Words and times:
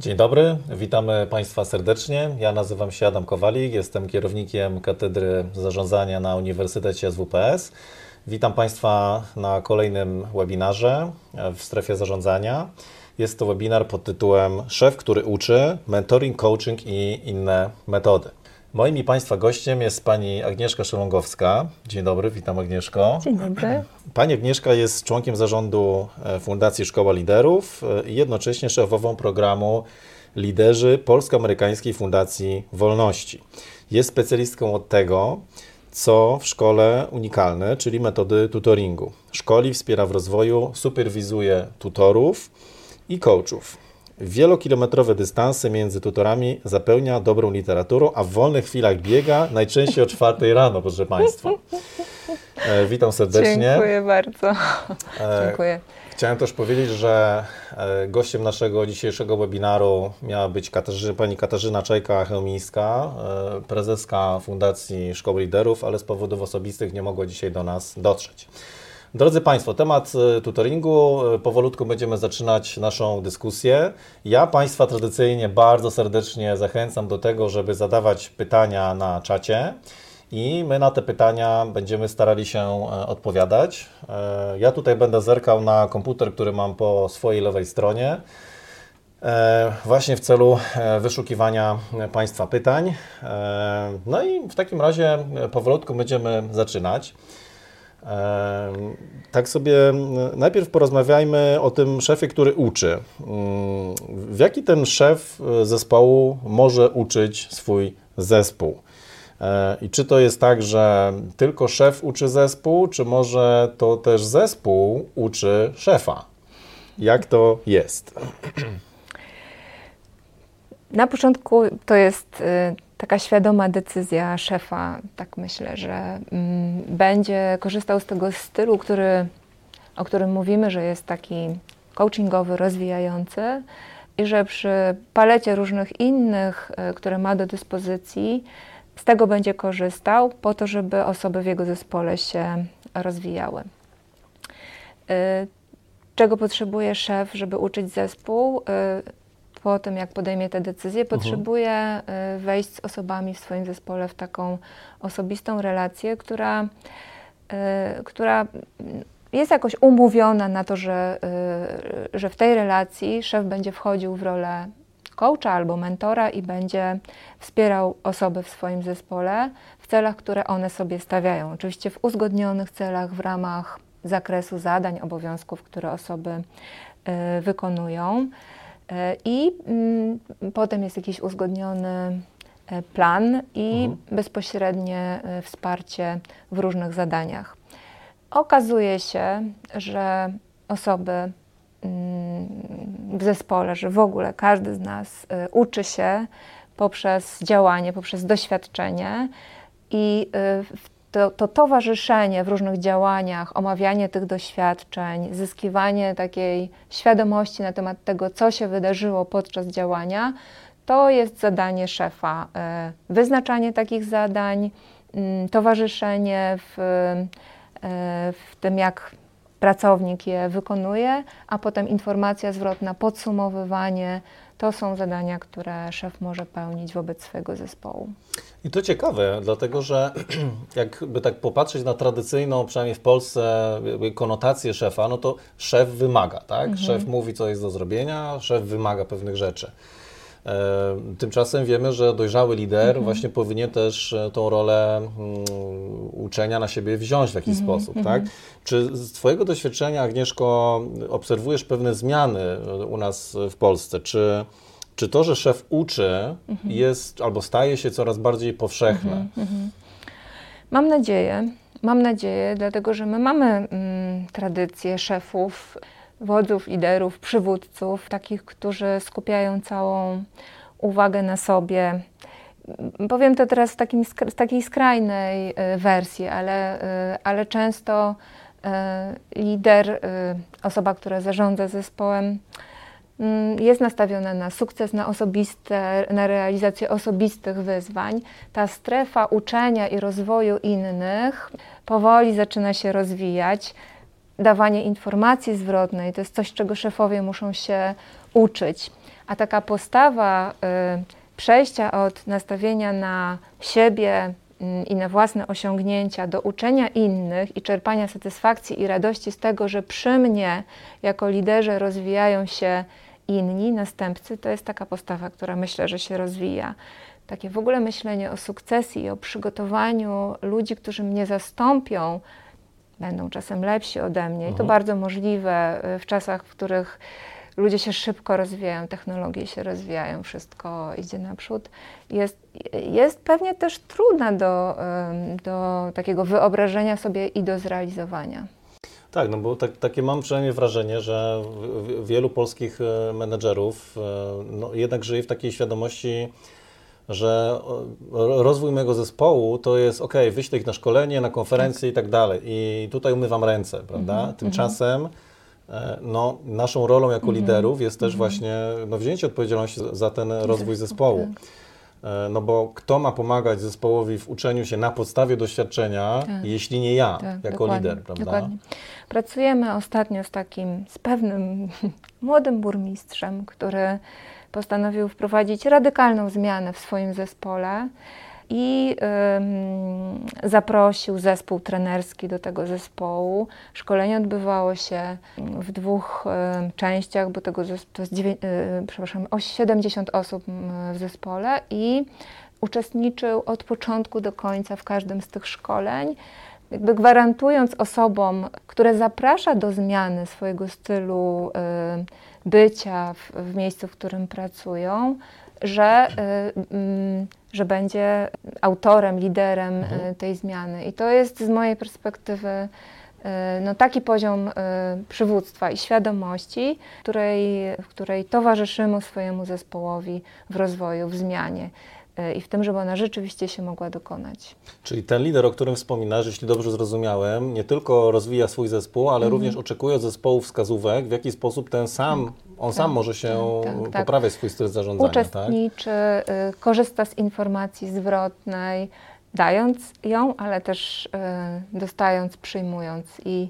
Dzień 0.00 0.16
dobry, 0.16 0.56
witamy 0.68 1.26
Państwa 1.30 1.64
serdecznie. 1.64 2.30
Ja 2.38 2.52
nazywam 2.52 2.90
się 2.90 3.06
Adam 3.06 3.24
Kowalik, 3.24 3.72
jestem 3.72 4.08
kierownikiem 4.08 4.80
Katedry 4.80 5.44
Zarządzania 5.54 6.20
na 6.20 6.36
Uniwersytecie 6.36 7.12
SWPS. 7.12 7.72
Witam 8.26 8.52
Państwa 8.52 9.22
na 9.36 9.60
kolejnym 9.60 10.26
webinarze 10.34 11.12
w 11.54 11.62
strefie 11.62 11.96
zarządzania. 11.96 12.70
Jest 13.18 13.38
to 13.38 13.46
webinar 13.46 13.88
pod 13.88 14.04
tytułem 14.04 14.62
Szef, 14.68 14.96
który 14.96 15.24
uczy, 15.24 15.78
mentoring, 15.88 16.36
coaching 16.36 16.86
i 16.86 17.20
inne 17.24 17.70
metody. 17.86 18.30
Moim 18.76 18.96
i 18.96 19.04
Państwa 19.04 19.36
gościem 19.36 19.82
jest 19.82 20.04
pani 20.04 20.42
Agnieszka 20.42 20.84
Szelongowska. 20.84 21.66
Dzień 21.88 22.04
dobry, 22.04 22.30
witam 22.30 22.58
Agnieszko. 22.58 23.18
Dzień 23.24 23.36
dobry. 23.38 23.84
Pani 24.14 24.34
Agnieszka 24.34 24.74
jest 24.74 25.04
członkiem 25.04 25.36
zarządu 25.36 26.08
e, 26.24 26.40
Fundacji 26.40 26.84
Szkoła 26.84 27.12
Liderów 27.12 27.82
e, 27.82 28.08
i 28.08 28.14
jednocześnie 28.14 28.70
szefową 28.70 29.16
programu 29.16 29.84
Liderzy 30.36 30.98
Polsko-Amerykańskiej 31.04 31.94
Fundacji 31.94 32.62
Wolności. 32.72 33.42
Jest 33.90 34.08
specjalistką 34.08 34.74
od 34.74 34.88
tego, 34.88 35.40
co 35.90 36.38
w 36.42 36.46
szkole 36.46 37.06
unikalne, 37.10 37.76
czyli 37.76 38.00
metody 38.00 38.48
tutoringu. 38.48 39.12
Szkoli, 39.32 39.74
wspiera 39.74 40.06
w 40.06 40.10
rozwoju, 40.10 40.70
superwizuje 40.74 41.66
tutorów 41.78 42.50
i 43.08 43.18
coachów. 43.18 43.85
Wielokilometrowe 44.20 45.14
dystanse 45.14 45.70
między 45.70 46.00
tutorami 46.00 46.60
zapełnia 46.64 47.20
dobrą 47.20 47.50
literaturą, 47.50 48.12
a 48.14 48.24
w 48.24 48.28
wolnych 48.28 48.64
chwilach 48.64 49.00
biega, 49.00 49.48
najczęściej 49.52 50.04
o 50.04 50.06
czwartej 50.06 50.54
rano, 50.54 50.82
proszę 50.82 51.06
Państwa. 51.06 51.50
E, 52.56 52.86
witam 52.86 53.12
serdecznie. 53.12 53.62
Dziękuję 53.62 54.02
bardzo. 54.02 54.50
E, 55.20 55.46
Dziękuję. 55.46 55.80
Chciałem 56.10 56.38
też 56.38 56.52
powiedzieć, 56.52 56.90
że 56.90 57.44
e, 57.76 58.08
gościem 58.08 58.42
naszego 58.42 58.86
dzisiejszego 58.86 59.36
webinaru 59.36 60.12
miała 60.22 60.48
być 60.48 60.70
Katarzy, 60.70 61.14
pani 61.14 61.36
Katarzyna 61.36 61.82
Czajka-Chełmińska, 61.82 63.10
e, 63.56 63.60
prezeska 63.68 64.40
Fundacji 64.40 65.14
Szkoły 65.14 65.40
Liderów, 65.40 65.84
ale 65.84 65.98
z 65.98 66.04
powodów 66.04 66.42
osobistych 66.42 66.92
nie 66.92 67.02
mogła 67.02 67.26
dzisiaj 67.26 67.52
do 67.52 67.62
nas 67.62 67.94
dotrzeć. 67.96 68.48
Drodzy 69.14 69.40
Państwo, 69.40 69.74
temat 69.74 70.12
e, 70.36 70.40
tutoringu. 70.40 71.20
Powolutku 71.42 71.86
będziemy 71.86 72.18
zaczynać 72.18 72.76
naszą 72.76 73.22
dyskusję. 73.22 73.92
Ja 74.24 74.46
Państwa 74.46 74.86
tradycyjnie 74.86 75.48
bardzo 75.48 75.90
serdecznie 75.90 76.56
zachęcam 76.56 77.08
do 77.08 77.18
tego, 77.18 77.48
żeby 77.48 77.74
zadawać 77.74 78.28
pytania 78.28 78.94
na 78.94 79.20
czacie 79.20 79.74
i 80.32 80.64
my 80.64 80.78
na 80.78 80.90
te 80.90 81.02
pytania 81.02 81.66
będziemy 81.72 82.08
starali 82.08 82.46
się 82.46 82.58
e, 82.60 83.06
odpowiadać. 83.06 83.86
E, 84.08 84.58
ja 84.58 84.72
tutaj 84.72 84.96
będę 84.96 85.22
zerkał 85.22 85.60
na 85.60 85.88
komputer, 85.88 86.34
który 86.34 86.52
mam 86.52 86.74
po 86.74 87.08
swojej 87.08 87.42
lewej 87.42 87.66
stronie, 87.66 88.20
e, 89.22 89.72
właśnie 89.84 90.16
w 90.16 90.20
celu 90.20 90.58
wyszukiwania 91.00 91.78
Państwa 92.12 92.46
pytań. 92.46 92.94
No 94.06 94.22
i 94.22 94.48
w 94.48 94.54
takim 94.54 94.80
razie 94.80 95.18
powolutku 95.52 95.94
będziemy 95.94 96.42
zaczynać. 96.52 97.14
Tak 99.30 99.48
sobie 99.48 99.76
najpierw 100.36 100.70
porozmawiajmy 100.70 101.58
o 101.60 101.70
tym 101.70 102.00
szefie, 102.00 102.28
który 102.28 102.54
uczy. 102.54 102.98
Mm, 103.20 103.94
w 104.08 104.38
jaki 104.38 104.62
ten 104.62 104.86
szef 104.86 105.40
zespołu 105.62 106.38
może 106.44 106.90
uczyć 106.90 107.48
swój 107.50 107.94
zespół? 108.16 108.78
E, 109.40 109.76
I 109.82 109.90
czy 109.90 110.04
to 110.04 110.18
jest 110.18 110.40
tak, 110.40 110.62
że 110.62 111.12
tylko 111.36 111.68
szef 111.68 112.04
uczy 112.04 112.28
zespół, 112.28 112.88
czy 112.88 113.04
może 113.04 113.72
to 113.78 113.96
też 113.96 114.24
zespół 114.24 115.08
uczy 115.14 115.72
szefa? 115.76 116.24
Jak 116.98 117.26
to 117.26 117.58
jest? 117.66 118.14
Na 120.90 121.06
początku 121.06 121.62
to 121.86 121.94
jest 121.94 122.40
y, 122.40 122.76
taka 122.96 123.18
świadoma 123.18 123.68
decyzja 123.68 124.38
szefa, 124.38 124.98
tak 125.16 125.36
myślę, 125.36 125.76
że 125.76 126.18
mm, 126.32 126.82
będzie 126.88 127.58
korzystał 127.60 128.00
z 128.00 128.06
tego 128.06 128.32
stylu, 128.32 128.78
który, 128.78 129.26
o 129.96 130.04
którym 130.04 130.32
mówimy, 130.32 130.70
że 130.70 130.82
jest 130.82 131.06
taki 131.06 131.58
coachingowy, 131.94 132.56
rozwijający 132.56 133.62
i 134.18 134.26
że 134.26 134.44
przy 134.44 134.96
palecie 135.12 135.54
różnych 135.54 136.00
innych, 136.00 136.70
y, 136.90 136.94
które 136.94 137.18
ma 137.18 137.36
do 137.36 137.46
dyspozycji, 137.46 138.44
z 138.96 139.04
tego 139.04 139.26
będzie 139.26 139.54
korzystał 139.54 140.28
po 140.28 140.54
to, 140.54 140.66
żeby 140.66 141.04
osoby 141.04 141.42
w 141.42 141.46
jego 141.46 141.64
zespole 141.64 142.18
się 142.18 142.64
rozwijały. 142.94 143.60
Y, 143.62 145.46
czego 146.14 146.36
potrzebuje 146.36 146.94
szef, 146.94 147.32
żeby 147.34 147.58
uczyć 147.58 147.88
zespół? 147.88 148.60
Y, 148.60 149.25
po 149.66 149.78
tym, 149.78 149.96
jak 149.96 150.12
podejmie 150.12 150.48
te 150.48 150.60
decyzje, 150.60 151.02
mhm. 151.02 151.08
potrzebuje 151.08 152.02
y, 152.36 152.38
wejść 152.38 152.74
z 152.74 152.80
osobami 152.80 153.34
w 153.34 153.38
swoim 153.38 153.64
zespole 153.64 154.08
w 154.08 154.14
taką 154.14 154.58
osobistą 155.00 155.62
relację, 155.62 156.16
która, 156.16 156.68
która 158.04 158.46
jest 159.32 159.50
jakoś 159.50 159.76
umówiona 159.80 160.48
na 160.48 160.64
to, 160.64 160.76
że, 160.76 161.18
że 162.14 162.30
w 162.30 162.36
tej 162.36 162.54
relacji 162.54 163.22
szef 163.22 163.44
będzie 163.44 163.72
wchodził 163.72 164.16
w 164.16 164.22
rolę 164.22 164.66
coacha 165.16 165.50
albo 165.50 165.76
mentora 165.76 166.30
i 166.30 166.42
będzie 166.42 166.98
wspierał 167.38 167.96
osoby 168.02 168.42
w 168.42 168.48
swoim 168.48 168.82
zespole 168.82 169.50
w 169.78 169.86
celach, 169.86 170.16
które 170.16 170.44
one 170.44 170.70
sobie 170.70 171.00
stawiają. 171.00 171.52
Oczywiście 171.52 171.90
w 171.90 171.98
uzgodnionych 172.02 172.70
celach 172.70 173.14
w 173.14 173.20
ramach 173.20 173.78
zakresu 174.04 174.58
zadań, 174.58 175.00
obowiązków, 175.00 175.62
które 175.62 175.92
osoby 175.92 176.30
y, 176.30 177.40
wykonują. 177.40 178.28
Y, 178.92 179.16
I 179.24 179.52
y, 180.42 180.50
potem 180.52 180.82
jest 180.82 180.96
jakiś 180.96 181.20
uzgodniony 181.20 182.20
y, 182.72 182.82
plan 182.82 183.42
i 183.54 183.84
mhm. 183.84 183.96
bezpośrednie 184.10 185.20
y, 185.38 185.42
wsparcie 185.42 186.20
w 186.52 186.58
różnych 186.58 186.92
zadaniach. 186.92 187.56
Okazuje 188.30 189.00
się, 189.00 189.42
że 189.74 190.32
osoby 190.68 191.32
w 193.12 193.22
zespole, 193.22 193.76
że 193.76 193.90
w 193.90 193.98
ogóle 193.98 194.34
każdy 194.34 194.74
z 194.74 194.80
nas 194.80 195.26
uczy 195.52 195.84
się 195.84 196.26
poprzez 196.76 197.38
działanie, 197.42 197.92
poprzez 197.92 198.26
doświadczenie 198.26 199.28
i 199.90 200.30
y, 200.72 200.76
to, 201.16 201.30
to, 201.30 201.48
towarzyszenie 201.48 202.44
w 202.44 202.48
różnych 202.48 202.78
działaniach, 202.78 203.56
omawianie 203.56 204.08
tych 204.08 204.26
doświadczeń, 204.26 205.34
zyskiwanie 205.34 206.14
takiej 206.14 206.70
świadomości 206.90 207.62
na 207.62 207.72
temat 207.72 208.04
tego, 208.04 208.30
co 208.30 208.50
się 208.50 208.68
wydarzyło 208.68 209.24
podczas 209.24 209.66
działania, 209.66 210.32
to 210.86 211.10
jest 211.10 211.40
zadanie 211.40 211.88
szefa. 211.88 212.46
Y, 212.88 213.12
wyznaczanie 213.14 213.72
takich 213.72 214.04
zadań, 214.04 214.70
mm, 215.14 215.48
towarzyszenie 215.48 216.56
w, 216.58 216.76
w 218.50 218.56
tym, 218.56 218.78
jak 218.78 219.10
pracownik 219.60 220.26
je 220.26 220.48
wykonuje, 220.48 221.24
a 221.48 221.58
potem 221.58 221.88
informacja 221.88 222.52
zwrotna, 222.52 222.94
podsumowywanie. 222.94 224.20
To 224.58 224.72
są 224.72 224.96
zadania, 224.96 225.38
które 225.38 225.92
szef 225.92 226.20
może 226.20 226.46
pełnić 226.46 226.92
wobec 226.92 227.22
swojego 227.22 227.56
zespołu. 227.56 228.08
I 228.64 228.70
to 228.70 228.82
ciekawe, 228.82 229.40
dlatego 229.42 229.82
że 229.82 230.12
jakby 230.76 231.20
tak 231.20 231.40
popatrzeć 231.40 231.84
na 231.84 231.94
tradycyjną, 231.94 232.66
przynajmniej 232.66 232.94
w 232.94 233.00
Polsce, 233.00 233.80
konotację 234.14 234.74
szefa, 234.74 235.08
no 235.08 235.18
to 235.18 235.34
szef 235.58 235.88
wymaga, 235.88 236.40
tak? 236.40 236.70
Mhm. 236.70 236.86
Szef 236.86 237.06
mówi, 237.06 237.34
co 237.34 237.48
jest 237.48 237.62
do 237.62 237.70
zrobienia, 237.70 238.40
szef 238.40 238.62
wymaga 238.62 239.04
pewnych 239.04 239.36
rzeczy. 239.36 239.70
E, 240.46 240.96
tymczasem 241.18 241.64
wiemy, 241.64 241.92
że 241.92 242.14
dojrzały 242.14 242.56
lider 242.56 242.88
mhm. 242.88 243.04
właśnie 243.04 243.28
powinien 243.28 243.70
też 243.70 244.12
e, 244.12 244.30
tą 244.30 244.50
rolę 244.50 244.96
mm, 244.96 245.44
uczenia 246.12 246.58
na 246.58 246.68
siebie 246.68 246.98
wziąć 246.98 247.30
w 247.30 247.34
jakiś 247.34 247.58
mhm. 247.58 247.66
sposób, 247.66 247.94
tak? 247.94 248.22
Mhm. 248.22 248.30
Czy 248.64 248.96
z 248.96 249.12
Twojego 249.12 249.44
doświadczenia, 249.44 250.02
Agnieszko, 250.02 250.80
obserwujesz 251.08 251.64
pewne 251.64 251.94
zmiany 251.94 252.40
u 252.90 252.96
nas 252.96 253.36
w 253.50 253.56
Polsce? 253.56 254.00
Czy, 254.00 254.44
czy 254.96 255.08
to, 255.08 255.24
że 255.24 255.36
szef 255.36 255.66
uczy 255.70 256.36
jest 256.64 257.20
albo 257.20 257.42
staje 257.42 257.76
się 257.76 257.90
coraz 257.90 258.18
bardziej 258.18 258.52
powszechne? 258.52 259.26
Mam 260.70 260.88
nadzieję, 260.88 261.48
mam 261.82 262.02
nadzieję, 262.02 262.54
dlatego 262.58 262.94
że 262.94 263.06
my 263.06 263.18
mamy 263.18 263.46
mm, 263.46 264.26
tradycję 264.32 264.98
szefów 264.98 265.78
wodzów, 266.20 266.66
liderów, 266.66 267.18
przywódców, 267.18 268.08
takich, 268.08 268.44
którzy 268.44 268.86
skupiają 269.00 269.60
całą 269.60 270.24
uwagę 270.78 271.22
na 271.22 271.36
sobie. 271.36 272.00
Powiem 273.08 273.34
to 273.34 273.46
teraz 273.46 273.72
w, 273.72 273.76
takim, 273.76 274.04
w 274.04 274.34
takiej 274.34 274.62
skrajnej 274.62 275.50
y, 275.50 275.78
wersji, 275.78 276.28
ale, 276.28 276.82
y, 277.14 277.18
ale 277.24 277.46
często 277.46 278.14
y, 279.34 279.40
lider, 279.42 280.00
osoba, 280.62 280.94
która 280.94 281.20
zarządza 281.20 281.68
zespołem, 281.68 282.38
mm, 283.20 283.58
jest 283.58 283.80
nastawiona 283.80 284.34
na 284.34 284.50
sukces, 284.50 284.92
na 284.92 285.06
osobiste, 285.06 286.06
na 286.10 286.26
realizację 286.26 286.90
osobistych 286.90 287.56
wyzwań. 287.56 288.20
Ta 288.52 288.66
strefa 288.66 289.24
uczenia 289.26 289.88
i 289.88 290.00
rozwoju 290.00 290.58
innych 290.62 291.52
powoli 291.84 292.34
zaczyna 292.34 292.74
się 292.74 292.92
rozwijać 292.92 293.74
dawanie 294.38 294.82
informacji 294.82 295.56
zwrotnej 295.56 296.12
to 296.12 296.20
jest 296.20 296.34
coś, 296.34 296.52
czego 296.52 296.74
szefowie 296.74 297.22
muszą 297.22 297.52
się 297.52 297.94
uczyć. 298.34 298.90
A 299.26 299.36
taka 299.36 299.60
postawa 299.60 300.54
przejścia 301.36 301.90
od 301.90 302.26
nastawienia 302.26 302.92
na 302.92 303.38
siebie 303.60 304.34
mm, 304.60 304.86
i 304.86 304.94
na 304.94 305.08
własne 305.08 305.46
osiągnięcia 305.46 306.26
do 306.26 306.40
uczenia 306.40 306.88
innych 306.88 307.56
i 307.56 307.62
czerpania 307.62 308.08
satysfakcji 308.08 308.80
i 308.80 308.86
radości 308.86 309.32
z 309.32 309.38
tego, 309.38 309.68
że 309.68 309.82
przy 309.82 310.18
mnie 310.18 310.62
jako 311.02 311.28
liderze 311.28 311.78
rozwijają 311.78 312.46
się 312.46 312.84
inni 313.28 313.72
następcy, 313.72 314.38
to 314.38 314.48
jest 314.48 314.64
taka 314.64 314.86
postawa, 314.86 315.30
która 315.30 315.56
myślę, 315.56 315.88
że 315.88 315.98
się 315.98 316.16
rozwija. 316.16 316.74
Takie 317.26 317.50
w 317.50 317.58
ogóle 317.58 317.80
myślenie 317.80 318.30
o 318.30 318.36
sukcesji 318.36 319.02
i 319.02 319.10
o 319.10 319.16
przygotowaniu 319.16 320.34
ludzi, 320.42 320.76
którzy 320.76 321.02
mnie 321.02 321.26
zastąpią, 321.26 322.20
będą 323.00 323.30
czasem 323.30 323.64
lepsi 323.64 324.00
ode 324.00 324.28
mnie. 324.28 324.44
I 324.44 324.54
to 324.54 324.62
mhm. 324.62 324.68
bardzo 324.68 324.96
możliwe 324.96 325.80
y, 325.96 325.98
w 325.98 326.06
czasach, 326.06 326.44
w 326.44 326.50
których 326.50 326.98
ludzie 327.56 327.78
się 327.78 327.92
szybko 327.92 328.36
rozwijają, 328.36 328.88
technologie 328.88 329.46
się 329.46 329.62
rozwijają, 329.62 330.22
wszystko 330.22 330.92
idzie 330.98 331.18
naprzód. 331.18 331.68
Jest, 332.10 332.36
jest 332.90 333.20
pewnie 333.20 333.54
też 333.54 333.78
trudna 333.78 334.32
do, 334.32 334.76
do 335.44 335.90
takiego 335.94 336.24
wyobrażenia 336.24 336.96
sobie 336.96 337.28
i 337.28 337.42
do 337.42 337.58
zrealizowania. 337.58 338.46
Tak, 339.10 339.28
no 339.28 339.36
bo 339.38 339.56
tak, 339.56 339.76
takie 339.76 340.02
mam 340.02 340.20
przynajmniej 340.20 340.52
wrażenie, 340.52 341.00
że 341.00 341.42
wielu 342.04 342.30
polskich 342.30 342.78
e, 342.80 343.12
menedżerów 343.12 343.96
e, 343.96 344.00
no, 344.50 344.74
jednak 344.74 345.04
żyje 345.04 345.22
w 345.22 345.26
takiej 345.26 345.52
świadomości, 345.52 346.28
że 347.08 347.60
rozwój 348.12 348.72
mojego 348.72 348.94
zespołu 348.94 349.58
to 349.58 349.78
jest 349.78 350.00
ok, 350.00 350.14
wyślę 350.32 350.58
ich 350.58 350.66
na 350.66 350.72
szkolenie, 350.72 351.20
na 351.20 351.30
konferencje 351.30 351.80
tak. 351.80 351.90
i 351.90 351.94
tak 351.94 352.10
dalej. 352.10 352.40
I 352.44 352.88
tutaj 352.92 353.12
umywam 353.12 353.44
ręce, 353.44 353.80
prawda? 353.86 354.14
-hmm, 354.14 354.34
Tymczasem 354.34 355.08
E, 355.68 355.98
no, 356.02 356.38
naszą 356.44 356.86
rolą 356.86 357.10
jako 357.10 357.26
mhm. 357.26 357.36
liderów 357.36 357.80
jest 357.80 358.00
też 358.00 358.14
mhm. 358.14 358.18
właśnie 358.18 358.54
no, 358.86 358.98
wzięcie 358.98 359.26
odpowiedzialności 359.26 359.80
za 359.92 360.10
ten 360.10 360.32
rozwój 360.32 360.76
zespołu. 360.76 361.28
Tak. 361.34 361.44
E, 362.26 362.28
no 362.28 362.42
bo 362.42 362.72
kto 362.74 362.98
ma 362.98 363.12
pomagać 363.12 363.60
zespołowi 363.60 364.18
w 364.18 364.28
uczeniu 364.28 364.64
się 364.64 364.76
na 364.76 364.90
podstawie 364.90 365.36
doświadczenia, 365.36 366.22
tak. 366.26 366.44
jeśli 366.44 366.80
nie 366.80 366.94
ja, 366.94 367.18
tak, 367.20 367.44
jako 367.44 367.74
lider, 367.74 368.02
prawda? 368.02 368.24
Dokładnie. 368.24 368.56
Pracujemy 369.08 369.74
ostatnio 369.74 370.24
z 370.24 370.30
takim, 370.30 370.84
z 370.88 370.98
pewnym 370.98 371.68
młodym 372.22 372.60
burmistrzem, 372.60 373.46
który 373.46 373.98
postanowił 374.56 375.08
wprowadzić 375.08 375.64
radykalną 375.66 376.30
zmianę 376.30 376.72
w 376.72 376.78
swoim 376.78 377.14
zespole 377.14 377.88
i 378.48 378.96
zaprosił 380.42 381.18
zespół 381.18 381.60
trenerski 381.60 382.28
do 382.28 382.38
tego 382.38 382.66
zespołu. 382.66 383.48
Szkolenie 383.74 384.16
odbywało 384.16 384.74
się 384.74 385.16
w 385.38 385.72
dwóch 385.72 386.24
częściach, 386.76 387.30
bo 387.30 387.40
tego 387.40 387.64
to 387.64 388.02
jest 388.02 388.12
y, 388.12 388.36
przepraszam, 388.86 389.26
70 389.38 390.10
osób 390.10 390.44
w 390.92 390.98
zespole 390.98 391.60
i 391.70 392.04
uczestniczył 392.60 393.42
od 393.46 393.64
początku 393.64 394.20
do 394.20 394.32
końca 394.32 394.76
w 394.76 394.84
każdym 394.84 395.20
z 395.20 395.28
tych 395.28 395.46
szkoleń 395.46 396.16
jakby 396.70 396.94
gwarantując 396.94 397.74
osobom, 397.78 398.46
które 398.66 398.98
zaprasza 398.98 399.54
do 399.54 399.72
zmiany 399.72 400.26
swojego 400.26 400.68
stylu 400.68 401.50
bycia 402.46 403.14
w, 403.14 403.32
w, 403.32 403.54
miejscu, 403.54 403.88
w 403.88 403.92
którym 403.92 404.28
pracują, 404.28 405.18
że 405.62 406.08
y, 406.72 407.36
że 407.56 407.64
będzie 407.64 408.28
autorem, 408.60 409.20
liderem 409.20 409.74
mhm. 409.74 410.00
E, 410.00 410.14
tej 410.14 410.34
zmiany. 410.36 410.84
I 410.84 410.92
to 410.92 411.10
jest 411.10 411.40
z 411.40 411.48
mojej 411.48 411.76
perspektywy 411.76 412.68
e, 413.24 413.60
no, 413.64 413.74
taki 413.74 414.00
poziom 414.00 414.50
przywództwa 415.08 415.70
i 415.70 415.76
świadomości, 415.76 416.78
której, 417.02 417.40
w 417.82 417.88
której 417.88 418.24
towarzyszymy 418.24 419.02
swojemu 419.02 419.44
zespołowi 419.44 420.22
w 420.50 420.56
rozwoju, 420.56 421.08
w 421.08 421.16
zmianie 421.16 421.70
i 422.36 422.40
w 422.40 422.48
tym, 422.48 422.64
żeby 422.64 422.78
ona 422.78 422.96
rzeczywiście 422.96 423.48
się 423.48 423.62
mogła 423.62 423.90
dokonać. 423.90 424.56
Czyli 424.82 425.02
ten 425.02 425.22
lider, 425.22 425.46
o 425.46 425.50
którym 425.50 425.76
wspominasz, 425.76 426.26
jeśli 426.26 426.48
dobrze 426.48 426.70
zrozumiałem, 426.70 427.54
nie 427.54 427.64
tylko 427.64 428.10
rozwija 428.10 428.48
swój 428.48 428.68
zespół, 428.68 429.10
ale 429.10 429.26
mm. 429.26 429.30
również 429.30 429.56
oczekuje 429.56 429.96
od 429.96 430.02
zespołu 430.02 430.40
wskazówek, 430.40 431.08
w 431.08 431.10
jaki 431.10 431.32
sposób 431.32 431.70
ten 431.70 431.88
sam, 431.88 432.24
tak, 432.24 432.34
on 432.58 432.70
tak, 432.70 432.76
sam 432.76 432.90
może 432.90 433.14
się 433.14 433.60
tak, 433.64 433.74
tak, 433.74 433.92
tak. 433.92 434.02
poprawiać 434.02 434.32
swój 434.32 434.50
styl 434.50 434.68
zarządzania. 434.68 435.10
Uczestniczy, 435.10 435.90
y, 435.90 436.52
korzysta 436.60 437.04
z 437.04 437.18
informacji 437.18 437.90
zwrotnej, 437.90 438.90
dając 439.34 439.78
ją, 440.04 440.36
ale 440.36 440.60
też 440.60 441.06
y, 441.06 441.08
dostając, 441.72 442.36
przyjmując 442.36 443.06
i 443.24 443.48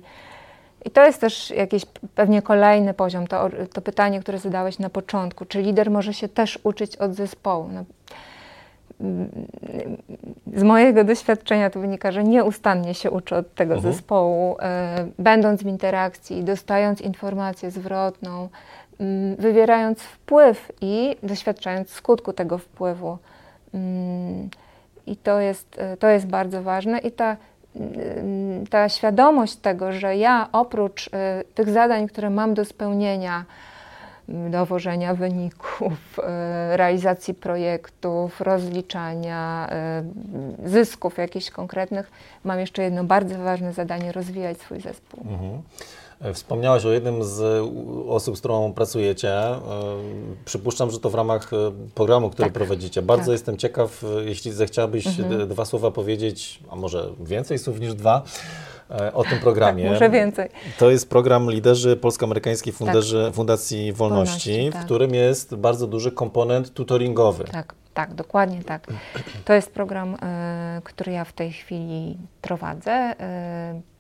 i 0.87 0.91
to 0.91 1.07
jest 1.07 1.21
też 1.21 1.51
jakiś 1.51 1.83
pewnie 2.15 2.43
kolejny 2.43 2.95
poziom, 2.95 3.27
to, 3.27 3.51
to 3.73 3.81
pytanie, 3.81 4.21
które 4.21 4.39
zadałeś 4.39 4.79
na 4.79 4.91
początku. 4.91 5.45
Czy 5.45 5.63
lider 5.63 5.91
może 5.91 6.15
się 6.15 6.29
też 6.29 6.59
uczyć 6.63 6.97
od 6.97 7.15
zespołu? 7.15 7.69
No, 7.73 7.85
z 10.55 10.63
mojego 10.63 11.05
doświadczenia 11.05 11.71
to 11.71 11.81
wynika, 11.81 12.13
że 12.13 12.25
nieustannie 12.25 12.95
się 12.95 13.11
uczę 13.11 13.37
od 13.37 13.55
tego 13.55 13.75
uh-huh. 13.75 13.83
zespołu, 13.83 14.57
e, 14.61 15.07
będąc 15.19 15.63
w 15.63 15.67
interakcji, 15.67 16.45
dostając 16.45 17.01
informację 17.01 17.71
zwrotną, 17.71 18.49
wywierając 19.39 20.03
wpływ 20.03 20.73
i 20.81 21.17
doświadczając 21.23 21.91
skutku 21.91 22.33
tego 22.33 22.59
wpływu. 22.59 23.19
Mm, 23.75 24.49
I 25.07 25.17
to 25.17 25.41
jest, 25.41 25.79
e, 25.79 25.97
to 25.97 26.09
jest 26.09 26.27
bardzo 26.27 26.63
ważne. 26.63 26.99
I 26.99 27.13
ta, 27.13 27.37
mm, 27.77 28.67
ta 28.67 28.89
świadomość 28.89 29.57
tego, 29.57 29.93
że 29.93 30.17
ja 30.17 30.49
oprócz 30.53 31.11
e, 31.13 31.45
tych 31.55 31.71
zadań, 31.71 32.09
które 32.09 32.31
mam 32.31 32.55
do 32.55 32.65
spełnienia, 32.65 33.45
dowożenia 34.29 35.15
wyników, 35.15 36.19
e, 36.19 36.77
realizacji 36.77 37.35
projektów, 37.35 38.41
rozliczania 38.41 39.69
e, 39.71 40.05
zysków 40.65 41.19
jakichś 41.19 41.51
konkretnych, 41.51 42.11
mam 42.45 42.61
jeszcze 42.61 42.83
jedno 42.83 43.05
bardzo 43.05 43.39
ważne 43.39 43.73
zadanie 43.73 44.13
rozwijać 44.13 44.61
swój 44.61 44.81
zespół. 44.81 45.21
Mhm. 45.21 45.63
E, 46.21 46.35
wspomniałaś 46.35 46.85
o 46.85 46.93
jednym 46.93 47.25
z 47.25 47.41
osób, 48.09 48.37
z 48.37 48.39
którą 48.39 48.73
pracujecie. 48.73 49.33
Przypuszczam, 50.45 50.91
że 50.91 51.01
to 51.01 51.11
w 51.11 51.15
ramach 51.15 51.51
programu, 51.95 52.31
który 52.31 52.47
tak. 52.47 52.53
prowadzicie. 52.53 53.03
Bardzo 53.03 53.25
tak. 53.25 53.33
jestem 53.33 53.57
ciekaw, 53.57 54.05
jeśli 54.25 54.53
zechciałabyś 54.53 55.07
mhm. 55.07 55.49
dwa 55.49 55.65
słowa 55.65 55.91
powiedzieć, 55.91 56.61
a 56.71 56.77
może 56.77 57.09
więcej 57.21 57.59
słów 57.59 57.81
niż 57.81 57.95
dwa, 57.95 58.23
E, 58.23 58.76
o 59.15 59.25
tym 59.25 59.39
programie. 59.39 59.85
Tak, 59.85 59.93
może 59.93 60.11
więcej. 60.11 60.49
To 60.79 60.91
jest 60.91 61.11
program 61.11 61.51
Liderzy 61.51 61.97
Polsko-Amerykańskiej 61.97 62.73
tak. 62.73 62.79
Fundacji 63.35 63.93
Wolności, 63.93 64.51
Wolności 64.53 64.71
tak. 64.73 64.83
w 64.83 64.85
którym 64.85 65.15
jest 65.15 65.55
bardzo 65.55 65.87
duży 65.87 66.13
komponent 66.13 66.75
tutoringowy. 66.75 67.45
Tak, 67.45 67.75
tak, 67.95 68.15
dokładnie 68.15 68.65
tak. 68.65 68.87
To 69.45 69.53
jest 69.53 69.73
program, 69.73 70.15
y, 70.15 70.19
który 70.85 71.13
ja 71.13 71.25
w 71.25 71.33
tej 71.33 71.53
chwili 71.53 72.17
prowadzę. 72.43 73.15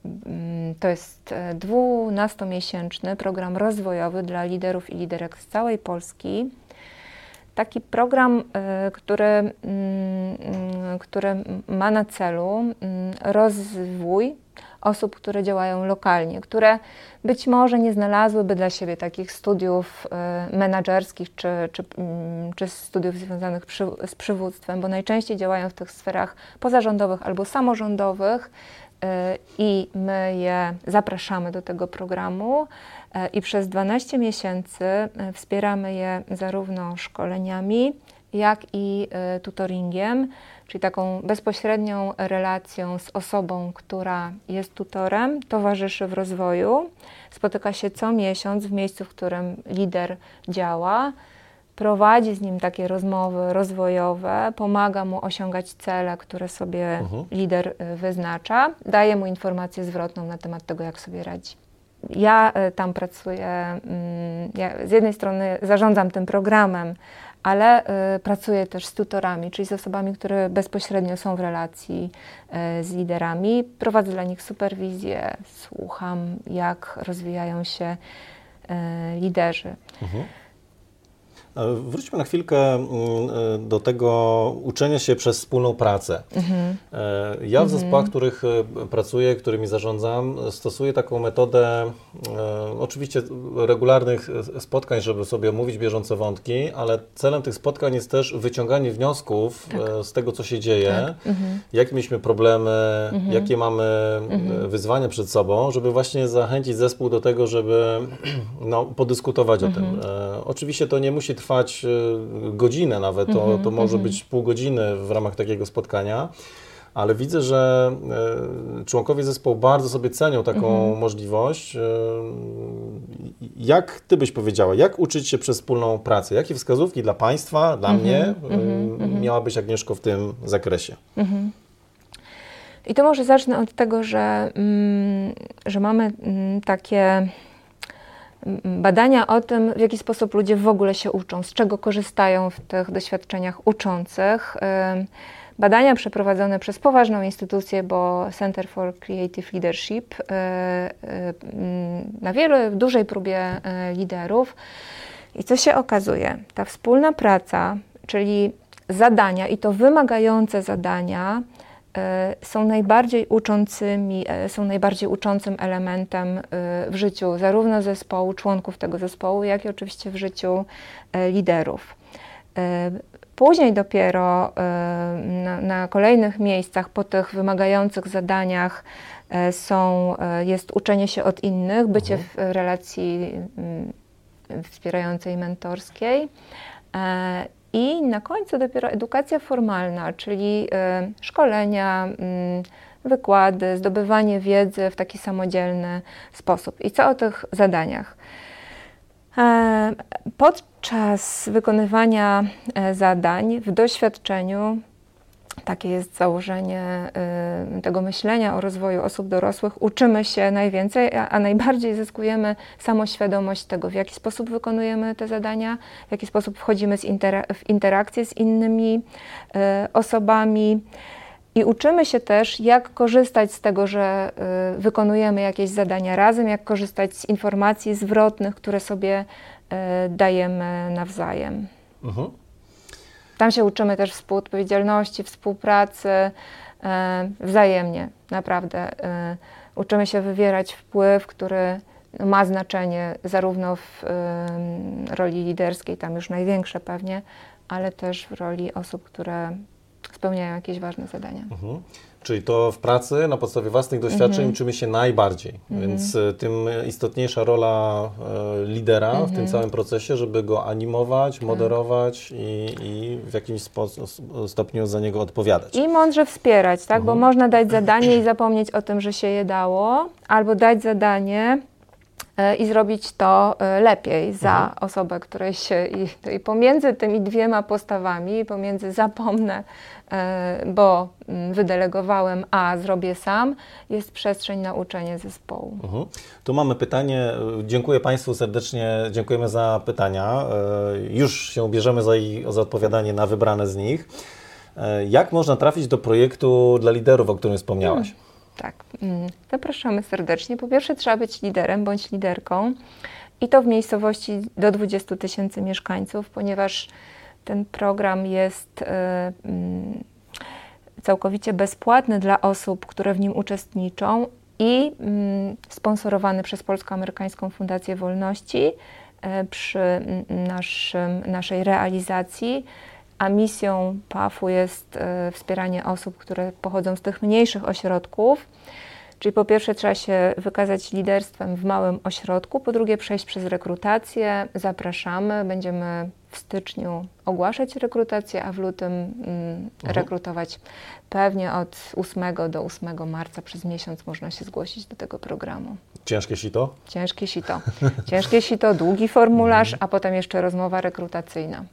Y, 0.04 0.08
y, 0.30 0.74
to 0.80 0.88
jest 0.88 1.34
dwunastomiesięczny 1.54 3.16
program 3.16 3.56
rozwojowy 3.56 4.22
dla 4.22 4.44
liderów 4.44 4.90
i 4.90 4.94
liderek 4.94 5.38
z 5.38 5.46
całej 5.46 5.78
Polski. 5.78 6.50
Taki 7.54 7.80
program, 7.80 8.44
który, 8.92 9.54
który 11.00 11.36
ma 11.68 11.90
na 11.90 12.04
celu 12.04 12.64
rozwój 13.22 14.36
osób, 14.80 15.16
które 15.16 15.42
działają 15.42 15.84
lokalnie, 15.84 16.40
które 16.40 16.78
być 17.24 17.46
może 17.46 17.78
nie 17.78 17.92
znalazłyby 17.92 18.54
dla 18.54 18.70
siebie 18.70 18.96
takich 18.96 19.32
studiów 19.32 20.06
y, 20.52 20.56
menedżerskich 20.56 21.34
czy, 21.34 21.48
czy, 21.72 21.84
mm, 21.98 22.52
czy 22.52 22.68
studiów 22.68 23.14
związanych 23.14 23.66
przy, 23.66 23.86
z 24.06 24.14
przywództwem, 24.14 24.80
bo 24.80 24.88
najczęściej 24.88 25.36
działają 25.36 25.68
w 25.68 25.74
tych 25.74 25.90
sferach 25.90 26.36
pozarządowych 26.60 27.22
albo 27.22 27.44
samorządowych 27.44 28.50
y, 28.50 29.06
i 29.58 29.88
my 29.94 30.36
je 30.36 30.74
zapraszamy 30.86 31.52
do 31.52 31.62
tego 31.62 31.86
programu 31.86 32.62
y, 32.64 33.18
i 33.32 33.40
przez 33.40 33.68
12 33.68 34.18
miesięcy 34.18 34.84
wspieramy 35.32 35.94
je 35.94 36.22
zarówno 36.30 36.96
szkoleniami, 36.96 37.92
jak 38.32 38.60
i 38.72 39.08
tutoringiem 39.42 40.28
czyli 40.66 40.80
taką 40.80 41.20
bezpośrednią 41.24 42.12
relacją 42.18 42.98
z 42.98 43.10
osobą, 43.10 43.72
która 43.74 44.32
jest 44.48 44.74
tutorem, 44.74 45.42
towarzyszy 45.42 46.06
w 46.06 46.12
rozwoju, 46.12 46.90
spotyka 47.30 47.72
się 47.72 47.90
co 47.90 48.12
miesiąc 48.12 48.66
w 48.66 48.72
miejscu, 48.72 49.04
w 49.04 49.08
którym 49.08 49.62
lider 49.66 50.16
działa, 50.48 51.12
prowadzi 51.76 52.34
z 52.34 52.40
nim 52.40 52.60
takie 52.60 52.88
rozmowy 52.88 53.52
rozwojowe, 53.52 54.52
pomaga 54.56 55.04
mu 55.04 55.24
osiągać 55.24 55.72
cele, 55.72 56.16
które 56.16 56.48
sobie 56.48 57.00
uh-huh. 57.02 57.24
lider 57.30 57.68
y, 57.68 57.96
wyznacza, 57.96 58.70
daje 58.86 59.16
mu 59.16 59.26
informację 59.26 59.84
zwrotną 59.84 60.26
na 60.26 60.38
temat 60.38 60.66
tego, 60.66 60.84
jak 60.84 61.00
sobie 61.00 61.22
radzi. 61.22 61.56
Ja 62.10 62.52
y, 62.68 62.72
tam 62.72 62.92
pracuję, 62.92 63.48
mm, 63.48 64.50
ja 64.54 64.86
z 64.86 64.90
jednej 64.90 65.12
strony 65.12 65.58
zarządzam 65.62 66.10
tym 66.10 66.26
programem, 66.26 66.94
ale 67.42 67.84
y, 68.16 68.18
pracuję 68.18 68.66
też 68.66 68.86
z 68.86 68.94
tutorami, 68.94 69.50
czyli 69.50 69.66
z 69.66 69.72
osobami, 69.72 70.14
które 70.14 70.50
bezpośrednio 70.50 71.16
są 71.16 71.36
w 71.36 71.40
relacji 71.40 72.10
y, 72.80 72.84
z 72.84 72.92
liderami. 72.94 73.64
Prowadzę 73.78 74.12
dla 74.12 74.24
nich 74.24 74.42
superwizję, 74.42 75.36
słucham, 75.44 76.36
jak 76.46 76.98
rozwijają 77.02 77.64
się 77.64 77.96
y, 79.16 79.20
liderzy. 79.20 79.76
Mhm. 80.02 80.24
E, 81.56 81.74
wróćmy 81.74 82.18
na 82.18 82.24
chwilkę 82.24 82.74
mm, 82.74 82.88
e, 83.54 83.58
do 83.58 83.80
tego 83.80 84.56
uczenia 84.62 84.98
się 84.98 85.16
przez 85.16 85.38
wspólną 85.38 85.74
pracę. 85.74 86.22
Mhm. 86.34 86.76
E, 86.92 87.36
ja 87.46 87.64
w 87.64 87.70
zespołach, 87.70 88.06
w 88.06 88.10
których 88.10 88.42
pracuję, 88.90 89.36
którymi 89.36 89.66
zarządzam, 89.66 90.36
stosuję 90.50 90.92
taką 90.92 91.18
metodę 91.18 91.92
oczywiście 92.80 93.22
regularnych 93.56 94.30
spotkań, 94.58 95.00
żeby 95.00 95.24
sobie 95.24 95.50
omówić 95.50 95.78
bieżące 95.78 96.16
wątki, 96.16 96.70
ale 96.70 96.98
celem 97.14 97.42
tych 97.42 97.54
spotkań 97.54 97.94
jest 97.94 98.10
też 98.10 98.34
wyciąganie 98.34 98.90
wniosków 98.90 99.68
tak. 99.68 99.80
z 100.06 100.12
tego, 100.12 100.32
co 100.32 100.42
się 100.42 100.60
dzieje, 100.60 101.06
tak. 101.06 101.26
mhm. 101.26 101.60
jakie 101.72 101.94
mieliśmy 101.94 102.18
problemy, 102.18 102.70
mhm. 103.12 103.32
jakie 103.32 103.56
mamy 103.56 103.84
mhm. 104.30 104.70
wyzwania 104.70 105.08
przed 105.08 105.30
sobą, 105.30 105.70
żeby 105.70 105.92
właśnie 105.92 106.28
zachęcić 106.28 106.76
zespół 106.76 107.10
do 107.10 107.20
tego, 107.20 107.46
żeby 107.46 107.98
no, 108.60 108.84
podyskutować 108.84 109.62
o 109.62 109.68
tym. 109.68 109.84
Mhm. 109.84 110.42
Oczywiście 110.44 110.86
to 110.86 110.98
nie 110.98 111.12
musi 111.12 111.34
trwać 111.34 111.45
trwać 111.46 111.84
e, 111.84 111.88
godzinę 112.52 113.00
nawet, 113.00 113.28
to, 113.28 113.34
-hmm, 113.34 113.64
to 113.64 113.70
może 113.70 113.98
-hmm. 113.98 114.02
być 114.02 114.24
pół 114.24 114.42
godziny 114.42 114.96
w 114.96 115.10
ramach 115.10 115.34
takiego 115.36 115.66
spotkania 115.66 116.28
ale 116.94 117.14
widzę, 117.14 117.42
że 117.42 117.92
e, 118.80 118.84
członkowie 118.84 119.24
zespołu 119.24 119.56
bardzo 119.56 119.88
sobie 119.88 120.10
cenią 120.10 120.44
taką 120.44 120.78
mhm. 120.78 120.98
możliwość. 120.98 121.76
E, 121.76 121.80
jak 123.56 124.00
Ty 124.00 124.16
byś 124.16 124.32
powiedziała, 124.32 124.74
jak 124.74 124.98
uczyć 124.98 125.28
się 125.28 125.38
przez 125.38 125.56
wspólną 125.56 125.98
pracę? 125.98 126.34
Jakie 126.34 126.54
wskazówki 126.54 127.02
dla 127.02 127.14
Państwa, 127.14 127.76
dla 127.76 127.90
mhm. 127.90 128.00
mnie 128.02 128.34
mhm. 128.50 129.20
miałabyś, 129.20 129.58
Agnieszko, 129.58 129.94
w 129.94 130.00
tym 130.00 130.34
zakresie? 130.44 130.96
I 132.86 132.94
to 132.94 133.02
może 133.04 133.24
zacznę 133.24 133.58
od 133.58 133.72
tego, 133.72 134.02
że, 134.02 134.52
mm, 134.54 135.34
że 135.66 135.80
mamy 135.80 136.12
mm, 136.22 136.60
takie 136.60 137.28
badania 138.64 139.26
o 139.26 139.40
tym, 139.40 139.72
w 139.72 139.80
jaki 139.80 139.98
sposób 139.98 140.34
ludzie 140.34 140.56
w 140.56 140.68
ogóle 140.68 140.94
się 140.94 141.12
uczą, 141.12 141.42
z 141.42 141.52
czego 141.52 141.78
korzystają 141.78 142.50
w 142.50 142.60
tych 142.60 142.90
doświadczeniach 142.90 143.66
uczących. 143.66 144.56
Badania 145.58 145.94
przeprowadzone 145.94 146.58
przez 146.58 146.78
poważną 146.78 147.22
instytucję, 147.22 147.82
bo 147.82 148.26
Center 148.38 148.68
for 148.68 148.98
Creative 148.98 149.52
Leadership, 149.52 150.14
y, 150.14 150.24
y, 150.24 151.34
na 152.20 152.32
wiele, 152.32 152.70
w 152.70 152.76
dużej 152.76 153.04
próbie 153.04 153.56
y, 153.56 153.94
liderów. 153.94 154.56
I 155.34 155.44
co 155.44 155.56
się 155.56 155.74
okazuje? 155.74 156.38
Ta 156.54 156.64
wspólna 156.64 157.12
praca, 157.12 157.76
czyli 158.06 158.52
zadania 158.88 159.48
i 159.48 159.58
to 159.58 159.72
wymagające 159.72 160.62
zadania, 160.62 161.42
są 162.42 162.64
najbardziej 162.64 163.26
uczącymi, 163.26 164.24
e, 164.28 164.48
są 164.48 164.64
najbardziej 164.64 165.08
uczącym 165.08 165.56
elementem 165.58 166.38
e, 166.38 166.42
w 166.90 166.94
życiu 166.94 167.38
zarówno 167.38 167.82
zespołu, 167.82 168.32
członków 168.32 168.78
tego 168.78 168.98
zespołu, 168.98 169.44
jak 169.44 169.64
i 169.64 169.68
oczywiście 169.68 170.10
w 170.10 170.16
życiu 170.16 170.64
liderów. 171.32 171.96
Później 173.36 173.72
dopiero 173.72 174.52
na, 175.44 175.60
na 175.60 175.88
kolejnych 175.88 176.38
miejscach, 176.38 176.88
po 176.88 177.04
tych 177.04 177.34
wymagających 177.34 178.08
zadaniach, 178.08 178.84
są, 179.50 180.14
jest 180.40 180.72
uczenie 180.76 181.08
się 181.08 181.24
od 181.24 181.44
innych, 181.44 181.86
bycie 181.86 182.14
mhm. 182.14 182.52
w 182.52 182.54
relacji 182.54 183.32
mm, 183.58 183.92
wspierającej, 184.70 185.36
mentorskiej 185.36 186.28
i 187.76 188.02
na 188.02 188.20
końcu 188.20 188.58
dopiero 188.58 188.88
edukacja 188.88 189.38
formalna, 189.38 190.12
czyli 190.12 190.68
y, 191.08 191.12
szkolenia, 191.20 192.08
y, 193.04 193.08
wykłady, 193.08 193.76
zdobywanie 193.76 194.40
wiedzy 194.40 194.90
w 194.90 194.96
taki 194.96 195.18
samodzielny 195.18 196.02
sposób. 196.32 196.80
I 196.80 196.90
co 196.90 197.08
o 197.08 197.14
tych 197.14 197.44
zadaniach? 197.52 198.16
E, 199.38 199.94
podczas 200.36 201.48
wykonywania 201.52 202.44
e, 202.74 202.94
zadań 202.94 203.60
w 203.60 203.70
doświadczeniu 203.70 204.78
takie 205.64 205.88
jest 205.88 206.16
założenie 206.16 207.10
y, 207.78 207.82
tego 207.82 208.02
myślenia 208.02 208.56
o 208.56 208.60
rozwoju 208.60 209.02
osób 209.02 209.28
dorosłych. 209.28 209.82
Uczymy 209.82 210.24
się 210.24 210.50
najwięcej, 210.50 211.10
a, 211.30 211.38
najbardziej 211.40 211.94
zyskujemy 211.94 212.56
samoświadomość 212.78 213.64
tego, 213.64 213.90
w 213.90 213.94
jaki 213.94 214.14
sposób 214.14 214.50
wykonujemy 214.50 215.14
te 215.14 215.28
zadania, 215.28 215.78
w 216.08 216.10
jaki 216.10 216.26
sposób 216.26 216.58
wchodzimy 216.58 216.96
w 217.54 217.68
interakcję 217.68 218.26
z 218.26 218.36
innymi 218.36 219.02
y, 219.56 219.92
osobami. 219.92 220.80
I 221.54 221.64
uczymy 221.64 222.04
się 222.04 222.20
też, 222.20 222.60
jak 222.60 222.94
korzystać 222.94 223.52
z 223.52 223.60
tego, 223.60 223.86
że 223.86 224.32
y, 224.76 224.80
wykonujemy 224.80 225.40
jakieś 225.40 225.70
zadania 225.70 226.16
razem, 226.16 226.48
jak 226.48 226.64
korzystać 226.64 227.14
z 227.14 227.28
informacji 227.28 227.94
zwrotnych, 227.94 228.54
które 228.54 228.80
sobie 228.80 229.24
dajemy 230.08 230.90
nawzajem. 230.90 231.66
Mhm. 232.04 232.45
Tam 233.38 233.50
się 233.50 233.64
uczymy 233.64 233.96
też 233.96 234.12
współodpowiedzialności, 234.12 235.22
współpracy 235.22 236.08
e, 236.08 237.30
wzajemnie, 237.40 238.08
naprawdę. 238.30 239.04
E, 239.04 239.36
uczymy 239.74 240.06
się 240.06 240.20
wywierać 240.20 240.72
wpływ, 240.72 241.26
który 241.26 241.80
ma 242.20 242.44
znaczenie 242.44 243.14
zarówno 243.24 243.76
w 243.76 244.04
roli 245.10 245.44
liderskiej, 245.44 245.96
tam 245.96 246.14
już 246.14 246.30
największe 246.30 246.80
pewnie, 246.80 247.22
ale 247.68 247.92
też 247.92 248.26
w 248.26 248.32
roli 248.32 248.74
osób, 248.74 249.04
które 249.04 249.56
spełniają 250.12 250.54
jakieś 250.54 250.80
ważne 250.80 251.06
zadania. 251.06 251.42
Mhm. 251.50 251.82
Czyli 252.22 252.42
to 252.42 252.72
w 252.72 252.78
pracy 252.78 253.28
na 253.28 253.36
podstawie 253.36 253.70
własnych 253.70 254.00
doświadczeń 254.00 254.40
mm 254.40 254.50
-hmm. 254.50 254.54
uczymy 254.54 254.72
się 254.72 254.86
najbardziej, 254.86 255.54
mm 255.70 255.82
-hmm. 255.82 255.88
więc 255.88 256.16
e, 256.16 256.32
tym 256.32 256.52
istotniejsza 256.86 257.44
rola 257.44 258.10
e, 258.62 258.64
lidera 258.64 259.10
mm 259.10 259.22
-hmm. 259.22 259.26
w 259.26 259.30
tym 259.30 259.40
mhm. 259.40 259.52
całym 259.52 259.70
procesie, 259.70 260.16
żeby 260.16 260.42
go 260.42 260.64
animować, 260.64 261.38
tak. 261.38 261.46
moderować 261.46 262.30
i, 262.30 262.74
i, 262.82 263.18
w 263.30 263.34
jakimś 263.34 263.62
stopniu 264.46 264.86
za 264.86 265.00
niego 265.00 265.20
odpowiadać. 265.20 265.76
I 265.76 265.88
mądrze 265.88 266.26
wspierać, 266.26 266.86
tak? 266.86 267.02
Bo 267.02 267.12
mhm. 267.12 267.18
można 267.18 267.48
dać 267.48 267.70
zadanie 267.70 268.16
i 268.16 268.22
zapomnieć 268.22 268.70
o 268.70 268.82
tym, 268.82 269.00
że 269.00 269.12
się 269.12 269.26
je 269.26 269.44
dało, 269.44 270.08
albo 270.28 270.54
dać 270.54 270.82
zadanie 270.82 271.58
e, 272.36 272.56
i 272.56 272.66
zrobić 272.66 273.12
to 273.12 273.56
lepiej 273.82 274.32
za 274.32 274.58
mhm. 274.58 274.72
osobę, 274.80 275.20
której 275.20 275.54
się 275.54 275.86
i, 275.86 276.34
i 276.34 276.40
pomiędzy 276.40 276.94
tymi 276.94 277.20
dwiema 277.20 277.62
postawami, 277.62 278.44
pomiędzy 278.44 278.92
zapomnę 278.92 279.56
E, 279.56 279.64
bo 280.66 281.08
mm, 281.28 281.54
wydelegowałem, 281.54 282.44
a 282.50 282.76
zrobię 282.78 283.14
sam, 283.14 283.56
jest 283.90 284.12
przestrzeń 284.12 284.60
na 284.60 284.74
uczenie 284.74 285.18
zespołu. 285.18 285.78
Mhm. 285.82 286.06
Tu 286.44 286.54
mamy 286.54 286.74
pytanie. 286.74 287.32
Dziękuję 287.64 288.00
Państwu 288.00 288.34
serdecznie, 288.34 288.96
dziękujemy 289.10 289.48
za 289.48 289.80
pytania. 289.84 290.44
E, 290.92 290.98
już 291.10 291.50
się 291.50 291.70
bierzemy 291.70 292.02
za, 292.02 292.12
za 292.48 292.60
odpowiadanie 292.60 293.12
na 293.12 293.26
wybrane 293.26 293.66
z 293.66 293.76
nich. 293.76 294.08
E, 294.76 295.04
jak 295.04 295.32
można 295.32 295.56
trafić 295.56 295.86
do 295.88 295.98
projektu 295.98 296.78
dla 296.80 296.90
liderów, 296.90 297.30
o 297.30 297.34
którym 297.34 297.56
wspomniałaś? 297.56 298.06
Hmm, 298.06 298.26
tak, 298.56 298.74
mm, 299.02 299.30
zapraszamy 299.50 300.02
serdecznie. 300.02 300.56
Po 300.56 300.68
pierwsze, 300.68 300.94
trzeba 300.94 301.16
być 301.16 301.42
liderem 301.42 301.84
bądź 301.84 302.10
liderką 302.10 302.74
i 303.40 303.48
to 303.48 303.62
w 303.62 303.66
miejscowości 303.66 304.40
do 304.56 304.70
20 304.70 305.16
tysięcy 305.16 305.62
mieszkańców, 305.62 306.30
ponieważ 306.30 306.88
ten 307.46 307.64
program 307.64 308.26
jest 308.26 308.82
e, 308.82 309.32
mm, 309.44 310.04
całkowicie 311.02 311.52
bezpłatny 311.52 312.18
dla 312.18 312.40
osób, 312.40 312.86
które 312.86 313.14
w 313.14 313.20
nim 313.20 313.36
uczestniczą 313.36 314.26
i 314.58 314.92
mm, 315.00 315.56
sponsorowany 315.68 316.42
przez 316.42 316.62
Polsko-Amerykańską 316.62 317.50
Fundację 317.50 317.96
Wolności 317.96 318.72
e, 319.22 319.44
przy 319.44 319.78
naszym, 320.28 321.22
naszej 321.26 321.64
realizacji. 321.64 322.64
A 323.18 323.28
misją 323.28 323.98
PAF-u 324.08 324.48
jest 324.48 324.96
e, 324.96 325.30
wspieranie 325.32 325.84
osób, 325.84 326.16
które 326.16 326.52
pochodzą 326.62 326.96
z 326.96 327.00
tych 327.00 327.22
mniejszych 327.22 327.68
ośrodków. 327.68 328.46
Czyli 329.18 329.32
po 329.32 329.44
pierwsze 329.44 329.74
trzeba 329.74 329.94
się 329.94 330.34
wykazać 330.38 330.92
liderstwem 330.92 331.56
w 331.56 331.64
małym 331.64 332.00
ośrodku, 332.04 332.60
po 332.60 332.72
drugie 332.72 332.96
przejść 332.96 333.24
przez 333.24 333.44
rekrutację. 333.44 334.48
Zapraszamy, 334.54 335.44
będziemy 335.44 336.10
w 336.30 336.36
styczniu 336.36 337.06
ogłaszać 337.24 337.76
rekrutację, 337.76 338.44
a 338.44 338.52
w 338.52 338.58
lutym 338.58 338.92
mm, 338.92 339.70
rekrutować 339.84 340.60
pewnie 341.10 341.52
od 341.52 341.76
8 341.96 342.24
do 342.50 342.64
8 342.64 343.10
marca 343.10 343.42
przez 343.42 343.64
miesiąc 343.64 344.06
można 344.06 344.30
się 344.30 344.44
zgłosić 344.44 344.86
do 344.86 344.96
tego 344.96 345.18
programu. 345.18 345.76
Ciężkie 346.04 346.36
sito? 346.36 346.74
Ciężkie 346.86 347.26
sito. 347.26 347.60
Ciężkie 348.10 348.42
sito, 348.42 348.74
długi 348.74 349.08
formularz, 349.08 349.72
mhm. 349.72 349.84
a 349.84 349.88
potem 349.88 350.14
jeszcze 350.14 350.40
rozmowa 350.40 350.80
rekrutacyjna. 350.80 351.64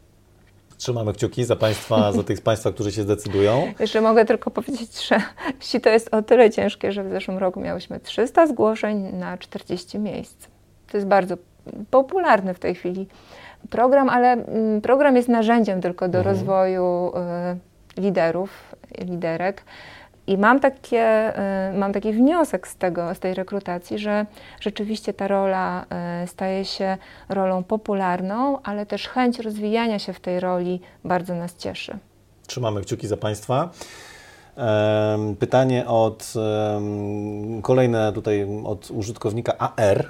Trzymamy 0.84 1.14
kciuki 1.14 1.44
za 1.44 1.56
Państwa, 1.56 2.12
za 2.12 2.24
tych 2.24 2.38
z 2.38 2.42
Państwa, 2.42 2.72
którzy 2.72 2.92
się 2.92 3.02
zdecydują. 3.02 3.74
Jeszcze 3.80 4.02
mogę 4.02 4.26
tylko 4.26 4.52
powiedzieć, 4.52 5.08
że 5.08 5.22
sito 5.60 5.90
jest 5.90 6.14
o 6.14 6.22
tyle 6.22 6.52
ciężkie, 6.52 6.92
że 6.92 7.04
w 7.04 7.10
zeszłym 7.10 7.38
roku 7.38 7.60
miałyśmy 7.60 8.00
300 8.00 8.48
zgłoszeń 8.48 9.02
na 9.14 9.38
40 9.38 10.00
miejsc. 10.00 10.48
To 10.92 10.98
jest 10.98 11.08
bardzo 11.08 11.38
popularny 11.92 12.54
w 12.54 12.60
tej 12.60 12.76
chwili 12.76 13.08
program, 13.70 14.10
ale 14.10 14.32
mm, 14.32 14.82
program 14.82 15.16
jest 15.16 15.30
narzędziem 15.30 15.82
tylko 15.82 16.10
do 16.10 16.18
mhm. 16.18 16.36
rozwoju 16.36 17.12
y, 17.98 18.02
liderów, 18.02 18.76
liderek. 19.00 19.64
I 20.28 20.38
mam, 20.38 20.60
takie, 20.60 21.34
mam 21.78 21.94
taki 21.94 22.14
wniosek 22.14 22.68
z 22.68 22.76
tego, 22.76 23.16
z 23.16 23.20
tej 23.20 23.34
rekrutacji, 23.34 24.00
że 24.00 24.26
rzeczywiście 24.62 25.14
ta 25.14 25.28
rola 25.28 25.86
staje 26.26 26.66
się 26.66 26.98
rolą 27.30 27.64
popularną, 27.64 28.62
ale 28.64 28.86
też 28.86 29.08
chęć 29.08 29.40
rozwijania 29.40 30.00
się 30.00 30.14
w 30.14 30.20
tej 30.20 30.40
roli 30.40 30.82
bardzo 31.04 31.36
nas 31.36 31.56
cieszy. 31.56 31.98
Trzymamy 32.48 32.82
kciuki 32.82 33.08
za 33.08 33.18
Państwa. 33.18 33.70
Pytanie 35.40 35.88
od 35.88 36.34
kolejne 37.62 38.14
tutaj 38.14 38.48
od 38.66 38.92
użytkownika 38.92 39.58
AR. 39.58 40.10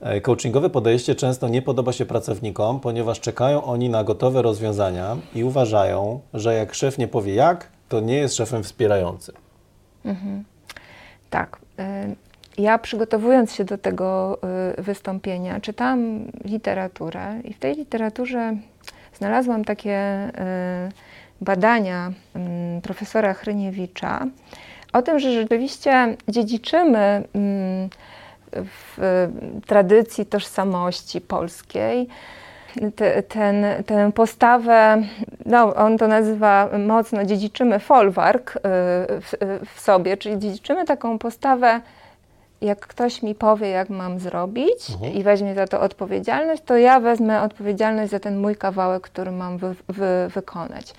E, 0.00 0.20
coachingowe 0.20 0.70
podejście 0.70 1.14
często 1.14 1.48
nie 1.48 1.62
podoba 1.62 1.92
się 1.92 2.06
pracownikom, 2.06 2.80
ponieważ 2.80 3.20
czekają 3.20 3.64
oni 3.64 3.88
na 3.88 4.04
gotowe 4.04 4.42
rozwiązania 4.42 5.16
i 5.34 5.44
uważają, 5.44 6.20
że 6.34 6.54
jak 6.54 6.74
szef 6.74 6.98
nie 6.98 7.08
powie 7.08 7.34
jak, 7.34 7.68
to 7.90 8.00
nie 8.00 8.16
jest 8.16 8.36
szefem 8.36 8.62
wspierającym. 8.62 9.34
Mhm. 10.04 10.44
Tak. 11.30 11.58
E, 11.78 12.14
ja 12.58 12.78
przygotowując 12.78 13.54
się 13.54 13.64
do 13.64 13.78
tego 13.78 14.38
e, 14.78 14.82
wystąpienia, 14.82 15.60
czytałam 15.60 16.24
literaturę 16.44 17.40
i 17.44 17.54
w 17.54 17.58
tej 17.58 17.74
literaturze 17.74 18.56
znalazłam 19.18 19.64
takie 19.64 20.30
badania 21.40 22.12
mm, 22.34 22.80
profesora 22.80 23.34
Hryniewicza 23.34 24.26
o 24.92 25.02
tym, 25.02 25.18
że 25.18 25.32
rzeczywiście 25.32 26.16
dziedziczymy 26.28 27.22
mm, 27.34 27.90
w 28.52 29.28
tradycji 29.66 30.26
tożsamości 30.26 31.20
polskiej 31.20 32.08
te, 32.96 33.22
ten, 33.22 33.64
tę 33.86 34.12
postawę, 34.12 35.02
no, 35.46 35.74
on 35.74 35.98
to 35.98 36.08
nazywa 36.08 36.68
mocno, 36.86 37.24
dziedziczymy 37.24 37.78
folwark 37.78 38.56
y, 38.56 38.60
w, 39.20 39.32
w, 39.74 39.80
sobie, 39.80 40.16
czyli 40.16 40.38
dziedziczymy 40.38 40.84
taką 40.84 41.18
postawę, 41.18 41.80
jak 42.60 42.80
ktoś 42.80 43.22
mi 43.22 43.34
powie, 43.34 43.68
jak 43.68 43.90
mam 43.90 44.18
zrobić 44.18 44.90
mhm. 44.90 45.12
i 45.12 45.22
weźmie 45.22 45.54
za 45.54 45.66
to 45.66 45.80
odpowiedzialność, 45.80 46.62
to 46.62 46.76
ja 46.76 47.00
wezmę 47.00 47.42
odpowiedzialność 47.42 48.10
za 48.10 48.20
ten 48.20 48.38
mój 48.38 48.56
kawałek, 48.56 49.02
który 49.02 49.32
mam 49.32 49.58
wy, 49.58 49.74
wy, 49.88 50.28
wykonać. 50.34 50.94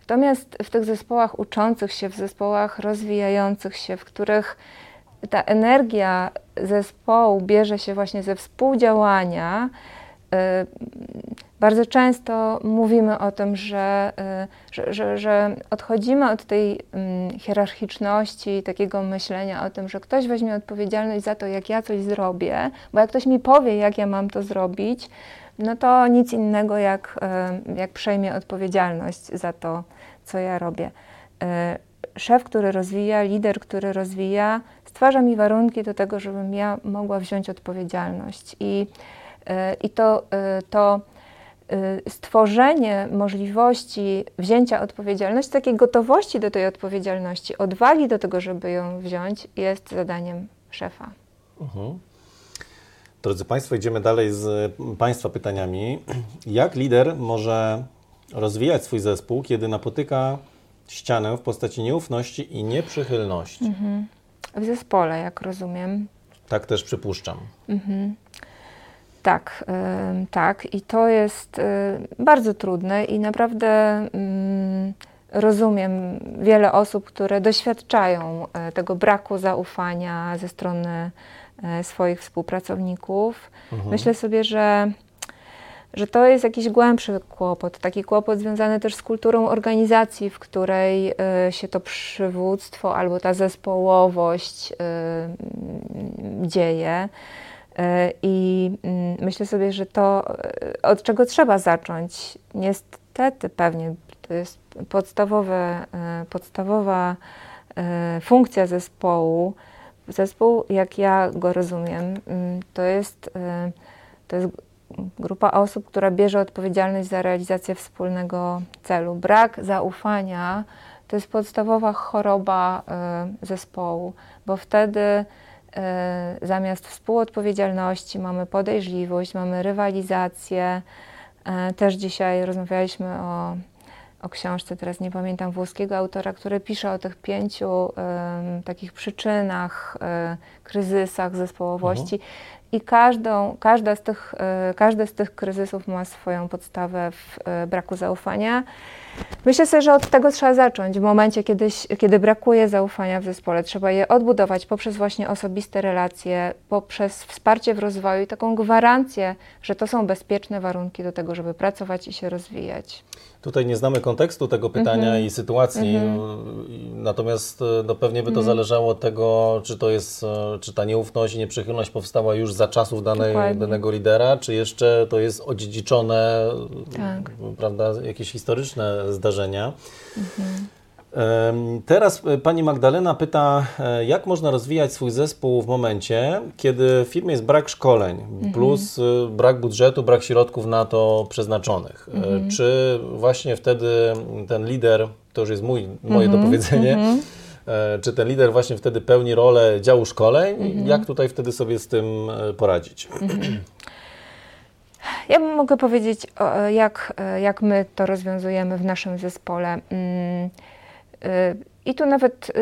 Natomiast 0.00 0.56
w 0.62 0.70
tych 0.70 0.84
zespołach 0.84 1.38
uczących 1.38 1.92
się, 1.92 2.08
w 2.08 2.16
zespołach 2.16 2.78
rozwijających 2.78 3.76
się, 3.76 3.96
w 3.96 4.04
których 4.04 4.56
ta 5.30 5.42
energia 5.42 6.30
zespołu 6.62 7.40
bierze 7.40 7.78
się 7.78 7.94
właśnie 7.94 8.22
ze 8.22 8.34
współdziałania, 8.34 9.68
y, 9.72 10.03
bardzo 11.60 11.86
często 11.86 12.60
mówimy 12.64 13.18
o 13.18 13.32
tym, 13.32 13.56
że, 13.56 14.12
y, 14.42 14.72
że, 14.72 14.92
że, 14.92 15.18
że, 15.18 15.56
odchodzimy 15.70 16.30
od 16.30 16.44
tej 16.44 16.80
mm, 16.92 17.38
hierarchiczności, 17.38 18.62
takiego 18.62 19.02
myślenia 19.02 19.64
o 19.66 19.70
tym, 19.70 19.88
że 19.88 20.00
ktoś 20.00 20.26
weźmie 20.26 20.54
odpowiedzialność 20.54 21.24
za 21.24 21.34
to, 21.34 21.46
jak 21.46 21.68
ja 21.68 21.82
coś 21.82 22.00
zrobię, 22.00 22.70
bo 22.92 23.00
jak 23.00 23.10
ktoś 23.10 23.26
mi 23.26 23.38
powie, 23.38 23.76
jak 23.76 23.98
ja 23.98 24.06
mam 24.06 24.30
to 24.30 24.42
zrobić, 24.42 25.10
no 25.58 25.76
to 25.76 26.06
nic 26.06 26.32
innego, 26.32 26.78
jak, 26.78 27.20
y, 27.66 27.78
jak 27.78 27.90
przejmie 27.90 28.34
odpowiedzialność 28.34 29.26
za 29.26 29.52
to, 29.52 29.84
co 30.24 30.38
ja 30.38 30.58
robię. 30.58 30.90
Szef, 32.16 32.44
który 32.44 32.72
rozwija, 32.72 33.22
lider, 33.22 33.60
który 33.60 33.92
rozwija, 33.92 34.60
stwarza 34.84 35.22
mi 35.22 35.36
warunki 35.36 35.82
do 35.82 35.94
tego, 35.94 36.20
żebym 36.20 36.54
ja 36.54 36.78
mogła 36.84 37.20
wziąć 37.20 37.50
odpowiedzialność. 37.50 38.56
I, 38.60 38.86
i 39.82 39.90
to, 39.90 40.22
e, 40.30 40.62
to 40.70 41.00
e, 41.68 42.10
stworzenie 42.10 43.08
możliwości 43.12 44.24
wzięcia 44.38 44.80
odpowiedzialności, 44.82 45.52
takiej 45.52 45.76
gotowości 45.76 46.40
do 46.40 46.50
tej 46.50 46.66
odpowiedzialności, 46.66 47.58
odwagi 47.58 48.08
do 48.08 48.18
tego, 48.18 48.40
żeby 48.40 48.70
ją 48.70 49.00
wziąć, 49.00 49.48
jest 49.56 49.90
zadaniem 49.90 50.48
szefa. 50.70 51.10
Mhm. 51.60 51.98
Drodzy 53.22 53.44
Państwo, 53.44 53.74
idziemy 53.74 54.00
dalej 54.00 54.32
z 54.32 54.74
Państwa 54.98 55.28
pytaniami. 55.28 55.98
Jak 56.46 56.74
lider 56.74 57.16
może 57.16 57.84
rozwijać 58.32 58.84
swój 58.84 58.98
zespół, 58.98 59.42
kiedy 59.42 59.68
napotyka 59.68 60.38
ścianę 60.88 61.36
w 61.36 61.40
postaci 61.40 61.82
nieufności 61.82 62.56
i 62.56 62.64
nieprzychylności? 62.64 63.64
Mhm. 63.64 64.06
W 64.56 64.64
zespole, 64.64 65.18
jak 65.18 65.40
rozumiem. 65.40 66.08
Tak 66.48 66.66
też 66.66 66.84
przypuszczam. 66.84 67.38
Mhm. 67.68 68.14
Tak, 69.24 69.64
tak. 70.30 70.74
I 70.74 70.80
to 70.80 71.08
jest 71.08 71.58
y, 71.58 71.62
bardzo 72.18 72.54
trudne 72.54 73.04
i 73.04 73.18
naprawdę 73.18 74.02
y, 74.06 75.14
rozumiem 75.34 76.20
wiele 76.38 76.72
osób, 76.72 77.04
które 77.04 77.40
doświadczają 77.40 78.46
e, 78.52 78.72
tego 78.72 78.96
braku 78.96 79.38
zaufania 79.38 80.38
ze 80.38 80.48
strony 80.48 81.10
e, 81.62 81.84
swoich 81.84 82.20
współpracowników. 82.20 83.50
Mhm. 83.72 83.90
Myślę 83.90 84.14
sobie, 84.14 84.44
że 84.44 84.90
że 85.94 86.06
to 86.06 86.26
jest 86.26 86.44
jakiś 86.44 86.68
głębszy 86.68 87.20
kłopot, 87.28 87.78
taki 87.78 88.04
kłopot 88.04 88.38
związany 88.38 88.80
też 88.80 88.94
z 88.94 89.02
kulturą 89.02 89.48
organizacji, 89.48 90.30
w 90.30 90.38
której 90.38 91.10
y, 91.48 91.52
się 91.52 91.68
to 91.68 91.80
przywództwo 91.80 92.96
albo 92.96 93.20
ta 93.20 93.34
zespołowość 93.34 94.72
dzieje. 96.42 97.08
Y, 97.78 98.12
I 98.22 98.70
mm, 98.82 99.16
myślę 99.20 99.46
sobie, 99.46 99.72
że 99.72 99.86
to 99.86 100.36
od 100.82 101.02
czego 101.02 101.26
trzeba 101.26 101.58
zacząć, 101.58 102.38
niestety 102.54 103.48
pewnie 103.48 103.94
to 104.28 104.34
jest 104.34 104.58
podstawowe, 104.88 105.86
podstawowa 106.30 107.16
funkcja 108.20 108.66
zespołu. 108.66 109.54
Zespół, 110.08 110.64
jak 110.68 110.98
ja 110.98 111.30
go 111.34 111.52
rozumiem, 111.52 112.20
to 112.74 112.82
jest, 112.82 113.30
to 114.28 114.36
jest 114.36 114.48
grupa 115.18 115.50
osób, 115.50 115.86
która 115.86 116.10
bierze 116.10 116.40
odpowiedzialność 116.40 117.08
za 117.08 117.22
realizację 117.22 117.74
wspólnego 117.74 118.62
celu. 118.82 119.14
Brak 119.14 119.64
zaufania 119.64 120.64
to 121.08 121.16
jest 121.16 121.28
podstawowa 121.28 121.92
choroba 121.92 122.82
zespołu, 123.42 124.12
bo 124.46 124.56
wtedy 124.56 125.24
zamiast 126.42 126.88
współodpowiedzialności 126.88 128.18
mamy 128.18 128.46
podejrzliwość, 128.46 129.34
mamy 129.34 129.62
rywalizację. 129.62 130.82
Y, 131.70 131.74
też 131.74 131.94
dzisiaj 131.94 132.46
rozmawialiśmy 132.46 133.06
o, 133.06 133.56
o 134.22 134.28
książce, 134.28 134.76
teraz 134.76 135.00
nie 135.00 135.10
pamiętam 135.10 135.50
włoskiego 135.50 135.96
autora, 135.96 136.32
który 136.32 136.60
pisze 136.60 136.92
o 136.92 136.98
tych 136.98 137.16
pięciu 137.16 137.92
takich 138.64 138.92
przyczynach, 138.92 139.98
kryzysach 140.62 141.36
zespołowości. 141.36 142.14
Mhm 142.14 142.54
i 142.74 142.80
każdą, 142.80 143.56
każda 143.60 143.96
z 143.96 144.02
tych, 144.02 144.34
e, 144.38 144.74
każdy 144.76 145.06
z 145.06 145.12
tych 145.12 145.34
kryzysów 145.34 145.88
ma 145.88 146.04
swoją 146.04 146.48
podstawę 146.48 147.10
w 147.10 147.38
e, 147.44 147.66
braku 147.66 147.96
zaufania. 147.96 148.64
Myślę 149.44 149.66
sobie, 149.66 149.82
że 149.82 149.94
od 149.94 150.06
tego 150.06 150.32
trzeba 150.32 150.54
zacząć. 150.54 150.98
W 150.98 151.02
momencie, 151.02 151.44
kiedy, 151.44 151.68
kiedy 151.98 152.18
brakuje 152.18 152.68
zaufania 152.68 153.20
w 153.20 153.24
zespole, 153.24 153.62
trzeba 153.62 153.90
je 153.90 154.08
odbudować 154.08 154.66
poprzez 154.66 154.96
właśnie 154.96 155.28
osobiste 155.28 155.80
relacje, 155.80 156.54
poprzez 156.68 157.24
wsparcie 157.24 157.74
w 157.74 157.78
rozwoju 157.78 158.22
i 158.22 158.26
taką 158.26 158.54
gwarancję, 158.54 159.34
że 159.62 159.74
to 159.74 159.86
są 159.86 160.06
bezpieczne 160.06 160.60
warunki 160.60 161.02
do 161.02 161.12
tego, 161.12 161.34
żeby 161.34 161.54
pracować 161.54 162.08
i 162.08 162.12
się 162.12 162.28
rozwijać. 162.30 163.04
Tutaj 163.42 163.66
nie 163.66 163.76
znamy 163.76 164.00
kontekstu 164.00 164.48
tego 164.48 164.70
pytania 164.70 165.08
mm 165.08 165.22
-hmm. 165.22 165.26
i 165.26 165.30
sytuacji, 165.30 165.96
mm 165.96 166.18
-hmm. 166.18 166.94
natomiast 166.94 167.62
e, 167.62 167.64
no, 167.86 167.94
pewnie 167.94 168.22
by 168.22 168.26
to 168.26 168.32
mm 168.32 168.42
-hmm. 168.42 168.46
zależało 168.46 168.88
od 168.88 169.00
tego, 169.00 169.60
czy 169.64 169.78
to 169.78 169.90
jest, 169.90 170.24
czy 170.60 170.72
ta 170.72 170.84
nieufność 170.84 171.34
i 171.34 171.38
nieprzychylność 171.38 171.90
powstała 171.90 172.34
już 172.34 172.52
za 172.52 172.63
czasów 172.68 173.02
danej, 173.02 173.56
danego 173.56 173.90
lidera, 173.90 174.36
czy 174.36 174.54
jeszcze 174.54 175.06
to 175.10 175.18
jest 175.18 175.40
odziedziczone, 175.40 176.50
tak. 176.96 177.30
prawda, 177.56 177.92
jakieś 178.02 178.32
historyczne 178.32 179.12
zdarzenia. 179.12 179.72
Mhm. 180.16 180.68
Teraz 181.86 182.22
e, 182.26 182.38
pani 182.38 182.62
Magdalena 182.62 183.14
pyta, 183.14 183.66
e, 183.78 184.04
jak 184.04 184.26
można 184.26 184.50
rozwijać 184.50 184.92
swój 184.92 185.10
zespół 185.10 185.62
w 185.62 185.66
momencie, 185.66 186.40
kiedy 186.56 187.04
w 187.04 187.08
firmie 187.08 187.30
jest 187.30 187.44
brak 187.44 187.68
szkoleń, 187.68 188.16
mhm. 188.20 188.52
plus 188.52 188.98
e, 188.98 189.02
brak 189.30 189.60
budżetu, 189.60 190.02
brak 190.02 190.22
środków 190.22 190.66
na 190.66 190.84
to 190.84 191.26
przeznaczonych. 191.30 192.08
Mhm. 192.14 192.50
Czy 192.50 193.00
właśnie 193.12 193.56
wtedy 193.56 193.88
ten 194.48 194.66
lider, 194.66 195.08
to 195.32 195.40
już 195.40 195.50
jest 195.50 195.62
mój, 195.62 195.88
moje 196.02 196.26
mhm. 196.26 196.42
dopowiedzenie, 196.42 196.92
mhm. 196.94 197.20
Czy 198.02 198.12
ten 198.12 198.28
lider 198.28 198.52
właśnie 198.52 198.76
wtedy 198.76 199.00
pełni 199.00 199.34
rolę 199.34 199.80
działu 199.80 200.04
szkoleń? 200.04 200.54
Mhm. 200.62 200.86
Jak 200.86 201.06
tutaj 201.06 201.28
wtedy 201.28 201.52
sobie 201.52 201.78
z 201.78 201.88
tym 201.88 202.04
poradzić? 202.56 203.08
Mhm. 203.20 203.60
Ja 205.28 205.38
mogę 205.38 205.76
powiedzieć, 205.76 206.26
jak, 206.70 207.12
jak 207.42 207.62
my 207.62 207.84
to 207.94 208.06
rozwiązujemy 208.06 208.78
w 208.78 208.84
naszym 208.84 209.18
zespole. 209.18 209.78
Mm, 209.90 210.50
i 211.86 211.94
tu 211.94 212.06
nawet, 212.06 212.52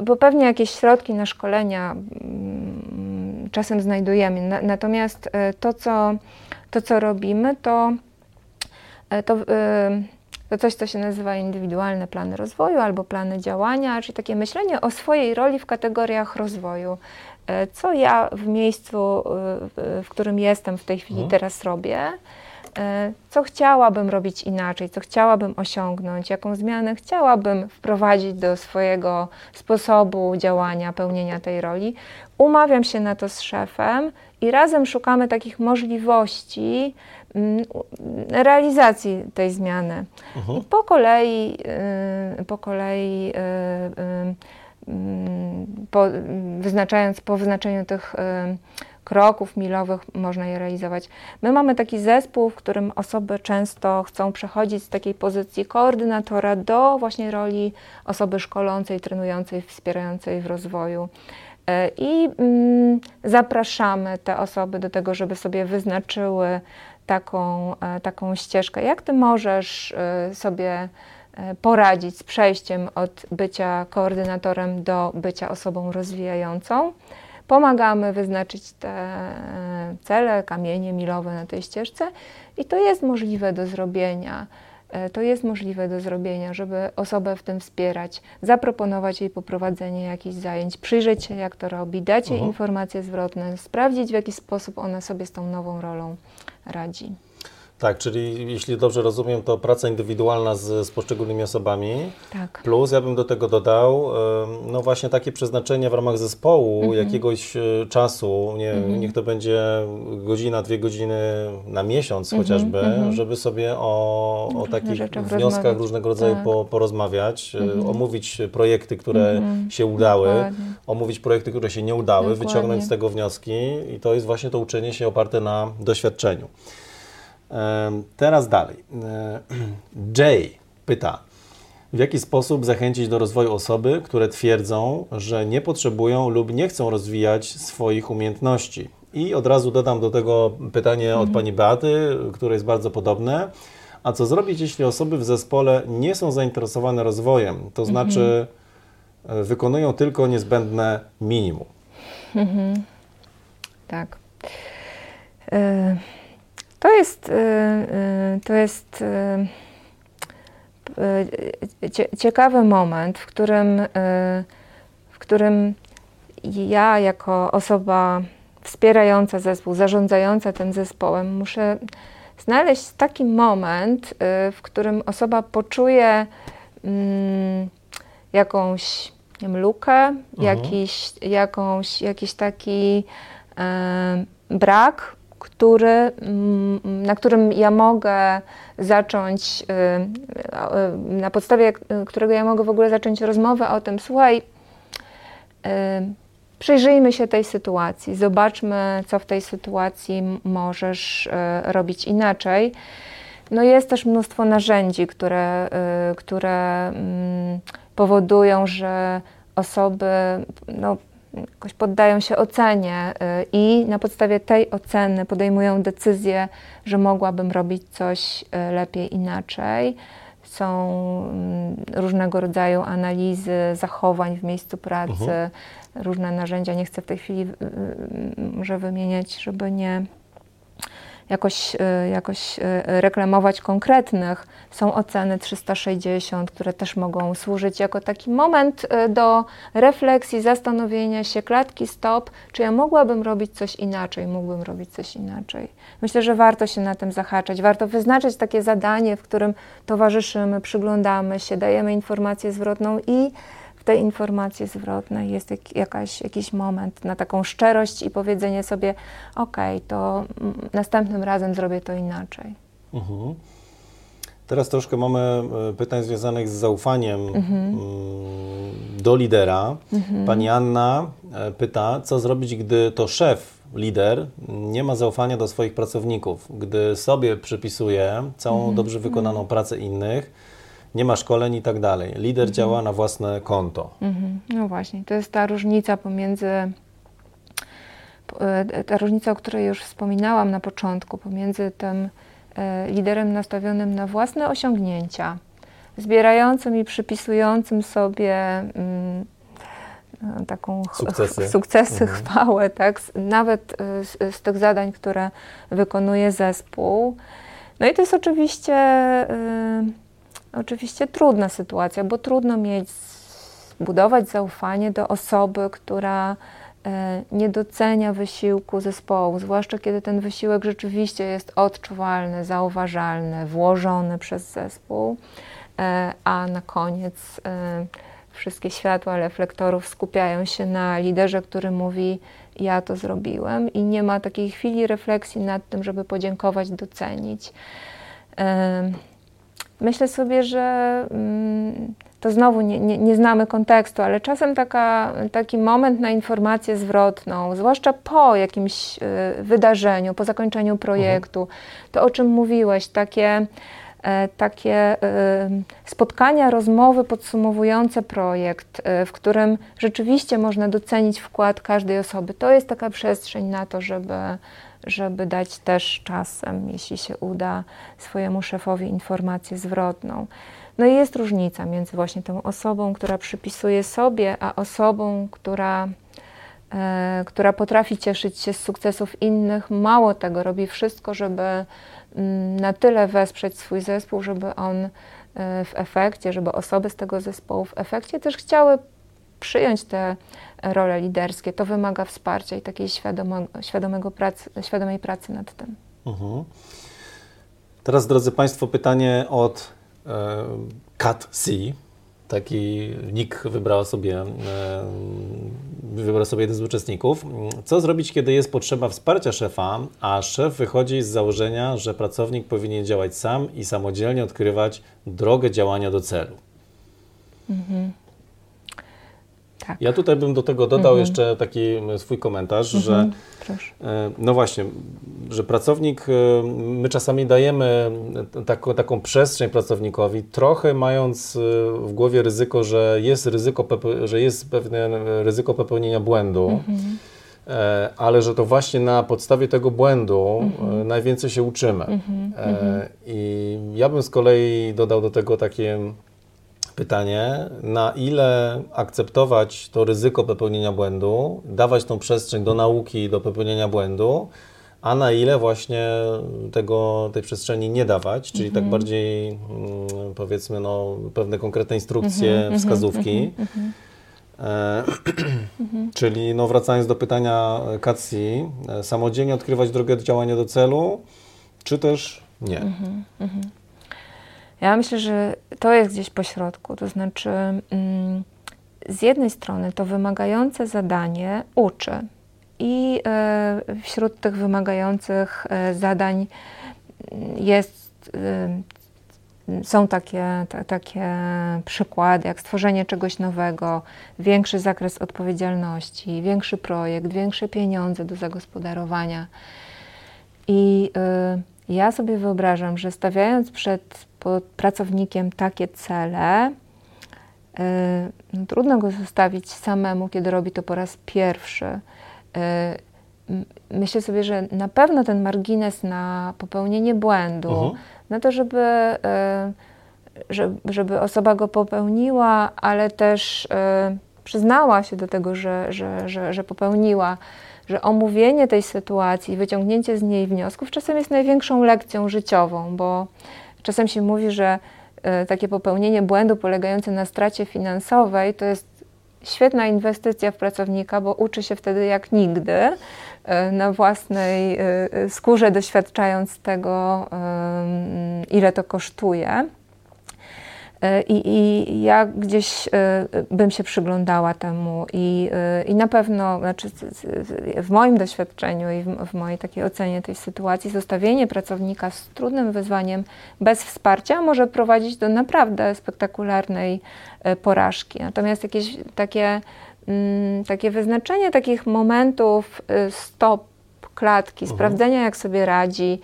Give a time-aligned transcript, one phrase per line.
[0.00, 4.60] bo pewnie jakieś środki na szkolenia mm, czasem znajdujemy.
[4.62, 6.14] Natomiast to, co,
[6.70, 7.92] to, co robimy, to,
[9.24, 9.36] to
[10.50, 14.90] to coś, co się nazywa indywidualne plany rozwoju albo plany działania, czyli takie myślenie o
[14.90, 16.98] swojej roli w kategoriach rozwoju.
[17.46, 19.24] E, co ja w miejscu,
[19.76, 21.30] w którym jestem w tej chwili mhm.
[21.30, 22.12] teraz robię,
[22.78, 30.36] E, co chciałabym robić inaczej, co chciałabym osiągnąć, jaką zmianę chciałabym wprowadzić do swojego sposobu
[30.36, 31.94] działania, pełnienia tej roli.
[32.38, 36.94] Umawiam się na to z szefem i razem szukamy takich możliwości
[37.34, 37.64] mm,
[38.28, 40.04] realizacji tej zmiany.
[40.36, 40.64] Mhm.
[40.70, 41.58] Po kolei,
[42.40, 43.38] y, po kolei y,
[44.88, 46.04] y, mm, po,
[46.60, 48.14] wyznaczając, po wyznaczeniu tych
[49.08, 51.08] kroków milowych można je realizować.
[51.42, 56.98] My mamy taki zespół, w którym osoby często chcą przechodzić z takiej pozycji koordynatora do
[56.98, 57.72] właśnie roli
[58.04, 61.08] osoby szkolącej, trenującej, wspierającej w rozwoju.
[61.68, 66.60] E, I mm, zapraszamy te osoby do tego, żeby sobie wyznaczyły
[67.06, 68.82] taką, e, taką ścieżkę.
[68.82, 70.88] Jak ty możesz e, sobie
[71.62, 76.92] poradzić z przejściem od bycia koordynatorem do bycia osobą rozwijającą?
[77.46, 79.18] Pomagamy wyznaczyć te
[80.02, 82.10] cele, kamienie milowe na tej ścieżce
[82.56, 84.46] i to jest możliwe do zrobienia.
[84.90, 90.36] E, to jest możliwe do zrobienia, żeby osobę w tym wspierać, zaproponować jej poprowadzenie jakichś
[90.36, 92.50] zajęć, przyjrzeć się, jak to robi, dać jej uh mhm.
[92.50, 92.54] -huh.
[92.54, 96.16] informacje zwrotne, sprawdzić, w jaki sposób ona sobie z tą nową rolą
[96.66, 97.12] radzi.
[97.78, 101.92] Tak, czyli jeśli dobrze rozumiem, to praca indywidualna z, z poszczególnymi osobami.
[102.32, 102.62] Tak.
[102.64, 104.10] Plus ja bym do tego dodał,
[104.66, 107.06] no właśnie takie przeznaczenie w ramach zespołu mhm.
[107.06, 109.00] jakiegoś e, czasu, nie, mhm.
[109.00, 109.60] niech to będzie
[110.16, 111.18] godzina, dwie godziny
[111.66, 112.42] na miesiąc mhm.
[112.42, 113.12] chociażby, mhm.
[113.12, 115.78] żeby sobie o, o takich wnioskach rozmawiać.
[115.78, 116.44] różnego rodzaju tak.
[116.44, 117.86] po, porozmawiać, e, mhm.
[117.86, 119.70] omówić projekty, które mhm.
[119.70, 120.64] się udały, Dokładnie.
[120.86, 122.46] omówić projekty, które się nie udały, Dokładnie.
[122.46, 123.52] wyciągnąć z tego wnioski
[123.96, 126.48] i to jest właśnie to uczenie się oparte na doświadczeniu.
[128.16, 128.76] Teraz dalej.
[130.18, 130.50] Jay
[130.86, 131.18] pyta,
[131.92, 136.90] w jaki sposób zachęcić do rozwoju osoby, które twierdzą, że nie potrzebują lub nie chcą
[136.90, 138.88] rozwijać swoich umiejętności?
[139.14, 141.34] I od razu dodam do tego pytanie od mhm.
[141.34, 143.50] pani Beaty, które jest bardzo podobne.
[144.02, 147.86] A co zrobić, jeśli osoby w zespole nie są zainteresowane rozwojem, to mhm.
[147.86, 148.46] znaczy
[149.24, 149.44] mhm.
[149.44, 151.66] wykonują tylko niezbędne minimum?
[152.34, 152.82] Mhm.
[153.88, 154.18] Tak.
[155.52, 156.17] Y
[156.78, 159.48] to jest, y, y, to jest y,
[162.18, 163.82] ciekawy moment, w którym,
[165.10, 165.74] w którym
[166.44, 168.20] ja, jako osoba
[168.62, 171.78] wspierająca zespół, zarządzająca tym zespołem, muszę
[172.38, 174.14] znaleźć taki moment,
[174.52, 176.26] w którym osoba poczuje
[176.84, 177.68] mm,
[178.32, 179.12] jakąś
[179.42, 180.16] nie wiem, lukę, mhm.
[180.38, 183.04] jakiś, jakąś, jakiś taki
[184.50, 188.40] brak który, mm, na którym ja mogę
[188.78, 189.64] zacząć, y,
[191.14, 191.72] y, na podstawie
[192.06, 195.70] którego ja mogę w ogóle zacząć rozmowę o tym, słuchaj, y,
[196.58, 201.28] przyjrzyjmy się tej sytuacji, zobaczmy, co w tej sytuacji możesz
[201.64, 202.72] robić inaczej.
[203.50, 205.68] No jest też mnóstwo narzędzi, które,
[206.16, 207.60] które mm,
[207.96, 209.20] powodują, że
[209.56, 210.06] osoby
[210.68, 210.96] no,
[211.40, 216.48] jakoś poddają się ocenie y, i na podstawie tej oceny podejmują decyzję,
[216.84, 219.96] że mogłabym robić coś y, lepiej, inaczej.
[220.42, 220.88] Są
[221.30, 225.50] mm, różnego rodzaju analizy zachowań w miejscu pracy, uh-huh.
[225.94, 226.74] różne narzędzia.
[226.74, 227.46] Nie chcę w tej chwili
[228.52, 230.02] może wymieniać, żeby nie
[231.30, 234.46] jakoś, y, jakoś y, reklamować konkretnych.
[234.70, 241.42] Są oceny 360, które też mogą służyć jako taki moment y, do refleksji, zastanowienia się,
[241.42, 245.68] klatki stop, czy ja mogłabym robić coś inaczej, mógłbym robić coś inaczej.
[246.02, 249.54] Myślę, że warto się na tym zahaczać, warto wyznaczyć takie zadanie, w którym
[249.86, 253.30] towarzyszymy, przyglądamy się, dajemy informację zwrotną i
[253.84, 258.94] tej informacji zwrotnej jest jak, jakaś, jakiś moment na taką szczerość i powiedzenie sobie,
[259.36, 259.56] ok,
[259.88, 260.24] to
[260.72, 262.54] następnym razem zrobię to inaczej.
[262.94, 263.34] Mhm.
[264.46, 267.52] Teraz troszkę mamy e, pytań związanych z zaufaniem mhm.
[267.52, 267.78] Mm,
[268.98, 269.76] do lidera.
[269.92, 270.26] Mhm.
[270.26, 275.74] Pani Anna e, pyta, co zrobić, gdy to szef, lider, nie ma zaufania do swoich
[275.74, 278.74] pracowników, gdy sobie przypisuje całą mhm.
[278.74, 279.48] dobrze wykonaną mhm.
[279.48, 280.30] pracę innych,
[280.98, 282.12] nie ma szkoleń i tak dalej.
[282.16, 282.54] Lider mhm.
[282.54, 283.90] działa na własne konto.
[284.02, 284.40] Mhm.
[284.48, 286.46] No właśnie, to jest ta różnica pomiędzy
[288.40, 292.08] e, ta różnica, o której już wspominałam na początku, pomiędzy tym
[292.56, 295.38] e, liderem nastawionym na własne osiągnięcia,
[295.96, 299.24] zbierającym i przypisującym sobie mm,
[300.46, 302.24] taką sukcesy, sukcesy mhm.
[302.24, 303.00] chwałę, tak?
[303.14, 305.30] nawet e, z, z, tych zadań, które
[305.70, 307.16] wykonuje zespół.
[307.80, 308.74] No i to jest oczywiście
[310.58, 312.88] oczywiście trudna sytuacja, bo trudno mieć,
[313.80, 316.36] budować zaufanie do osoby, która
[316.86, 324.52] e, nie docenia wysiłku zespołu, zwłaszcza kiedy ten wysiłek rzeczywiście jest odczuwalny, zauważalny, włożony przez
[324.52, 325.16] zespół,
[325.78, 327.86] e, a na koniec e,
[328.30, 332.20] wszystkie światła reflektorów skupiają się na liderze, który mówi:
[332.56, 337.52] Ja to zrobiłem, i nie ma takiej chwili refleksji nad tym, żeby podziękować, docenić.
[339.80, 345.58] Myślę sobie, że mm, to znowu nie, nie, nie, znamy kontekstu, ale czasem taka, taki
[345.58, 348.98] moment na informację zwrotną, zwłaszcza po jakimś
[349.38, 351.58] y, wydarzeniu, po zakończeniu projektu, mhm.
[351.92, 353.46] to o czym mówiłeś, takie,
[354.02, 354.98] e, takie y,
[355.84, 362.68] spotkania, rozmowy podsumowujące projekt, y, w którym rzeczywiście można docenić wkład każdej osoby, to jest
[362.68, 364.14] taka przestrzeń na to, żeby
[364.88, 367.64] żeby dać też czasem, jeśli się uda,
[367.98, 370.26] swojemu szefowi informację zwrotną.
[370.78, 375.88] No i jest różnica między właśnie tą osobą, która przypisuje sobie, a osobą, która,
[376.72, 379.70] e, która potrafi cieszyć się z sukcesów innych.
[379.70, 381.42] Mało tego, robi wszystko, żeby
[382.16, 384.88] mm, na tyle wesprzeć swój zespół, żeby on e,
[385.64, 388.78] w efekcie, żeby osoby z tego zespołu w efekcie też chciały
[389.40, 390.16] przyjąć te
[390.62, 391.52] role liderskie.
[391.52, 395.76] To wymaga wsparcia i takiej świadomego, świadomego pracy, świadomej pracy nad tym.
[396.06, 396.44] Mhm.
[397.84, 399.68] Teraz, drodzy Państwo, pytanie od
[400.06, 400.44] e,
[400.96, 401.50] Cat C.
[402.28, 404.26] Taki nick wybrał sobie, e,
[405.82, 407.24] wybrał sobie jeden z uczestników.
[407.64, 412.86] Co zrobić, kiedy jest potrzeba wsparcia szefa, a szef wychodzi z założenia, że pracownik powinien
[412.86, 416.36] działać sam i samodzielnie odkrywać drogę działania do celu?
[417.50, 417.92] Mhm.
[419.68, 419.76] Tak.
[419.80, 421.00] Ja tutaj bym do tego dodał mhm.
[421.00, 421.60] jeszcze taki
[421.96, 422.84] swój komentarz, mhm.
[422.84, 423.74] że Proszę.
[423.80, 424.64] E, no właśnie,
[425.30, 427.90] że pracownik, e, my czasami dajemy
[428.46, 431.40] taką, taką przestrzeń pracownikowi, trochę mając e,
[431.86, 433.66] w głowie ryzyko, że jest ryzyko,
[434.04, 434.88] że jest pewne
[435.22, 436.48] ryzyko popełnienia błędu.
[436.68, 436.98] Mhm
[437.96, 440.88] ale że to właśnie na podstawie tego błędu mhm.
[440.88, 441.84] najwięcej się uczymy.
[441.84, 442.32] Mhm.
[443.06, 445.78] I ja bym z kolei dodał do tego takie
[446.78, 453.68] pytanie, na ile akceptować to ryzyko popełnienia błędu, dawać tą przestrzeń do nauki, do popełnienia
[453.68, 454.28] błędu,
[454.82, 455.88] a na ile właśnie
[456.52, 458.70] tego, tej przestrzeni nie dawać, czyli tak mhm.
[458.70, 463.32] bardziej mm, powiedzmy no, pewne konkretne instrukcje, mhm, mhm wskazówki.
[464.38, 464.84] E,
[465.98, 471.00] czyli no, wracając do pytania Katsi, e, samodzielnie odkrywać drogę działania do celu,
[471.64, 472.60] czy też nie?
[474.60, 476.76] Ja myślę, że to jest gdzieś po środku.
[476.76, 477.30] To znaczy,
[477.70, 478.22] mm,
[478.88, 481.92] z jednej strony to wymagające zadanie uczy.
[482.58, 486.26] I e, wśród tych wymagających e, zadań
[487.36, 491.16] jest, e, są takie, takie
[491.64, 493.82] przykłady, jak stworzenie czegoś nowego,
[494.18, 499.26] większy zakres odpowiedzialności, większy projekt, większe pieniądze do zagospodarowania.
[500.48, 500.90] I
[501.68, 504.07] ja sobie wyobrażam, że stawiając przed
[504.56, 507.62] pracownikiem takie cele, y,
[508.32, 511.64] no, trudno go zostawić samemu, kiedy robi to po raz pierwszy.
[511.66, 511.80] Y,
[513.70, 517.72] myślę sobie, że na pewno ten margines na popełnienie błędu, uh mhm.
[517.72, 517.76] -huh.
[518.10, 518.64] na to, żeby,
[520.30, 523.48] y, żeby osoba go popełniła, ale też
[524.24, 527.16] przyznała się do tego, że, że, że, że popełniła,
[527.66, 533.06] że omówienie tej sytuacji, wyciągnięcie z niej wniosków czasem jest największą lekcją życiową, bo
[533.68, 534.58] czasem się mówi, że
[535.02, 538.84] e, takie popełnienie błędu polegające na stracie finansowej to jest
[539.22, 542.52] świetna inwestycja w pracownika, bo uczy się wtedy jak nigdy
[543.24, 547.06] e, na własnej e, skórze, doświadczając tego,
[548.30, 549.48] ile to kosztuje.
[550.82, 556.38] E, I, I, ja gdzieś e, bym się przyglądała temu i, e, i na pewno,
[556.38, 556.70] znaczy
[557.62, 562.52] w moim doświadczeniu i w, w, mojej takiej ocenie tej sytuacji, zostawienie pracownika z trudnym
[562.52, 563.04] wyzwaniem
[563.40, 566.80] bez wsparcia może prowadzić do naprawdę spektakularnej
[567.42, 567.98] porażki.
[568.02, 569.40] Natomiast jakieś takie,
[569.88, 573.44] mm, takie wyznaczenie takich momentów stop
[573.94, 574.56] klatki, mhm.
[574.56, 576.00] sprawdzenia jak sobie radzi,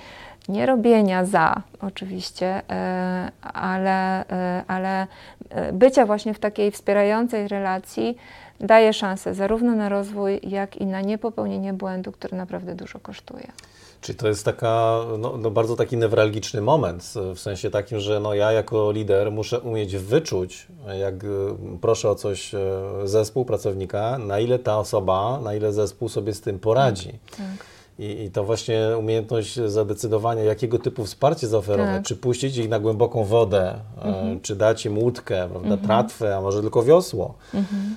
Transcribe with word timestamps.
nie 0.48 0.66
robienia 0.66 1.24
za, 1.24 1.62
oczywiście, 1.80 2.62
e, 2.70 3.32
ale, 3.42 4.28
e, 4.28 4.64
ale 4.66 5.06
e, 5.50 5.72
bycia 5.72 6.06
właśnie 6.06 6.34
w 6.34 6.38
takiej 6.38 6.70
wspierającej 6.70 7.48
relacji 7.48 8.16
daje 8.60 8.92
szansę 8.92 9.34
zarówno 9.34 9.74
na 9.74 9.88
rozwój, 9.88 10.40
jak 10.42 10.76
i 10.76 10.86
na 10.86 11.00
niepopełnienie 11.00 11.72
błędu, 11.72 12.12
który 12.12 12.36
naprawdę 12.36 12.74
dużo 12.74 13.00
kosztuje. 13.00 13.52
Czyli 14.00 14.18
to 14.18 14.28
jest 14.28 14.44
taka, 14.44 15.00
no, 15.18 15.36
no, 15.36 15.50
bardzo 15.50 15.76
taki 15.76 15.96
newralgiczny 15.96 16.60
moment, 16.60 17.14
w 17.34 17.40
sensie 17.40 17.70
takim, 17.70 18.00
że 18.00 18.20
no 18.20 18.34
ja 18.34 18.52
jako 18.52 18.92
lider 18.92 19.32
muszę 19.32 19.60
umieć 19.60 19.96
wyczuć, 19.96 20.66
jak 21.00 21.14
proszę 21.80 22.10
o 22.10 22.14
coś 22.14 22.52
zespół, 23.04 23.44
pracownika, 23.44 24.18
na 24.18 24.38
ile 24.38 24.58
ta 24.58 24.78
osoba, 24.78 25.40
na 25.44 25.54
ile 25.54 25.72
zespół 25.72 26.08
sobie 26.08 26.34
z 26.34 26.40
tym 26.40 26.58
poradzi. 26.58 27.18
Tak. 27.36 27.73
I, 27.98 28.24
I, 28.24 28.30
to 28.30 28.44
właśnie 28.44 28.80
umiejętność 28.98 29.60
zadecydowania, 29.60 30.42
jakiego 30.42 30.78
typu 30.78 31.04
wsparcie 31.04 31.46
zaoferować, 31.46 31.94
tak. 31.94 32.04
czy 32.04 32.16
puścić 32.16 32.56
ich 32.56 32.68
na 32.68 32.78
głęboką 32.78 33.24
wodę, 33.24 33.74
mhm. 34.02 34.40
czy 34.40 34.56
dać 34.56 34.86
im 34.86 34.98
łódkę, 34.98 35.48
prawda, 35.50 35.68
mhm. 35.68 35.80
tratwę, 35.80 36.36
a 36.36 36.40
może 36.40 36.60
tylko 36.60 36.82
wiosło. 36.82 37.34
Mhm. 37.54 37.96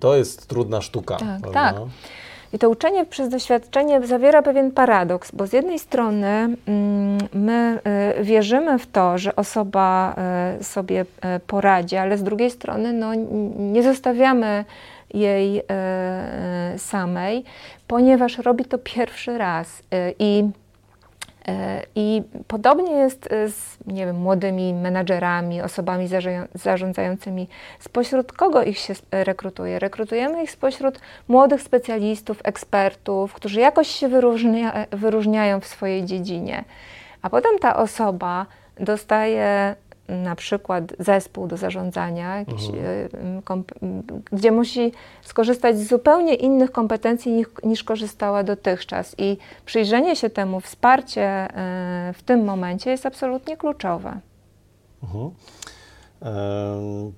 To 0.00 0.16
jest 0.16 0.46
trudna 0.46 0.80
sztuka. 0.80 1.16
Tak, 1.16 1.52
tak. 1.52 1.76
I 2.52 2.58
to 2.58 2.70
uczenie 2.70 3.06
przez 3.06 3.28
doświadczenie 3.28 4.06
zawiera 4.06 4.42
pewien 4.42 4.70
paradoks, 4.70 5.30
bo 5.32 5.46
z 5.46 5.52
jednej 5.52 5.78
strony 5.78 6.26
mm, 6.26 7.18
my 7.32 7.78
y, 8.20 8.24
wierzymy 8.24 8.78
w 8.78 8.86
to, 8.86 9.18
że 9.18 9.36
osoba 9.36 10.16
y, 10.60 10.64
sobie 10.64 11.04
poradzi, 11.46 11.96
ale 11.96 12.18
z 12.18 12.22
drugiej 12.22 12.50
strony 12.50 12.92
no, 12.92 13.14
nie 13.58 13.82
zostawiamy 13.82 14.64
jej 15.14 15.62
samej, 16.76 17.44
ponieważ 17.86 18.38
robi 18.38 18.64
to 18.64 18.78
pierwszy 18.78 19.38
raz. 19.38 19.82
I 20.18 20.44
E, 21.48 21.82
I 21.94 22.22
podobnie 22.46 22.92
jest 22.92 23.32
e, 23.32 23.48
z 23.48 23.78
nie 23.86 24.06
wiem, 24.06 24.16
młodymi 24.16 24.74
menadżerami, 24.74 25.62
osobami 25.62 26.08
zarządzającymi. 26.54 27.48
Spośród 27.78 28.32
kogo 28.32 28.62
ich 28.62 28.78
się 28.78 28.94
rekrutuje? 29.10 29.78
Rekrutujemy 29.78 30.42
ich 30.42 30.50
spośród 30.50 31.00
młodych 31.28 31.62
specjalistów, 31.62 32.40
ekspertów, 32.44 33.32
którzy 33.32 33.60
jakoś 33.60 33.88
się 33.88 34.08
wyróżnia, 34.08 34.86
wyróżniają 34.90 35.60
w 35.60 35.66
swojej 35.66 36.04
dziedzinie. 36.04 36.64
A 37.22 37.30
potem 37.30 37.58
ta 37.58 37.76
osoba 37.76 38.46
dostaje 38.80 39.74
na 40.08 40.36
przykład 40.36 40.84
zespół 40.98 41.46
do 41.46 41.56
zarządzania, 41.56 42.38
jakiś, 42.38 42.68
mhm. 42.68 43.64
gdzie 44.32 44.52
musi 44.52 44.92
skorzystać 45.22 45.78
z 45.78 45.88
zupełnie 45.88 46.34
innych 46.34 46.72
kompetencji 46.72 47.32
niż, 47.32 47.46
niż, 47.62 47.84
korzystała 47.84 48.42
dotychczas. 48.42 49.14
I 49.18 49.36
przyjrzenie 49.64 50.16
się 50.16 50.30
temu, 50.30 50.60
wsparcie 50.60 51.22
e, 51.22 52.12
w 52.16 52.22
tym 52.22 52.44
momencie 52.44 52.90
jest 52.90 53.06
absolutnie 53.06 53.56
kluczowe. 53.56 54.20
Mhm. 55.02 55.30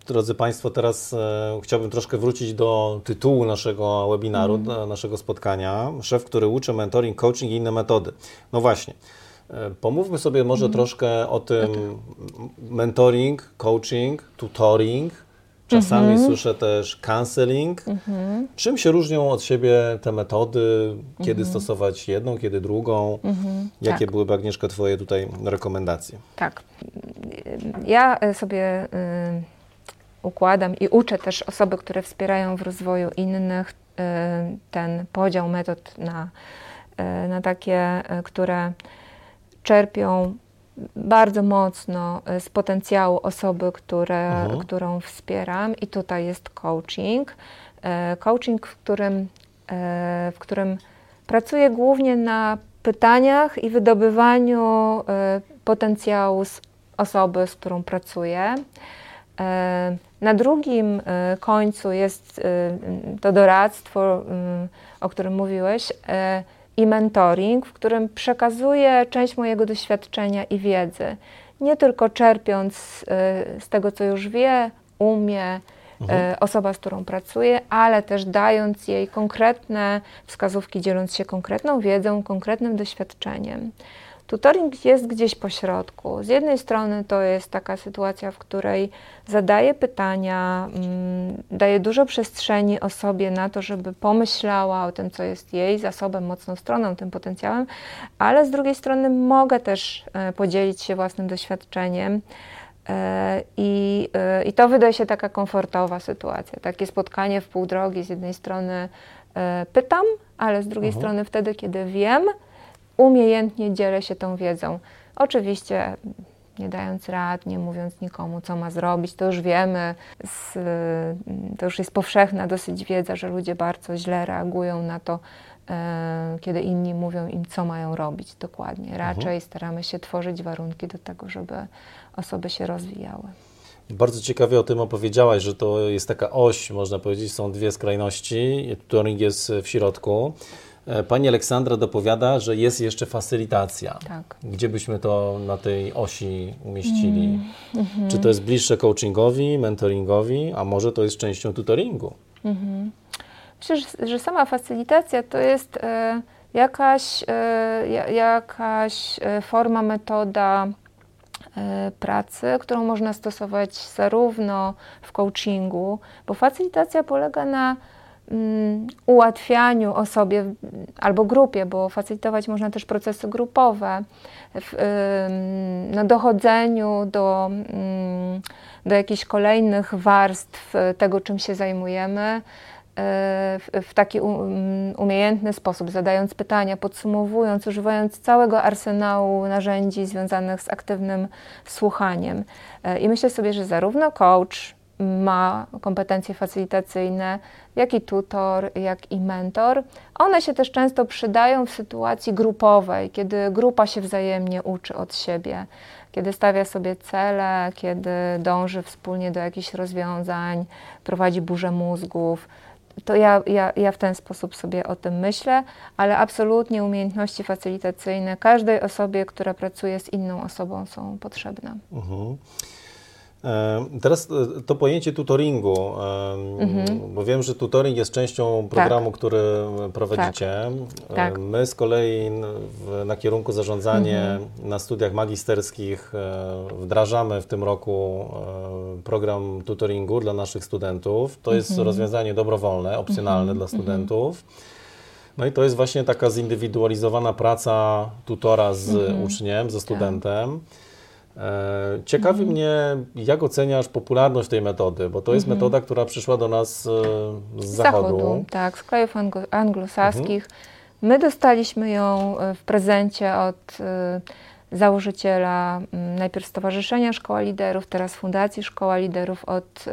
Drodzy 0.06 0.34
Państwo, 0.34 0.70
teraz 0.70 1.12
e, 1.12 1.60
chciałbym 1.62 1.90
troszkę 1.90 2.18
wrócić 2.18 2.54
do 2.54 3.00
tytułu 3.04 3.44
naszego 3.44 4.08
webinaru, 4.08 4.54
mm. 4.54 4.88
naszego 4.88 5.16
spotkania. 5.16 5.92
Szef, 6.02 6.24
który 6.24 6.46
uczy 6.46 6.72
mentoring, 6.72 7.16
coaching 7.16 7.52
i 7.52 7.54
inne 7.54 7.70
metody. 7.70 8.12
No 8.52 8.60
właśnie. 8.60 8.94
Pomówmy 9.80 10.18
sobie 10.18 10.44
może 10.44 10.64
mm. 10.64 10.72
troszkę 10.72 11.28
o 11.28 11.40
tym 11.40 11.98
mentoring, 12.70 13.50
coaching, 13.56 14.22
tutoring. 14.36 15.12
Czasami 15.68 16.16
-hmm. 16.16 16.26
słyszę 16.26 16.54
też 16.54 16.96
counseling. 16.96 17.84
-hmm. 17.84 18.46
Czym 18.56 18.78
się 18.78 18.90
różnią 18.90 19.30
od 19.30 19.42
siebie 19.42 19.98
te 20.02 20.12
metody? 20.12 20.94
Kiedy 21.24 21.42
-hmm. 21.42 21.48
stosować 21.48 22.08
jedną, 22.08 22.38
kiedy 22.38 22.60
drugą? 22.60 23.18
Mhm. 23.24 23.70
Jakie 23.82 24.06
tak. 24.06 24.10
byłyby, 24.10 24.34
Agnieszka, 24.34 24.68
Twoje 24.68 24.96
tutaj 24.96 25.28
rekomendacje? 25.44 26.18
Tak. 26.36 26.62
Ja 27.86 28.18
sobie 28.34 28.84
y, 28.84 28.88
układam 30.22 30.76
i 30.76 30.88
uczę 30.88 31.18
też 31.18 31.42
osoby, 31.42 31.78
które 31.78 32.02
wspierają 32.02 32.56
w 32.56 32.62
rozwoju 32.62 33.10
innych, 33.16 33.70
y, 33.70 33.74
ten 34.70 35.04
podział 35.12 35.48
metod 35.48 35.98
na, 35.98 36.28
y, 37.24 37.28
na 37.28 37.40
takie, 37.40 38.02
które 38.24 38.72
czerpią 39.62 40.34
bardzo 40.96 41.42
mocno 41.42 42.22
e, 42.24 42.40
z 42.40 42.48
potencjału 42.48 43.20
osoby, 43.22 43.72
które, 43.72 44.42
mhm. 44.42 44.60
którą 44.60 45.00
wspieram, 45.00 45.76
i 45.76 45.86
tutaj 45.86 46.26
jest 46.26 46.50
coaching. 46.50 47.34
E, 47.82 48.16
coaching, 48.16 48.66
w 48.66 48.76
którym, 48.76 49.28
e, 49.72 50.32
w 50.34 50.38
którym 50.38 50.78
pracuję 51.26 51.70
głównie 51.70 52.16
na 52.16 52.58
pytaniach 52.82 53.64
i 53.64 53.70
wydobywaniu 53.70 55.04
potencjału 55.64 56.44
z 56.44 56.60
osoby, 56.96 57.46
z 57.46 57.54
którą 57.54 57.82
pracuję. 57.82 58.54
Na 60.20 60.34
drugim 60.34 61.02
końcu 61.40 61.92
jest 61.92 62.40
to 63.20 63.32
doradztwo, 63.32 64.22
o 65.00 65.08
którym 65.08 65.34
mówiłeś 65.34 65.92
i 66.80 66.86
mentoring, 66.86 67.66
w 67.66 67.72
którym 67.72 68.08
przekazuję 68.08 69.06
część 69.10 69.36
mojego 69.36 69.66
doświadczenia 69.66 70.44
i 70.44 70.58
wiedzy. 70.58 71.16
Nie 71.60 71.76
tylko 71.76 72.08
czerpiąc 72.08 73.02
y, 73.02 73.60
z 73.60 73.68
tego, 73.68 73.92
co 73.92 74.04
już 74.04 74.28
wie, 74.28 74.70
umie, 74.98 75.56
y, 75.56 76.02
mhm. 76.04 76.36
osoba, 76.40 76.72
z 76.72 76.78
którą 76.78 77.04
pracuję, 77.04 77.60
ale 77.70 78.02
też 78.02 78.24
dając 78.24 78.88
jej 78.88 79.08
konkretne 79.08 80.00
wskazówki, 80.26 80.80
dzieląc 80.80 81.16
się 81.16 81.24
konkretną 81.24 81.80
wiedzą, 81.80 82.22
konkretnym 82.22 82.76
doświadczeniem. 82.76 83.70
Tutoring 84.30 84.84
jest 84.84 85.06
gdzieś 85.06 85.34
po 85.34 85.48
środku. 85.48 86.22
Z 86.22 86.28
jednej 86.28 86.58
strony 86.58 87.04
to 87.04 87.22
jest 87.22 87.50
taka 87.50 87.76
sytuacja, 87.76 88.30
w 88.30 88.38
której 88.38 88.90
zadaję 89.26 89.74
pytania, 89.74 90.68
mm, 90.74 91.42
daję 91.50 91.80
dużo 91.80 92.06
przestrzeni 92.06 92.80
osobie 92.80 93.30
na 93.30 93.48
to, 93.48 93.62
żeby 93.62 93.92
pomyślała 93.92 94.84
o 94.84 94.92
tym, 94.92 95.10
co 95.10 95.22
jest 95.22 95.52
jej 95.52 95.78
zasobem, 95.78 96.26
mocną 96.26 96.56
stroną, 96.56 96.96
tym 96.96 97.10
potencjałem, 97.10 97.66
ale 98.18 98.46
z 98.46 98.50
drugiej 98.50 98.74
strony 98.74 99.10
mogę 99.10 99.60
też 99.60 100.04
e, 100.12 100.32
podzielić 100.32 100.82
się 100.82 100.96
własnym 100.96 101.28
doświadczeniem. 101.28 102.20
E, 102.88 103.42
I, 103.56 104.08
e, 104.14 104.44
I 104.44 104.52
to 104.52 104.68
wydaje 104.68 104.92
się 104.92 105.06
taka 105.06 105.28
komfortowa 105.28 106.00
sytuacja. 106.00 106.58
Takie 106.62 106.86
spotkanie 106.86 107.40
w 107.40 107.48
pół 107.48 107.66
drogi. 107.66 108.02
Z 108.02 108.08
jednej 108.08 108.34
strony 108.34 108.88
pytam, 109.72 110.04
ale 110.38 110.62
z 110.62 110.68
drugiej 110.68 110.88
mhm. 110.88 111.02
strony 111.02 111.24
wtedy, 111.24 111.54
kiedy 111.54 111.84
wiem, 111.84 112.22
umiejętnie 113.00 113.74
dzielę 113.74 114.02
się 114.02 114.16
tą 114.16 114.36
wiedzą. 114.36 114.78
Oczywiście 115.16 115.96
nie 116.58 116.68
dając 116.68 117.08
rad, 117.08 117.46
nie 117.46 117.58
mówiąc 117.58 118.00
nikomu, 118.00 118.40
co 118.40 118.56
ma 118.56 118.70
zrobić, 118.70 119.14
to 119.14 119.26
już 119.26 119.40
wiemy, 119.40 119.94
z, 120.24 120.58
to 121.58 121.64
już 121.64 121.78
jest 121.78 121.90
powszechna 121.90 122.46
dosyć 122.46 122.84
wiedza, 122.84 123.16
że 123.16 123.28
ludzie 123.28 123.54
bardzo 123.54 123.96
źle 123.96 124.26
reagują 124.26 124.82
na 124.82 125.00
to, 125.00 125.18
e, 125.70 126.38
kiedy 126.40 126.60
inni 126.60 126.94
mówią 126.94 127.28
im, 127.28 127.46
co 127.46 127.64
mają 127.64 127.96
robić 127.96 128.34
dokładnie. 128.34 128.98
Raczej 128.98 129.22
mhm. 129.22 129.40
staramy 129.40 129.84
się 129.84 129.98
tworzyć 129.98 130.42
warunki 130.42 130.86
do 130.86 130.98
tego, 130.98 131.28
żeby 131.28 131.54
osoby 132.16 132.50
się 132.50 132.66
rozwijały. 132.66 133.24
Bardzo 133.90 134.20
ciekawie 134.20 134.60
o 134.60 134.62
tym 134.62 134.80
opowiedziałaś, 134.80 135.42
że 135.42 135.54
to 135.54 135.80
jest 135.80 136.08
taka 136.08 136.30
oś, 136.30 136.70
można 136.70 136.98
powiedzieć, 136.98 137.32
są 137.32 137.52
dwie 137.52 137.72
skrajności, 137.72 138.76
tutoring 138.78 139.20
jest 139.20 139.52
w 139.62 139.68
środku. 139.68 140.32
E, 140.86 141.02
pani 141.02 141.28
Aleksandra 141.28 141.76
dopowiada, 141.76 142.40
że 142.40 142.56
jest 142.56 142.80
jeszcze 142.80 143.06
facylitacja. 143.06 143.98
Tak. 144.08 144.36
Gdzie 144.42 144.68
byśmy 144.68 144.98
to 144.98 145.40
na 145.46 145.56
tej 145.56 145.94
osi 145.94 146.54
umieścili? 146.64 147.24
Mm, 147.24 147.86
mm-hmm. 147.86 148.10
Czy 148.10 148.18
to 148.18 148.28
jest 148.28 148.42
bliższe 148.42 148.76
coachingowi, 148.76 149.58
mentoringowi, 149.58 150.52
a 150.56 150.64
może 150.64 150.92
to 150.92 151.02
jest 151.02 151.16
częścią 151.16 151.52
tutoringu? 151.52 152.14
Mm-hmm. 152.44 152.90
Myślę, 153.60 154.06
że, 154.06 154.18
sama 154.18 154.44
facylitacja 154.44 155.22
to 155.22 155.38
jest 155.38 155.76
e, 155.76 156.22
jakaś, 156.54 157.24
e, 157.28 158.12
jakaś 158.12 159.20
forma, 159.42 159.82
metoda 159.82 160.66
e, 161.56 161.92
pracy, 162.00 162.46
którą 162.60 162.84
można 162.84 163.12
stosować 163.12 163.74
zarówno 163.74 164.74
w 165.02 165.12
coachingu, 165.12 165.98
bo 166.26 166.34
facylitacja 166.34 167.02
polega 167.02 167.44
na 167.44 167.76
Mm, 168.30 168.86
ułatwianiu 169.06 169.94
osobie 169.94 170.44
albo 171.00 171.24
grupie, 171.24 171.66
bo 171.66 171.88
facylitować 171.88 172.48
można 172.48 172.70
też 172.70 172.84
procesy 172.84 173.28
grupowe, 173.28 174.02
w, 174.54 174.74
na 175.94 176.04
dochodzeniu 176.04 177.06
do, 177.06 177.50
mm, 177.50 178.40
do 178.86 178.94
jakichś 178.94 179.24
kolejnych 179.24 179.94
warstw 179.94 180.74
tego, 180.98 181.20
czym 181.20 181.38
się 181.38 181.54
zajmujemy 181.54 182.20
e, 182.20 182.42
w, 183.58 183.70
w 183.82 183.94
taki 183.94 184.18
mm, 184.18 184.94
umiejętny 184.96 185.52
sposób, 185.52 185.90
zadając 185.90 186.34
pytania, 186.34 186.76
podsumowując, 186.76 187.66
używając 187.66 188.20
całego 188.20 188.62
arsenału 188.62 189.46
narzędzi 189.46 190.06
związanych 190.06 190.62
z 190.62 190.68
aktywnym 190.68 191.28
słuchaniem. 191.64 192.44
E, 192.84 192.98
I 192.98 193.08
myślę 193.08 193.30
sobie, 193.30 193.52
że 193.52 193.64
zarówno 193.64 194.12
coach, 194.12 194.79
ma 195.00 195.66
kompetencje 195.80 196.34
facylitacyjne, 196.34 197.38
jak 197.76 197.94
i 197.94 198.00
tutor, 198.00 198.70
jak 198.74 199.12
i 199.12 199.20
mentor. 199.20 199.82
One 200.18 200.42
się 200.42 200.54
też 200.54 200.70
często 200.70 201.04
przydają 201.04 201.66
w 201.66 201.70
sytuacji 201.70 202.32
grupowej, 202.32 203.10
kiedy 203.10 203.50
grupa 203.50 203.86
się 203.86 204.00
wzajemnie 204.00 204.62
uczy 204.62 204.96
od 204.96 205.14
siebie, 205.14 205.66
kiedy 206.12 206.32
stawia 206.32 206.64
sobie 206.64 206.96
cele, 206.96 207.72
kiedy 207.74 208.10
dąży 208.38 208.82
wspólnie 208.82 209.30
do 209.30 209.40
jakichś 209.40 209.74
rozwiązań, 209.74 210.64
prowadzi 211.04 211.40
burzę 211.40 211.70
mózgów. 211.70 212.48
To 213.04 213.16
ja, 213.16 213.42
ja, 213.46 213.72
ja 213.76 213.92
w 213.92 213.98
ten 213.98 214.14
sposób 214.14 214.56
sobie 214.56 214.86
o 214.86 214.96
tym 214.96 215.18
myślę, 215.18 215.62
ale 215.96 216.18
absolutnie 216.18 216.84
umiejętności 216.84 217.44
facylitacyjne 217.44 218.36
każdej 218.36 218.80
osobie, 218.80 219.26
która 219.26 219.54
pracuje 219.54 220.00
z 220.00 220.12
inną 220.12 220.42
osobą, 220.42 220.86
są 220.86 221.18
potrzebne. 221.18 221.74
Uh 221.90 221.98
mhm. 221.98 222.20
-huh. 222.20 222.36
Teraz 224.00 224.28
e, 224.58 224.62
to 224.62 224.74
pojęcie 224.74 225.12
tutoringu, 225.12 225.92
mhm. 226.58 227.14
bo 227.14 227.24
wiem, 227.24 227.42
że 227.42 227.54
tutoring 227.54 227.96
jest 227.96 228.12
częścią 228.12 228.68
programu, 228.70 229.10
tak. 229.10 229.18
który 229.18 229.42
prowadzicie. 229.92 230.70
Tak. 231.08 231.16
tak. 231.16 231.38
My 231.38 231.66
z 231.66 231.74
kolei 231.74 232.30
na 233.04 233.16
kierunku 233.16 233.52
zarządzanie 233.52 234.20
mhm. 234.20 234.68
na 234.68 234.78
studiach 234.78 235.12
magisterskich 235.12 236.14
e, 236.14 236.64
wdrażamy 236.80 237.42
w 237.42 237.46
tym 237.46 237.64
roku 237.64 238.24
e, 238.98 239.02
program 239.02 239.62
tutoringu 239.64 240.20
dla 240.20 240.32
naszych 240.32 240.64
studentów. 240.64 241.38
To 241.42 241.54
jest 241.54 241.70
mhm. 241.70 241.86
rozwiązanie 241.86 242.34
dobrowolne, 242.34 242.98
opcjonalne 242.98 243.52
mhm. 243.52 243.58
dla 243.58 243.66
mhm. 243.66 243.82
studentów. 243.82 244.44
No 245.38 245.46
i 245.46 245.52
to 245.52 245.64
jest 245.64 245.76
właśnie 245.76 246.04
taka 246.04 246.30
zindywidualizowana 246.30 247.32
praca 247.32 248.06
tutora 248.26 248.74
z 248.74 248.88
mhm. 248.88 249.22
uczniem, 249.22 249.70
ze 249.70 249.78
tak. 249.78 249.82
studentem. 249.82 250.50
E, 250.50 250.89
ciekawi 252.04 252.40
mhm. 252.40 252.50
mnie, 252.50 252.96
jak 253.14 253.42
oceniasz 253.42 253.88
popularność 253.88 254.48
tej 254.48 254.62
metody, 254.62 255.10
bo 255.10 255.22
to 255.22 255.34
jest 255.34 255.46
mhm. 255.46 255.58
metoda, 255.58 255.80
która 255.80 256.04
przyszła 256.04 256.36
do 256.36 256.48
nas 256.48 256.86
e, 256.86 256.90
z 257.62 257.66
zachodu. 257.66 258.08
zachodu 258.08 258.44
tak, 258.50 258.78
z 258.78 258.82
krajów 258.82 259.14
anglosaskich. 259.50 260.44
Mhm. 260.44 260.60
My 261.02 261.18
dostaliśmy 261.18 261.90
ją 261.90 262.38
e, 262.38 262.54
w 262.54 262.62
prezencie 262.62 263.34
od 263.34 263.78
założyciela 264.72 265.80
najpierw 265.92 266.46
Stowarzyszenia 266.46 267.12
Szkoła 267.12 267.40
Liderów, 267.40 267.86
teraz 267.86 268.14
Fundacji 268.14 268.62
Szkoła 268.62 268.96
Liderów, 268.98 269.44
od 269.44 269.84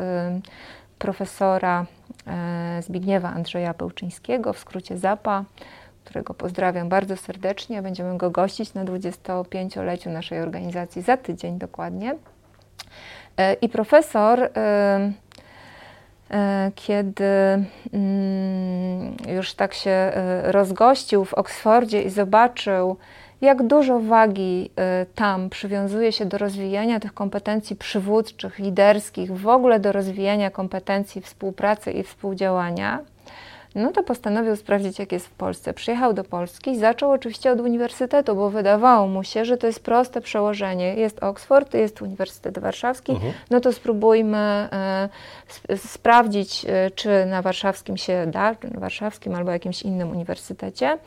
profesora 0.99 1.85
Zbigniewa 2.81 3.29
Andrzeja 3.29 3.73
Pełczyńskiego, 3.73 4.53
w 4.53 4.59
skrócie 4.59 4.97
ZAPA 4.97 5.45
którego 6.08 6.34
pozdrawiam 6.34 6.89
bardzo 6.89 7.18
serdecznie. 7.18 7.82
Będziemy 7.82 8.18
go 8.18 8.32
gościć 8.32 8.74
na 8.74 8.86
25-leciu 8.86 10.10
naszej 10.10 10.41
organizacji 10.41 11.01
za 11.01 11.18
tydzień 11.18 11.58
dokładnie. 11.58 12.16
E, 13.38 13.53
I 13.53 13.70
profesor, 13.70 14.39
e, 14.39 14.49
e, 16.32 16.72
kiedy 16.76 17.24
mm, 17.93 19.16
już 19.28 19.53
tak 19.53 19.74
się 19.74 20.12
rozgościł 20.43 21.26
w 21.26 21.34
Oksfordzie 21.34 22.01
i 22.01 22.10
zobaczył, 22.10 22.97
jak 23.41 23.68
dużo 23.68 23.99
wagi 23.99 24.72
tam 25.16 25.49
przywiązuje 25.49 26.12
się 26.12 26.26
do 26.26 26.38
rozwijania 26.38 26.99
tych 26.99 27.14
kompetencji 27.14 27.76
przywódczych, 27.76 28.60
liderskich, 28.60 29.32
w 29.32 29.47
ogóle 29.47 29.80
do 29.80 29.91
rozwijania 29.91 30.49
kompetencji 30.49 31.22
współpracy 31.22 31.91
i 31.91 32.03
współdziałania, 32.03 32.99
no 33.78 33.91
to 33.91 34.03
postanowił 34.03 34.55
sprawdzić, 34.55 34.99
jak 34.99 35.11
jest 35.11 35.28
w 35.28 35.32
Polsce. 35.32 35.73
Przyjechał 35.73 36.13
do 36.13 36.23
Polski 36.23 36.71
i 36.71 36.80
zaczął 36.80 37.11
oczywiście 37.11 37.51
od 37.51 37.59
uniwersytetu, 37.61 38.36
bo 38.36 38.49
wydawało 38.49 39.07
mu 39.07 39.23
się, 39.23 39.45
że 39.45 39.57
to 39.57 39.67
jest 39.67 39.80
proste 39.80 40.21
przełożenie. 40.21 40.95
Jest 40.95 41.23
Oxford, 41.23 41.73
jest 41.73 42.01
Uniwersytet 42.01 42.59
Warszawski, 42.59 43.11
mhm. 43.11 43.34
no 43.49 43.59
to 43.59 43.73
spróbujmy 43.73 44.38
e, 44.38 45.09
sp 45.55 45.63
sprawdzić, 45.78 46.65
e, 46.65 46.91
czy 46.91 47.25
na 47.25 47.41
warszawskim 47.41 47.97
się 47.97 48.28
da, 48.28 48.55
czy 48.55 48.73
na 48.73 48.80
warszawskim 48.80 49.36
albo 49.36 49.51
jakimś 49.51 49.82
innym 49.82 50.11
uniwersytecie. 50.11 50.97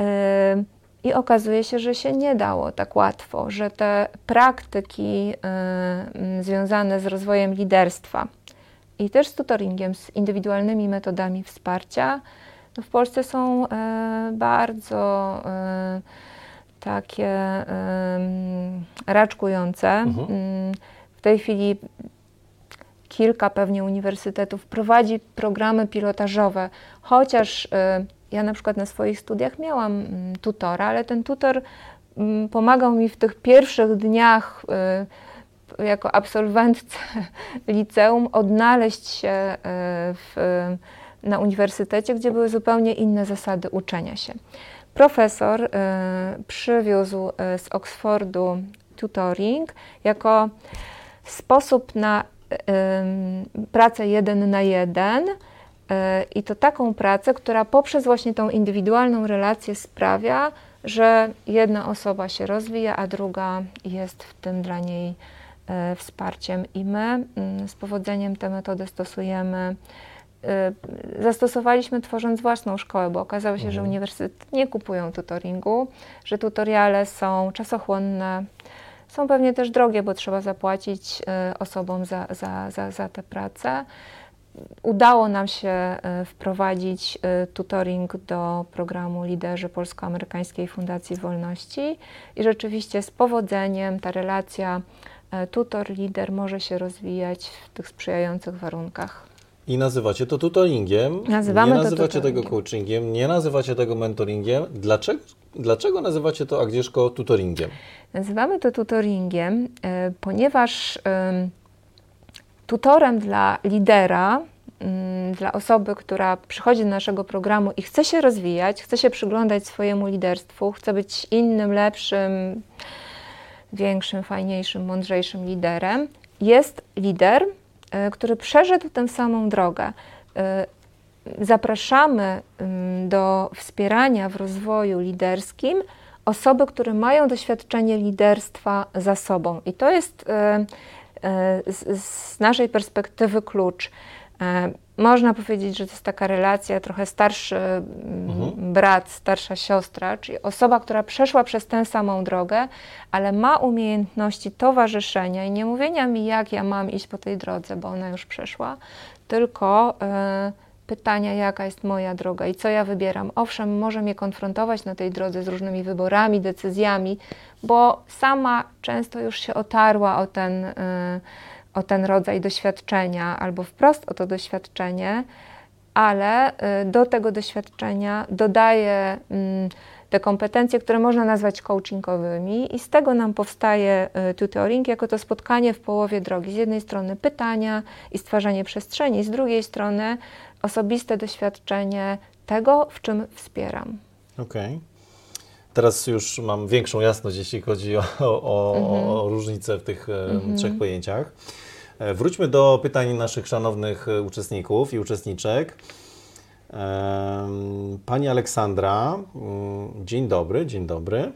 E, 0.00 0.64
I 1.04 1.14
okazuje 1.14 1.64
się, 1.64 1.78
że 1.78 1.94
się 1.94 2.12
nie 2.12 2.34
dało 2.34 2.72
tak 2.72 2.96
łatwo, 2.96 3.50
że 3.50 3.70
te 3.70 4.08
praktyki 4.26 5.34
e, 5.44 6.42
związane 6.42 7.00
z 7.00 7.06
rozwojem 7.06 7.54
liderstwa, 7.54 8.26
i 9.04 9.10
też 9.10 9.28
z 9.28 9.34
tutoringiem, 9.34 9.94
z 9.94 10.16
indywidualnymi 10.16 10.88
metodami 10.88 11.42
wsparcia. 11.42 12.20
No 12.76 12.82
w 12.82 12.88
Polsce 12.88 13.24
są 13.24 13.68
e, 13.68 14.30
bardzo 14.34 15.42
e, 15.44 16.00
takie 16.80 17.64
raczkujące. 19.06 19.88
Mhm. 19.88 20.26
Mm, 20.30 20.72
w 21.16 21.20
tej 21.20 21.38
chwili 21.38 21.76
kilka 23.08 23.50
pewnie 23.50 23.84
uniwersytetów 23.84 24.66
prowadzi 24.66 25.20
programy 25.36 25.86
pilotażowe, 25.86 26.70
chociaż 27.02 27.68
e, 27.72 28.04
ja 28.32 28.42
na 28.42 28.52
przykład 28.52 28.76
na 28.76 28.86
swoich 28.86 29.20
studiach 29.20 29.58
miałam 29.58 29.92
mm, 29.92 30.36
tutora, 30.36 30.86
ale 30.86 31.04
ten 31.04 31.24
tutor 31.24 31.62
mm, 32.16 32.48
pomagał 32.48 32.92
mi 32.92 33.08
w 33.08 33.16
tych 33.16 33.34
pierwszych 33.34 33.96
dniach 33.96 34.64
jako 35.78 36.14
absolwentce 36.14 36.98
liceum 37.68 38.28
odnaleźć 38.32 39.08
się 39.08 39.28
e, 39.28 39.56
w, 40.14 40.36
na 41.22 41.38
uniwersytecie, 41.38 42.14
gdzie 42.14 42.30
były 42.30 42.48
zupełnie 42.48 42.92
inne 42.92 43.26
zasady 43.26 43.70
uczenia 43.70 44.16
się. 44.16 44.34
Profesor 44.94 45.62
e, 45.62 45.68
przywiózł 46.46 47.32
e, 47.36 47.58
z 47.58 47.68
Oxfordu 47.68 48.58
tutoring 48.96 49.74
jako 50.04 50.48
sposób 51.24 51.94
na 51.94 52.24
pracę 53.72 54.06
jeden 54.08 54.50
na 54.50 54.62
jeden. 54.62 55.26
I 56.34 56.42
to 56.42 56.54
taką 56.54 56.94
pracę, 56.94 57.34
która 57.34 57.64
poprzez 57.64 58.04
właśnie 58.04 58.34
tą 58.34 58.50
indywidualną 58.50 59.26
relację 59.26 59.74
sprawia, 59.74 60.52
że 60.84 61.30
jedna 61.46 61.88
osoba 61.88 62.28
się 62.28 62.46
rozwija, 62.46 62.96
a 62.96 63.06
druga 63.06 63.62
jest 63.84 64.22
w 64.24 64.34
tym 64.34 64.62
dla 64.62 64.78
niej 64.78 65.14
wsparciem 65.96 66.64
i 66.74 66.84
my 66.84 67.24
mm, 67.36 67.68
z 67.68 67.74
powodzeniem 67.74 68.36
tę 68.36 68.50
metodę 68.50 68.86
stosujemy. 68.86 69.76
E, 70.44 70.72
zastosowaliśmy 71.22 72.00
tworząc 72.00 72.40
własną 72.40 72.76
szkołę, 72.76 73.10
bo 73.10 73.20
okazało 73.20 73.56
się, 73.56 73.66
mhm. 73.66 73.74
że 73.74 73.82
uniwersytety 73.82 74.46
nie 74.52 74.66
kupują 74.66 75.12
tutoringu, 75.12 75.88
że 76.24 76.38
tutoriale 76.38 77.06
są 77.06 77.52
czasochłonne, 77.52 78.44
są 79.08 79.28
pewnie 79.28 79.52
też 79.52 79.70
drogie, 79.70 80.02
bo 80.02 80.14
trzeba 80.14 80.40
zapłacić 80.40 81.22
e, 81.26 81.54
osobom 81.58 82.04
za, 82.04 82.26
za, 82.30 82.70
za, 82.70 82.90
za 82.90 83.08
tę 83.08 83.22
pracę. 83.22 83.84
Udało 84.82 85.28
nam 85.28 85.48
się 85.48 85.96
wprowadzić 86.26 87.18
tutoring 87.54 88.16
do 88.16 88.64
programu 88.72 89.24
Liderzy 89.24 89.68
Polsko-Amerykańskiej 89.68 90.68
Fundacji 90.68 91.16
Wolności 91.16 91.98
i 92.36 92.42
rzeczywiście 92.42 93.02
z 93.02 93.10
powodzeniem 93.10 94.00
ta 94.00 94.10
relacja 94.10 94.80
E, 94.80 95.21
tutor, 95.50 95.90
lider 95.90 96.32
może 96.32 96.60
się 96.60 96.78
rozwijać 96.78 97.46
w 97.46 97.68
tych 97.68 97.88
sprzyjających 97.88 98.54
warunkach. 98.54 99.26
I 99.66 99.78
nazywacie 99.78 100.26
to 100.26 100.38
tutoringiem. 100.38 101.24
Nazywamy 101.28 101.76
nie 101.76 101.82
nazywacie 101.82 102.20
tego 102.20 102.42
coachingiem, 102.42 103.12
nie 103.12 103.28
nazywacie 103.28 103.74
tego 103.74 103.94
mentoringiem. 103.94 104.64
Dlaczego, 104.70 105.20
dlaczego 105.54 106.00
nazywacie 106.00 106.46
to, 106.46 106.62
Agnieszko, 106.62 107.10
tutoringiem? 107.10 107.70
Nazywamy 108.12 108.58
to 108.58 108.72
tutoringiem, 108.72 109.68
e, 109.82 110.12
ponieważ 110.20 110.98
tutorem 112.66 113.18
dla 113.18 113.58
lidera, 113.64 114.42
mm, 114.80 115.32
dla 115.32 115.52
osoby, 115.52 115.94
która 115.94 116.36
przychodzi 116.36 116.82
do 116.82 116.90
naszego 116.90 117.24
programu 117.24 117.72
i 117.76 117.82
chce 117.82 118.04
się 118.04 118.20
rozwijać, 118.20 118.82
chce 118.82 118.98
się 118.98 119.10
przyglądać 119.10 119.66
swojemu 119.66 120.06
liderstwu, 120.06 120.72
chce 120.72 120.94
być 120.94 121.26
innym, 121.30 121.72
lepszym, 121.72 122.62
większym, 123.72 124.22
fajniejszym, 124.22 124.84
mądrzejszym 124.84 125.46
liderem, 125.46 126.08
jest 126.40 126.82
lider, 126.96 127.46
e, 127.90 128.10
który 128.10 128.36
przeszedł 128.36 128.90
tę 128.90 129.08
samą 129.08 129.48
drogę. 129.48 129.92
E, 130.36 130.66
zapraszamy 131.40 132.42
do 133.08 133.50
wspierania 133.54 134.28
w 134.28 134.36
rozwoju 134.36 135.00
liderskim 135.00 135.82
osoby, 136.24 136.66
które 136.66 136.94
mają 136.94 137.28
doświadczenie 137.28 137.98
liderstwa 137.98 138.86
za 138.94 139.16
sobą. 139.16 139.60
I 139.66 139.72
to 139.72 139.90
jest 139.90 140.24
e, 140.28 140.66
z 141.96 142.40
naszej 142.40 142.68
perspektywy 142.68 143.42
klucz. 143.42 143.90
Można 144.96 145.34
powiedzieć, 145.34 145.78
że 145.78 145.86
to 145.86 145.92
jest 145.92 146.04
taka 146.04 146.26
relacja 146.26 146.80
trochę 146.80 147.06
starszy 147.06 147.56
mhm. 147.56 148.72
brat, 148.72 149.10
starsza 149.10 149.56
siostra, 149.56 150.16
czyli 150.16 150.42
osoba, 150.42 150.80
która 150.80 151.02
przeszła 151.02 151.44
przez 151.44 151.66
tę 151.66 151.84
samą 151.84 152.24
drogę, 152.24 152.68
ale 153.10 153.32
ma 153.32 153.56
umiejętności 153.56 154.50
towarzyszenia 154.50 155.44
i 155.44 155.50
nie 155.50 155.64
mówienia 155.64 156.06
mi, 156.06 156.26
jak 156.26 156.52
ja 156.52 156.64
mam 156.64 156.90
iść 156.90 157.06
po 157.06 157.18
tej 157.18 157.36
drodze, 157.36 157.76
bo 157.76 157.88
ona 157.88 158.08
już 158.08 158.26
przeszła, 158.26 158.76
tylko 159.28 159.94
y, 160.48 160.52
pytania, 160.86 161.34
jaka 161.34 161.64
jest 161.64 161.84
moja 161.84 162.14
droga 162.14 162.46
i 162.46 162.54
co 162.54 162.68
ja 162.68 162.84
wybieram. 162.84 163.30
Owszem, 163.34 163.78
może 163.78 164.02
mnie 164.02 164.14
konfrontować 164.14 164.84
na 164.84 164.94
tej 164.94 165.10
drodze 165.10 165.42
z 165.42 165.48
różnymi 165.48 165.82
wyborami, 165.82 166.40
decyzjami, 166.40 167.18
bo 167.62 168.02
sama 168.08 168.64
często 168.82 169.20
już 169.20 169.40
się 169.40 169.54
otarła 169.54 170.16
o 170.16 170.26
ten. 170.26 170.64
Y, 170.64 171.20
o 171.74 171.82
ten 171.82 172.04
rodzaj 172.04 172.40
doświadczenia 172.40 173.38
albo 173.38 173.62
wprost 173.62 174.10
o 174.10 174.14
to 174.14 174.26
doświadczenie, 174.26 175.24
ale 175.94 176.52
y, 176.52 176.84
do 176.84 177.06
tego 177.06 177.32
doświadczenia 177.32 178.26
dodaje 178.30 179.18
mm, 179.30 179.68
te 180.10 180.20
kompetencje, 180.20 180.78
które 180.78 180.98
można 180.98 181.24
nazwać 181.24 181.62
coachingowymi, 181.62 182.76
i 182.76 182.78
z 182.78 182.88
tego 182.88 183.14
nam 183.14 183.34
powstaje 183.34 184.08
y, 184.30 184.34
tutoring 184.34 184.88
jako 184.88 185.08
to 185.08 185.18
spotkanie 185.18 185.74
w 185.74 185.80
połowie 185.80 186.20
drogi. 186.20 186.52
Z 186.52 186.54
jednej 186.54 186.80
strony 186.80 187.16
pytania 187.16 187.82
i 188.12 188.18
stwarzanie 188.18 188.64
przestrzeni, 188.64 189.24
z 189.24 189.30
drugiej 189.30 189.62
strony 189.62 190.18
osobiste 190.62 191.16
doświadczenie 191.16 192.18
tego, 192.46 192.86
w 192.90 193.00
czym 193.00 193.26
wspieram. 193.34 193.98
Okej. 194.38 194.80
Teraz 195.74 196.06
już 196.06 196.38
mam 196.38 196.68
większą 196.68 197.00
jasność, 197.00 197.36
jeśli 197.36 197.60
chodzi 197.60 197.96
o, 197.96 198.02
o, 198.20 198.74
Mhm. 198.76 199.08
o 199.08 199.28
różnice 199.28 199.78
w 199.78 199.82
tych 199.82 200.08
e, 200.08 200.56
trzech 200.56 200.78
pojęciach. 200.78 201.32
E, 201.98 202.14
Wróćmy 202.14 202.48
do 202.48 202.80
pytań 202.82 203.14
naszych 203.14 203.46
szanownych 203.48 204.08
e, 204.08 204.22
uczestników 204.22 204.92
i 204.94 204.98
uczestniczek. 204.98 205.76
Pani 208.06 208.28
Aleksandra, 208.28 209.18
mm, 209.34 210.06
dzień 210.06 210.28
dobry, 210.28 210.66
dzień 210.66 210.86
dobry. 210.86 211.32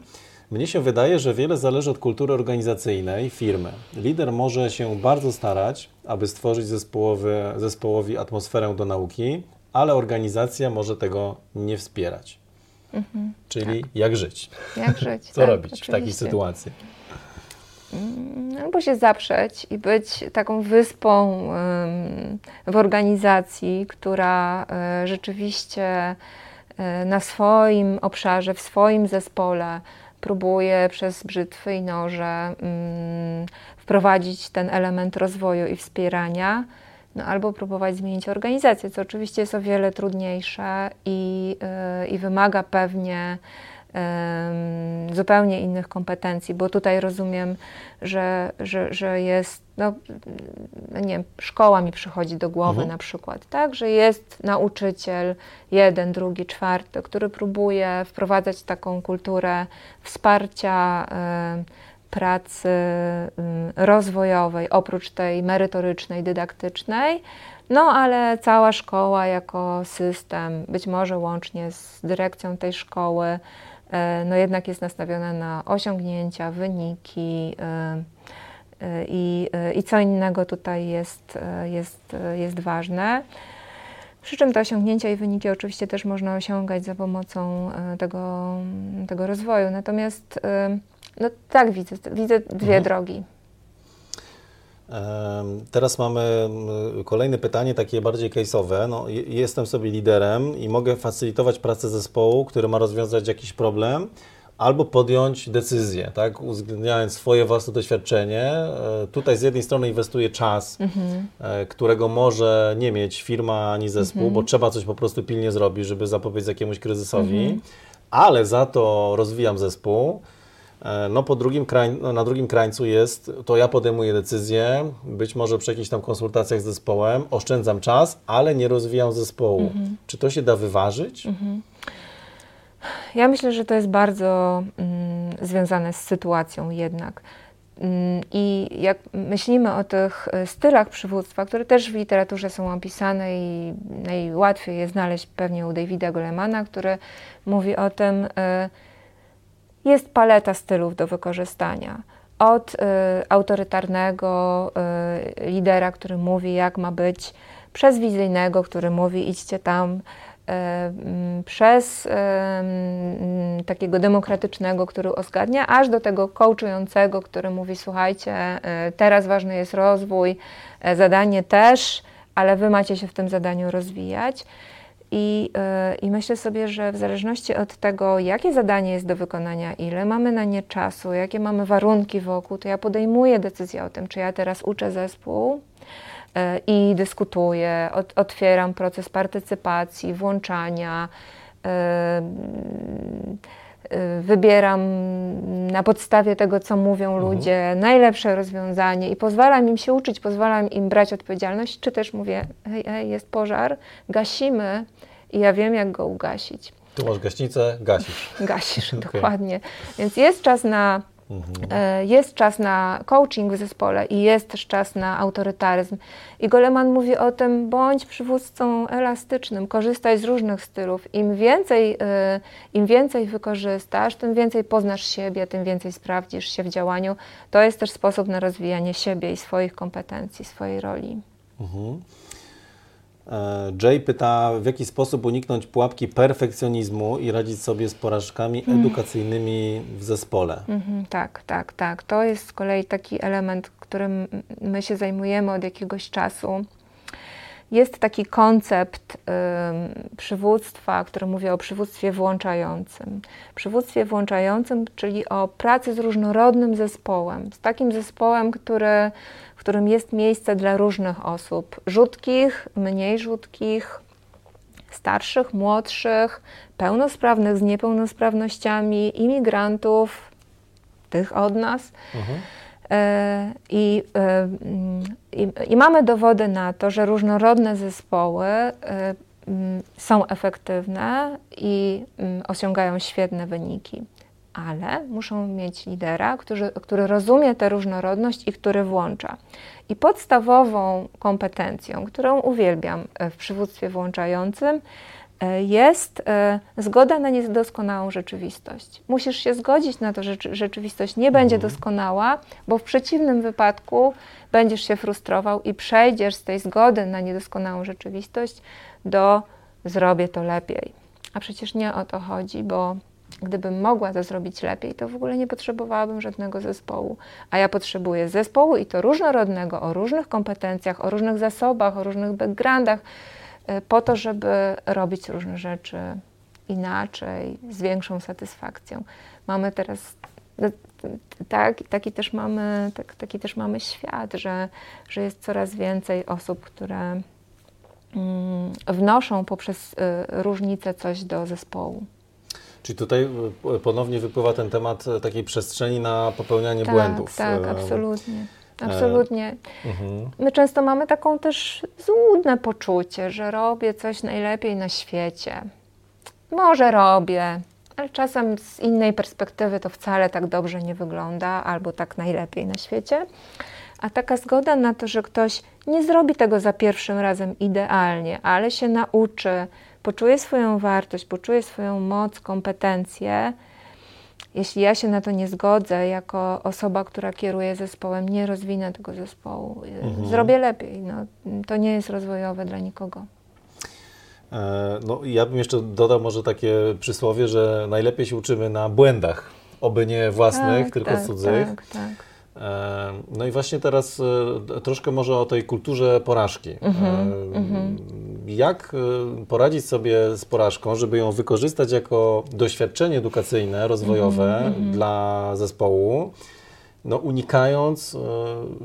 Mnie 0.51 0.67
się 0.67 0.79
wydaje, 0.81 1.19
że 1.19 1.33
wiele 1.33 1.57
zależy 1.57 1.91
od 1.91 1.97
kultury 1.97 2.33
organizacyjnej 2.33 3.29
firmy. 3.29 3.71
Lider 3.95 4.31
może 4.31 4.69
się 4.71 4.95
bardzo 4.95 5.31
starać, 5.31 5.89
aby 6.05 6.27
stworzyć 6.27 6.65
zespołowy, 6.67 7.43
zespołowi 7.57 8.17
atmosferę 8.17 8.75
do 8.75 8.85
nauki, 8.85 9.43
ale 9.73 9.95
organizacja 9.95 10.69
może 10.69 10.97
tego 10.97 11.35
nie 11.55 11.77
wspierać. 11.77 12.39
Czyli 13.49 13.83
jak 13.95 14.15
żyć? 14.15 14.49
Jak 14.77 14.97
żyć? 14.97 15.23
Co 15.31 15.41
tak, 15.41 15.49
robić 15.49 15.73
w 15.73 15.79
takiej 15.79 15.93
oczywiście. 15.95 16.25
sytuacji? 16.25 16.71
Albo 18.63 18.81
się 18.81 18.95
zaprzeć 18.95 19.67
i 19.69 19.77
być 19.77 20.23
taką 20.33 20.61
wyspą 20.61 21.41
w 22.67 22.75
organizacji, 22.75 23.85
która 23.89 24.65
y, 25.03 25.07
rzeczywiście 25.07 26.15
y, 27.01 27.05
na 27.05 27.19
swoim 27.19 27.99
obszarze, 28.01 28.53
w 28.53 28.61
swoim 28.61 29.07
zespole 29.07 29.81
próbuje 30.21 30.89
przez 30.91 31.23
brzytwy 31.23 31.75
i 31.75 31.81
noże 31.81 32.55
ym, 32.63 33.45
wprowadzić 33.77 34.49
ten 34.49 34.69
element 34.69 35.17
rozwoju 35.17 35.67
i 35.67 35.75
wspierania, 35.75 36.63
no, 37.17 37.25
albo 37.25 37.53
próbować 37.53 37.95
zmienić 37.95 38.29
organizację, 38.29 38.89
co 38.89 39.01
oczywiście 39.01 39.41
jest 39.41 39.55
o 39.55 39.61
wiele 39.61 39.91
trudniejsze 39.91 40.89
i, 41.05 41.55
y, 42.03 42.07
i 42.07 42.17
wymaga 42.17 42.63
pewnie 42.63 43.37
em, 43.93 45.15
zupełnie 45.15 45.61
innych 45.61 45.87
kompetencji, 45.87 46.55
bo 46.55 46.69
tutaj 46.69 46.99
rozumiem, 46.99 47.55
że, 48.01 48.51
że, 48.59 48.93
że 48.93 49.21
jest, 49.21 49.63
no, 49.77 49.93
nie 51.01 51.07
wiem, 51.07 51.23
szkoła 51.41 51.81
mi 51.81 51.91
przychodzi 51.91 52.37
do 52.37 52.49
głowy 52.49 52.81
Mhm. 52.81 52.87
na 52.87 52.97
przykład, 52.97 53.45
tak, 53.49 53.75
że 53.75 53.89
jest 53.89 54.43
nauczyciel, 54.43 55.35
jeden, 55.71 56.11
drugi, 56.11 56.45
czwarty, 56.45 57.01
który 57.01 57.29
próbuje 57.29 58.03
wprowadzać 58.05 58.63
taką 58.63 59.01
kulturę 59.01 59.65
wsparcia 60.01 61.05
em, 61.09 61.65
pracy 62.09 62.69
em, 62.69 63.73
rozwojowej, 63.75 64.69
oprócz 64.69 65.09
tej 65.09 65.43
merytorycznej, 65.43 66.23
dydaktycznej, 66.23 67.23
no 67.69 67.81
ale 67.81 68.37
cała 68.37 68.71
szkoła 68.71 69.25
jako 69.25 69.81
system, 69.85 70.65
być 70.67 70.87
może 70.87 71.17
łącznie 71.17 71.71
z 71.71 71.99
dyrekcją 72.03 72.57
tej 72.57 72.73
szkoły, 72.73 73.39
e, 73.91 74.25
no 74.25 74.35
jednak 74.35 74.67
jest 74.67 74.81
nastawiona 74.81 75.33
na 75.33 75.63
osiągnięcia, 75.65 76.51
wyniki 76.51 77.55
e, 77.59 78.03
e, 78.81 79.05
i, 79.07 79.49
i 79.75 79.83
co 79.83 79.99
innego 79.99 80.45
tutaj 80.45 80.87
jest, 80.87 81.39
jest, 81.63 82.15
jest 82.35 82.59
ważne. 82.59 83.23
Przy 84.21 84.37
czym 84.37 84.53
te 84.53 84.59
osiągnięcia 84.59 85.09
i 85.09 85.15
wyniki 85.15 85.49
oczywiście 85.49 85.87
też 85.87 86.05
można 86.05 86.35
osiągać 86.35 86.83
za 86.83 86.95
pomocą 86.95 87.71
tego, 87.97 88.53
tego 89.07 89.27
rozwoju. 89.27 89.71
Natomiast 89.71 90.39
no 91.19 91.29
tak 91.49 91.71
widzę, 91.71 91.95
widzę 92.11 92.39
dwie 92.39 92.77
Mhm. 92.77 92.83
drogi. 92.83 93.23
Teraz 95.71 95.99
mamy 95.99 96.21
mm, 96.21 97.03
kolejne 97.03 97.37
pytanie, 97.37 97.73
takie 97.73 98.01
bardziej 98.01 98.29
case'owe. 98.31 98.89
No, 98.89 99.09
je- 99.09 99.21
jestem 99.23 99.65
sobie 99.67 99.91
liderem 99.91 100.57
i 100.57 100.69
mogę 100.69 100.95
facylitować 100.95 101.59
pracę 101.59 101.89
zespołu, 101.89 102.45
który 102.45 102.67
ma 102.67 102.77
rozwiązać 102.77 103.27
jakiś 103.27 103.53
problem, 103.53 104.07
albo 104.57 104.85
podjąć 104.85 105.49
decyzję, 105.49 106.11
tak? 106.13 106.41
uwzględniając 106.41 107.13
swoje 107.13 107.45
własne 107.45 107.73
doświadczenie. 107.73 108.43
E, 108.43 109.07
Tutaj 109.11 109.37
z 109.37 109.41
jednej 109.41 109.63
strony 109.63 109.89
inwestuję 109.89 110.29
czas, 110.29 110.77
e, 111.39 111.65
którego 111.65 112.07
może 112.07 112.75
nie 112.79 112.91
mieć 112.91 113.21
firma 113.23 113.71
ani 113.71 113.89
zespół, 113.89 114.31
bo 114.31 114.43
trzeba 114.43 114.69
coś 114.71 114.85
po 114.85 114.95
prostu 114.95 115.23
pilnie 115.23 115.51
zrobić, 115.51 115.85
żeby 115.87 116.07
zapobiec 116.07 116.47
jakiemuś 116.47 116.79
kryzysowi, 116.79 117.59
ale 118.11 118.45
za 118.45 118.65
to 118.65 119.13
rozwijam 119.17 119.57
zespół. 119.57 120.21
E, 120.81 121.09
No 121.09 121.23
po 121.23 121.35
drugim 121.35 121.65
krań, 121.65 121.97
no, 122.01 122.13
na 122.13 122.23
drugim 122.23 122.47
krańcu 122.47 122.85
jest, 122.85 123.31
to 123.45 123.57
ja 123.57 123.67
podejmuję 123.67 124.13
decyzję, 124.13 124.91
być 125.03 125.35
może 125.35 125.57
przy 125.57 125.71
jakichś 125.71 125.89
tam 125.89 126.01
konsultacjach 126.01 126.61
z 126.61 126.63
zespołem, 126.63 127.23
oszczędzam 127.31 127.79
czas, 127.79 128.19
ale 128.27 128.55
nie 128.55 128.67
rozwijam 128.67 129.11
zespołu. 129.11 129.71
Czy 130.07 130.17
to 130.17 130.29
się 130.29 130.41
da 130.41 130.55
wyważyć? 130.55 131.27
Ja 133.15 133.27
myślę, 133.27 133.51
że 133.51 133.65
to 133.65 133.73
jest 133.73 133.87
bardzo 133.87 134.63
mm, 134.77 135.35
związane 135.41 135.93
z 135.93 136.01
sytuacją 136.01 136.69
jednak. 136.69 137.21
Mm, 137.81 138.21
I 138.33 138.67
jak 138.81 138.97
myślimy 139.13 139.73
o 139.73 139.83
tych 139.83 140.27
y, 140.43 140.47
stylach 140.47 140.89
przywództwa, 140.89 141.45
które 141.45 141.65
też 141.65 141.91
w 141.91 141.95
literaturze 141.95 142.49
są 142.49 142.73
opisane 142.73 143.37
i 143.37 143.73
najłatwiej 144.03 144.77
je 144.77 144.87
znaleźć 144.87 145.25
pewnie 145.25 145.67
u 145.67 145.73
Davida 145.73 146.11
Golemana, 146.11 146.65
który 146.65 146.97
mówi 147.45 147.75
o 147.75 147.89
tym, 147.89 148.25
y, 148.25 148.29
jest 149.87 150.13
paleta 150.13 150.53
stylów 150.53 150.95
do 150.95 151.07
wykorzystania. 151.07 152.01
Od 152.39 152.73
y, 152.73 152.77
autorytarnego 153.29 154.71
y, 155.37 155.49
lidera, 155.49 155.91
który 155.91 156.17
mówi, 156.17 156.53
jak 156.53 156.77
ma 156.77 156.91
być, 156.91 157.33
przez 157.73 157.99
wizyjnego, 157.99 158.63
który 158.63 158.89
mówi, 158.89 159.29
idźcie 159.29 159.59
tam, 159.59 159.93
y, 159.93 160.51
mm, 160.51 161.43
przez 161.43 162.05
y, 162.05 162.09
mm, 162.09 163.63
takiego 163.63 163.99
demokratycznego, 163.99 164.85
który 164.85 165.13
uzgadnia, 165.13 165.67
aż 165.67 165.89
do 165.89 165.99
tego 165.99 166.27
coachującego, 166.27 167.21
który 167.21 167.49
mówi, 167.49 167.75
słuchajcie, 167.75 168.57
y, 168.87 168.91
teraz 168.91 169.27
ważny 169.27 169.55
jest 169.55 169.73
rozwój, 169.73 170.37
zadanie 170.95 171.43
też, 171.43 172.03
ale 172.35 172.55
wy 172.55 172.69
macie 172.69 172.97
się 172.97 173.07
w 173.07 173.13
tym 173.13 173.29
zadaniu 173.29 173.71
rozwijać. 173.71 174.45
I, 175.11 175.49
y, 175.93 175.95
I 175.95 176.11
myślę 176.11 176.37
sobie, 176.37 176.67
że 176.67 176.91
w 176.91 176.97
zależności 176.97 177.55
od 177.55 177.77
tego, 177.77 178.19
jakie 178.19 178.53
zadanie 178.53 178.91
jest 178.91 179.05
do 179.05 179.15
wykonania, 179.15 179.73
ile 179.73 180.05
mamy 180.05 180.31
na 180.31 180.43
nie 180.43 180.63
czasu, 180.63 181.13
jakie 181.13 181.39
mamy 181.39 181.65
warunki 181.65 182.19
wokół, 182.19 182.57
to 182.57 182.67
ja 182.67 182.77
podejmuję 182.77 183.39
decyzję 183.39 183.83
o 183.83 183.89
tym, 183.89 184.07
czy 184.07 184.19
ja 184.19 184.33
teraz 184.33 184.63
uczę 184.63 184.91
zespół 184.91 185.55
y, 185.55 185.59
i 186.67 186.95
dyskutuję, 186.95 187.89
ot, 187.93 188.13
otwieram 188.15 188.73
proces 188.73 189.09
partycypacji, 189.09 190.13
włączania. 190.13 191.09
y, 191.65 191.69
y, 191.69 193.37
Wybieram 194.21 194.81
na 195.71 195.83
podstawie 195.83 196.35
tego, 196.35 196.59
co 196.59 196.77
mówią 196.77 197.17
ludzie, 197.17 197.73
najlepsze 197.75 198.35
rozwiązanie 198.35 199.09
i 199.09 199.15
pozwalam 199.15 199.69
im 199.69 199.77
się 199.77 199.93
uczyć, 199.93 200.19
pozwalam 200.19 200.69
im 200.69 200.89
brać 200.89 201.13
odpowiedzialność, 201.13 201.79
czy 201.79 201.91
też 201.91 202.13
mówię, 202.13 202.45
hej, 202.65 202.83
hej, 202.83 203.09
jest 203.09 203.31
pożar, 203.31 203.77
gasimy 204.09 204.85
i 205.31 205.39
ja 205.39 205.53
wiem, 205.53 205.75
jak 205.75 205.91
go 205.91 206.05
ugasić. 206.05 206.73
Tu 206.95 207.05
masz 207.05 207.19
gaśnicę, 207.19 207.77
gasisz. 207.81 208.33
Gasisz, 208.39 208.93
Okej. 208.93 209.11
dokładnie. 209.11 209.59
Więc 209.97 210.17
jest 210.17 210.41
czas 210.41 210.63
na 210.63 211.01
e, 211.69 212.05
jest 212.05 212.33
czas 212.33 212.59
na 212.59 212.99
coaching 213.05 213.53
w 213.53 213.57
zespole 213.57 214.05
i 214.05 214.21
jest 214.21 214.49
też 214.49 214.67
czas 214.67 214.95
na 214.95 215.19
autorytaryzm. 215.19 215.97
I 216.39 216.47
Goleman 216.47 216.93
mówi 216.93 217.17
o 217.17 217.31
tym, 217.31 217.69
bądź 217.69 218.05
przywódcą 218.05 218.87
elastycznym, 218.87 219.67
korzystaj 219.67 220.17
z 220.17 220.23
różnych 220.23 220.63
stylów. 220.63 221.13
Im 221.13 221.35
więcej, 221.35 221.97
e, 222.01 222.39
Im 222.73 222.85
więcej 222.85 223.25
wykorzystasz, 223.25 224.15
tym 224.15 224.33
więcej 224.33 224.63
poznasz 224.63 225.05
siebie, 225.05 225.47
tym 225.47 225.63
więcej 225.63 225.91
sprawdzisz 225.91 226.49
się 226.49 226.63
w 226.63 226.69
działaniu. 226.69 227.15
To 227.51 227.61
jest 227.61 227.79
też 227.79 227.91
sposób 227.91 228.27
na 228.27 228.39
rozwijanie 228.39 228.93
siebie 228.93 229.31
i 229.31 229.37
swoich 229.37 229.75
kompetencji, 229.75 230.45
swojej 230.45 230.81
roli. 230.81 231.21
Mhm. 231.59 232.01
E, 233.31 233.71
Jay 233.83 233.99
pyta, 233.99 234.51
w 234.59 234.65
jaki 234.65 234.85
sposób 234.85 235.25
uniknąć 235.25 235.67
pułapki 235.67 236.07
perfekcjonizmu 236.07 237.17
i 237.17 237.31
radzić 237.31 237.61
sobie 237.61 237.89
z 237.89 237.95
porażkami 237.95 238.63
edukacyjnymi 238.67 239.81
w 239.97 240.03
zespole. 240.03 240.61
Mhm, 240.67 241.05
tak, 241.05 241.43
tak, 241.45 241.73
tak. 241.73 242.03
To 242.03 242.23
jest 242.23 242.47
z 242.47 242.53
kolei 242.53 242.85
taki 242.85 243.23
element, 243.25 243.71
którym 243.79 244.27
my 244.61 244.81
się 244.81 244.97
zajmujemy 244.97 245.51
od 245.51 245.63
jakiegoś 245.63 246.09
czasu. 246.09 246.65
Jest 247.71 247.99
taki 247.99 248.25
koncept 248.25 249.17
przywództwa, 250.17 251.03
który 251.03 251.25
mówi 251.25 251.49
o 251.49 251.57
przywództwie 251.57 252.11
włączającym. 252.11 253.21
Przywództwie 253.55 254.05
włączającym, 254.05 254.85
czyli 254.95 255.29
o 255.29 255.47
pracy 255.47 255.93
z 255.93 255.99
różnorodnym 255.99 256.75
zespołem, 256.75 257.53
z 257.53 257.59
takim 257.59 257.91
zespołem, 257.91 258.51
który, 258.51 259.11
w 259.55 259.59
którym 259.59 259.87
jest 259.87 260.13
miejsce 260.13 260.55
dla 260.55 260.77
różnych 260.77 261.25
osób, 261.25 261.79
rzutkich, 261.87 262.67
mniej 262.75 263.19
rzutkich, 263.19 263.99
starszych, 264.91 265.53
młodszych, 265.53 266.41
pełnosprawnych 266.77 267.57
z 267.57 267.61
niepełnosprawnościami, 267.61 269.21
imigrantów, 269.21 270.31
tych 271.09 271.37
od 271.37 271.55
nas. 271.55 271.91
Mhm. 272.15 272.39
E, 272.91 273.53
I, 273.69 274.03
e, 274.15 274.47
i, 275.31 275.47
I 275.67 275.75
mamy 275.75 276.03
dowody 276.03 276.47
na 276.47 276.73
to, 276.73 276.91
że 276.91 277.05
różnorodne 277.05 277.75
zespoły 277.75 278.45
e, 278.45 278.73
są 279.97 280.25
efektywne 280.25 281.37
i 281.57 282.03
osiągają 282.47 282.99
świetne 282.99 283.47
wyniki. 283.47 284.03
ale 284.53 285.03
muszą 285.07 285.47
mieć 285.47 285.85
lidera, 285.85 286.37
który, 286.37 286.71
który 286.81 287.07
rozumie 287.07 287.55
tę 287.55 287.69
różnorodność 287.69 288.47
i 288.47 288.53
który 288.53 288.83
włącza. 288.83 289.37
I 289.89 289.95
podstawową 289.95 291.07
kompetencją, 291.19 292.05
którą 292.05 292.39
uwielbiam 292.39 293.07
w 293.31 293.35
przywództwie 293.35 293.89
włączającym, 293.89 294.81
jest 295.65 296.23
e, 296.27 296.59
zgoda 296.77 297.19
na 297.19 297.29
niedoskonałą 297.29 298.11
rzeczywistość. 298.11 299.01
Musisz 299.07 299.37
się 299.37 299.53
zgodzić 299.53 299.99
na 299.99 300.13
to, 300.13 300.23
że 300.23 300.35
rzeczywistość 300.51 301.15
nie 301.17 301.31
będzie 301.31 301.55
mhm. 301.55 301.71
doskonała, 301.71 302.39
bo 302.67 302.77
w 302.77 302.83
przeciwnym 302.83 303.41
wypadku 303.41 304.13
będziesz 304.51 304.81
się 304.81 304.95
frustrował 304.95 305.61
i 305.61 305.73
przejdziesz 305.73 306.35
z 306.35 306.43
tej 306.43 306.59
zgody 306.59 307.05
na 307.05 307.21
niedoskonałą 307.21 307.85
rzeczywistość 307.85 308.61
do 309.05 309.41
zrobię 309.85 310.27
to 310.27 310.43
lepiej. 310.43 310.91
A 311.33 311.39
przecież 311.39 311.73
nie 311.73 311.93
o 311.93 312.05
to 312.05 312.19
chodzi, 312.19 312.63
bo 312.63 312.95
gdybym 313.41 313.81
mogła 313.81 314.13
to 314.13 314.23
zrobić 314.23 314.63
lepiej, 314.63 314.93
to 314.93 315.07
w 315.07 315.15
ogóle 315.15 315.37
nie 315.37 315.47
potrzebowałabym 315.47 316.21
żadnego 316.21 316.61
zespołu. 316.61 317.17
A 317.51 317.57
ja 317.57 317.69
potrzebuję 317.69 318.29
zespołu 318.29 318.77
i 318.77 318.85
to 318.85 319.01
różnorodnego, 319.01 319.81
o 319.81 319.93
różnych 319.93 320.27
kompetencjach, 320.27 321.05
o 321.05 321.09
różnych 321.09 321.37
zasobach, 321.37 321.97
o 321.97 322.03
różnych 322.03 322.33
backgroundach 322.33 322.99
po 323.87 324.01
to, 324.01 324.15
żeby 324.15 324.75
robić 324.85 325.29
różne 325.29 325.57
rzeczy 325.57 325.97
inaczej, 326.69 327.57
z 327.69 327.81
większą 327.81 328.19
satysfakcją. 328.19 329.03
Mamy 329.47 329.71
teraz 329.71 330.15
no, 330.57 330.69
tak, 331.49 331.77
taki, 331.89 332.11
też 332.11 332.33
mamy, 332.33 332.91
tak, 332.93 333.15
taki 333.15 333.39
też 333.39 333.55
mamy 333.55 333.79
świat, 333.79 334.33
że, 334.33 334.69
że 335.09 335.21
jest 335.21 335.43
coraz 335.43 335.75
więcej 335.75 336.25
osób, 336.25 336.59
które 336.59 337.21
mm, 338.15 338.73
wnoszą 338.87 339.45
poprzez 339.45 339.93
y, 339.93 339.95
różnice 340.29 340.93
coś 340.93 341.23
do 341.23 341.45
zespołu. 341.45 342.03
Czyli 342.83 342.97
tutaj 342.97 343.29
y, 343.75 343.79
ponownie 343.79 344.19
wypływa 344.19 344.53
ten 344.53 344.69
temat 344.69 345.05
takiej 345.21 345.43
przestrzeni 345.43 345.99
na 345.99 346.31
popełnianie 346.37 346.85
tak, 346.85 346.93
błędów. 346.93 347.35
Tak, 347.35 347.67
absolutnie. 347.67 348.45
Absolutnie. 348.81 349.55
Mhm. 349.85 350.29
My 350.39 350.51
często 350.51 350.81
mamy 350.81 351.07
taką 351.07 351.39
też 351.39 351.85
złudne 351.97 352.57
poczucie, 352.57 353.31
że 353.31 353.51
robię 353.51 353.93
coś 353.93 354.23
najlepiej 354.23 354.75
na 354.75 354.89
świecie. 354.89 355.61
Może 356.51 356.91
robię, 356.91 357.59
ale 357.97 358.09
czasem 358.09 358.57
z 358.57 358.79
innej 358.79 359.13
perspektywy 359.13 359.79
to 359.79 359.89
wcale 359.89 360.29
tak 360.29 360.47
dobrze 360.47 360.81
nie 360.81 360.95
wygląda, 360.95 361.47
albo 361.47 361.91
tak 361.91 362.17
najlepiej 362.17 362.65
na 362.65 362.77
świecie. 362.77 363.25
A 364.01 364.09
taka 364.09 364.37
zgoda 364.37 364.75
na 364.75 364.93
to, 364.93 365.07
że 365.07 365.23
ktoś 365.23 365.61
nie 365.87 366.03
zrobi 366.03 366.35
tego 366.35 366.59
za 366.59 366.73
pierwszym 366.73 367.19
razem 367.19 367.59
idealnie, 367.59 368.41
ale 368.41 368.71
się 368.71 368.87
nauczy, 368.87 369.67
poczuje 370.03 370.39
swoją 370.39 370.79
wartość, 370.79 371.25
poczuje 371.25 371.63
swoją 371.63 371.99
moc, 371.99 372.39
kompetencje, 372.39 373.53
jeśli 374.57 374.81
ja 374.81 374.95
się 374.95 375.07
na 375.07 375.21
to 375.21 375.31
nie 375.31 375.47
zgodzę, 375.47 376.07
jako 376.07 376.63
osoba, 376.63 377.03
która 377.03 377.33
kieruje 377.33 377.75
zespołem, 377.75 378.29
nie 378.29 378.45
rozwinę 378.45 378.93
tego 378.93 379.13
zespołu, 379.13 379.83
mhm. 379.83 380.27
zrobię 380.27 380.57
lepiej. 380.57 380.99
No, 380.99 381.13
to 381.67 381.77
nie 381.77 381.93
jest 381.93 382.09
rozwojowe 382.09 382.65
dla 382.65 382.79
nikogo. 382.79 383.25
E, 384.51 384.99
no, 385.07 385.19
ja 385.23 385.45
bym 385.45 385.57
jeszcze 385.57 385.81
dodał 385.81 386.19
może 386.19 386.43
takie 386.43 386.73
przysłowie, 386.99 387.47
że 387.47 387.87
najlepiej 387.89 388.25
się 388.25 388.35
uczymy 388.35 388.69
na 388.69 388.89
błędach, 388.89 389.49
oby 389.81 390.05
nie 390.05 390.31
własnych, 390.31 390.85
tak, 390.85 390.93
tylko 390.93 391.11
tak, 391.11 391.25
cudzych. 391.25 391.67
Tak, 391.67 391.85
tak. 391.85 392.26
E, 392.61 393.13
no 393.37 393.45
i 393.45 393.51
właśnie 393.51 393.79
teraz 393.79 394.21
e, 394.77 394.81
troszkę 394.81 395.11
może 395.11 395.37
o 395.37 395.45
tej 395.45 395.63
kulturze 395.63 396.21
porażki. 396.21 396.69
Mhm, 396.81 397.33
mhm. 397.53 397.97
Jak 398.47 398.95
poradzić 399.47 399.85
sobie 399.85 400.37
z 400.37 400.45
porażką, 400.45 400.95
żeby 400.95 401.17
ją 401.17 401.31
wykorzystać 401.31 401.91
jako 401.91 402.43
doświadczenie 402.51 403.17
edukacyjne, 403.17 403.87
rozwojowe 403.87 404.57
mhm, 404.57 404.91
dla 404.91 405.51
zespołu? 405.55 406.31
no, 407.07 407.17
unikając 407.17 408.17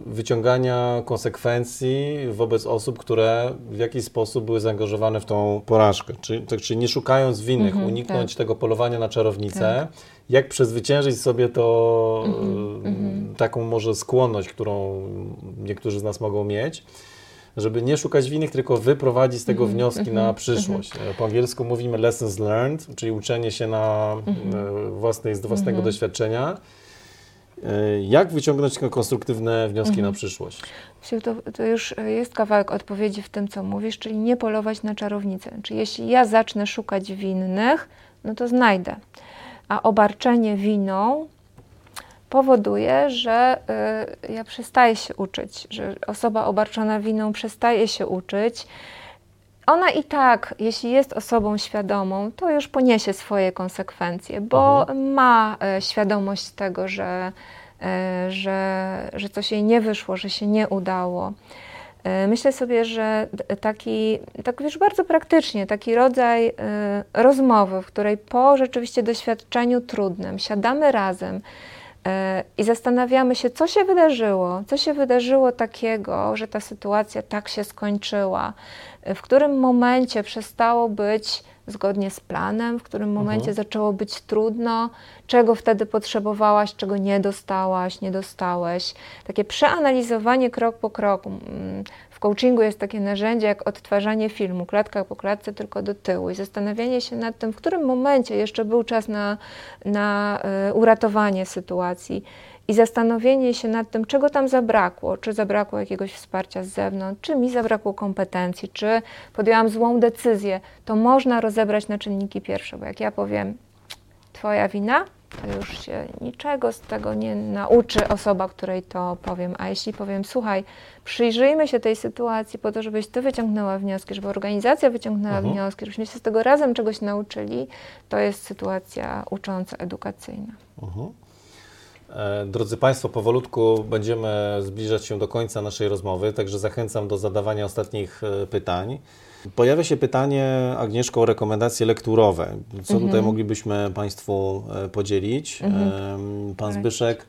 wyciągania 0.07 1.03
konsekwencji 1.05 2.19
wobec 2.31 2.67
osób, 2.67 2.99
które 2.99 3.55
w 3.71 3.79
jakiś 3.79 4.05
sposób 4.05 4.45
były 4.45 4.61
zaangażowane 4.61 5.21
w 5.21 5.25
tą 5.25 5.63
porażkę. 5.67 6.15
Czyli, 6.21 6.43
tak, 6.43 6.61
czyli 6.61 6.81
nie 6.81 6.89
szukając 6.89 7.41
winnych, 7.41 7.77
uniknąć 7.87 8.33
tak. 8.35 8.39
tego 8.39 8.55
polowania 8.55 8.99
na 8.99 9.09
czarownicę, 9.09 9.89
tak 9.91 10.12
jak 10.31 10.49
przezwyciężyć 10.49 11.21
sobie 11.21 11.49
to, 11.49 12.25
mm-hmm. 12.27 13.37
taką 13.37 13.65
może 13.65 13.95
skłonność, 13.95 14.49
którą 14.49 15.03
niektórzy 15.59 16.01
z 16.01 16.03
nas 16.03 16.21
mogą 16.21 16.45
mieć, 16.45 16.85
żeby 17.57 17.83
nie 17.83 17.97
szukać 17.97 18.31
winnych, 18.31 18.51
tylko 18.51 18.77
wyprowadzić 18.77 19.41
z 19.41 19.45
tego 19.45 19.65
mm-hmm. 19.65 19.71
wnioski 19.71 20.01
mm-hmm. 20.01 20.13
na 20.13 20.35
przyszłość. 20.35 20.93
Mm-hmm. 20.93 21.15
Po 21.19 21.25
angielsku 21.25 21.65
mówimy 21.65 21.99
lessons 21.99 22.39
learned, 22.39 22.87
czyli 22.97 23.13
uczenie 23.13 23.51
się 23.51 23.67
na 23.67 24.17
e, 24.87 24.91
własnej, 24.91 25.35
z 25.35 25.41
własnego 25.41 25.83
doświadczenia. 25.83 26.59
E, 27.65 28.03
jak 28.03 28.33
wyciągnąć 28.33 28.79
konstruktywne 28.91 29.69
wnioski 29.69 30.03
na 30.03 30.13
przyszłość? 30.13 30.63
To, 31.23 31.35
to, 31.53 31.67
już 31.67 31.95
jest 32.07 32.35
kawałek 32.35 32.73
odpowiedzi 32.73 33.23
w 33.23 33.29
tym, 33.29 33.49
co 33.49 33.63
mówisz, 33.63 33.99
czyli 33.99 34.17
nie 34.17 34.37
polować 34.37 34.83
na 34.83 34.95
czarownicę. 34.95 35.51
Czyli 35.63 35.79
jeśli 35.81 36.09
ja 36.09 36.25
zacznę 36.25 36.67
szukać 36.67 37.13
winnych, 37.13 37.89
no 38.25 38.35
to 38.35 38.49
znajdę 38.49 38.97
a 39.69 39.83
obarczenie 39.83 40.57
winą 40.57 41.29
powoduje, 42.31 43.11
że 43.11 43.59
y, 44.29 44.33
ja 44.33 44.45
przestaję 44.45 44.97
się 44.97 45.15
uczyć, 45.15 45.67
że 45.71 45.95
osoba 46.07 46.45
obarczona 46.45 47.01
winą 47.01 47.33
przestaje 47.33 47.89
się 47.89 48.07
uczyć. 48.07 48.67
Ona 49.67 49.91
i 49.91 50.05
tak, 50.05 50.55
jeśli 50.59 50.91
jest 50.91 51.13
osobą 51.13 51.59
świadomą, 51.59 52.31
to 52.37 52.51
już 52.51 52.69
poniesie 52.69 53.13
swoje 53.13 53.53
konsekwencje, 53.53 54.41
bo 54.41 54.81
mhm. 54.81 55.13
ma 55.13 55.57
y, 55.79 55.83
świadomość 55.83 56.51
tego, 56.51 56.89
że, 56.89 57.33
y, 57.83 58.31
że, 58.31 59.11
że 59.15 59.29
coś 59.29 59.53
jej 59.53 59.63
nie 59.63 59.81
wyszło, 59.81 60.17
że 60.17 60.31
się 60.31 60.47
nie 60.47 60.69
udało. 60.69 61.33
E, 62.05 62.27
myślę 62.27 62.53
sobie, 62.53 62.85
że 62.85 63.29
taki, 63.61 64.19
tak 64.45 64.61
już 64.61 64.79
bardzo 64.79 65.05
praktycznie, 65.05 65.67
taki 65.67 65.95
rodzaj 65.95 66.47
e, 66.49 66.53
rozmowy, 67.15 67.83
w 67.83 67.87
której 67.87 68.19
po 68.19 68.57
rzeczywiście 68.57 69.03
doświadczeniu 69.03 69.81
trudnym 69.81 70.39
siadamy 70.39 70.93
razem 70.93 71.41
e, 72.07 72.45
i 72.59 72.65
zastanawiamy 72.65 73.35
się, 73.35 73.51
co 73.51 73.67
się 73.67 73.85
wydarzyło, 73.85 74.63
co 74.67 74.77
się 74.77 74.95
wydarzyło 74.95 75.53
takiego, 75.53 76.37
że 76.37 76.49
ta 76.49 76.61
sytuacja 76.61 77.23
tak 77.23 77.49
się 77.49 77.65
skończyła, 77.65 78.53
w 79.15 79.23
którym 79.23 79.59
momencie 79.59 80.23
przestało 80.23 80.89
być 80.89 81.45
zgodnie 81.67 82.11
z 82.11 82.21
planem, 82.21 82.79
w 82.79 82.83
którym 82.83 83.13
momencie 83.13 83.51
mhm. 83.51 83.55
zaczęło 83.55 83.93
być 83.93 84.21
trudno, 84.21 84.91
czego 85.27 85.55
wtedy 85.55 85.87
potrzebowałaś, 85.87 86.75
czego 86.75 86.97
nie 86.97 87.21
dostałaś, 87.21 88.01
nie 88.01 88.11
dostałeś. 88.11 88.95
Takie 89.25 89.45
przeanalizowanie 89.45 90.51
krok 90.51 90.77
po 90.79 90.91
kroku. 90.91 91.29
Mm, 91.29 91.85
w 92.11 92.19
coachingu 92.19 92.63
jest 92.63 92.79
takie 92.79 93.01
narzędzie 93.01 93.47
jak 93.47 93.69
odtwarzanie 93.69 94.29
filmu, 94.29 94.67
klatka 94.67 95.05
po 95.05 95.17
klatce, 95.17 95.53
tylko 95.53 95.83
do 95.83 95.95
tyłu 95.95 96.31
i 96.31 96.35
zastanawianie 96.35 97.01
się 97.01 97.17
nad 97.17 97.39
tym, 97.39 97.53
w 97.53 97.57
którym 97.57 97.85
momencie 97.85 98.37
jeszcze 98.37 98.65
był 98.65 98.85
czas 98.85 99.09
na, 99.09 99.39
na 99.85 100.39
y, 100.71 100.75
uratowanie 100.75 101.47
sytuacji 101.47 102.25
i 102.69 102.75
zastanowienie 102.75 103.55
się 103.55 103.69
nad 103.69 103.91
tym, 103.91 104.05
czego 104.05 104.31
tam 104.31 104.49
zabrakło, 104.49 105.17
czy 105.17 105.33
zabrakło 105.33 105.79
jakiegoś 105.79 106.13
wsparcia 106.13 106.65
z 106.65 106.69
zewnątrz, 106.69 107.21
czy 107.21 107.37
mi 107.37 107.51
zabrakło 107.51 107.95
kompetencji, 107.95 108.69
czy 108.69 109.03
podjęłam 109.33 109.69
złą 109.69 110.01
decyzję, 110.01 110.61
to 110.85 110.97
można 110.97 111.41
rozebrać 111.41 111.89
na 111.89 111.99
czynniki 111.99 112.41
pierwsze, 112.41 112.79
bo 112.79 112.85
jak 112.85 113.01
ja 113.01 113.13
powiem, 113.13 113.55
Twoja 114.33 114.69
wina, 114.69 115.05
to 115.31 115.57
już 115.57 115.85
się 115.85 116.09
niczego 116.21 116.73
z 116.73 116.81
tego 116.81 117.15
nie 117.15 117.35
nauczy 117.37 118.09
osoba, 118.09 118.49
której 118.49 118.83
to 118.83 119.17
powiem. 119.23 119.55
A 119.59 119.69
jeśli 119.69 119.93
powiem, 119.93 120.25
słuchaj, 120.25 120.65
przyjrzyjmy 121.05 121.69
się 121.69 121.81
tej 121.81 121.97
sytuacji 121.97 122.59
po 122.59 122.73
to, 122.73 122.83
żebyś 122.83 123.07
ty 123.07 123.23
wyciągnęła 123.23 123.79
wnioski, 123.79 124.15
żeby 124.15 124.29
organizacja 124.29 124.91
wyciągnęła 124.91 125.37
mhm. 125.37 125.55
wnioski, 125.55 125.85
żebyśmy 125.85 126.07
się 126.07 126.19
z 126.19 126.23
tego 126.23 126.43
razem 126.43 126.75
czegoś 126.75 127.01
nauczyli, 127.01 127.69
to 128.09 128.19
jest 128.19 128.43
sytuacja 128.43 129.25
ucząca, 129.31 129.77
edukacyjna. 129.77 130.53
Mhm. 130.83 131.13
E, 132.17 132.47
drodzy 132.47 132.77
Państwo, 132.77 133.09
powolutku 133.09 133.85
będziemy 133.85 134.59
zbliżać 134.61 135.05
się 135.05 135.19
do 135.19 135.29
końca 135.29 135.63
naszej 135.63 135.89
rozmowy, 135.89 136.33
także 136.33 136.59
zachęcam 136.59 137.09
do 137.09 137.19
zadawania 137.19 137.65
ostatnich 137.65 138.23
e, 138.25 138.47
pytań. 138.47 138.99
Pojawia 139.57 139.85
się 139.85 139.97
pytanie, 139.97 140.75
Agnieszko, 140.79 141.21
o 141.21 141.27
rekomendacje 141.27 141.87
lekturowe. 141.87 142.57
Co 142.83 142.95
mhm. 142.95 143.11
tutaj 143.11 143.23
moglibyśmy 143.23 143.91
Państwu 143.95 144.63
e, 144.85 144.89
podzielić? 144.89 145.63
Mhm. 145.63 146.55
Pan 146.55 146.73
Zbyszek 146.73 147.27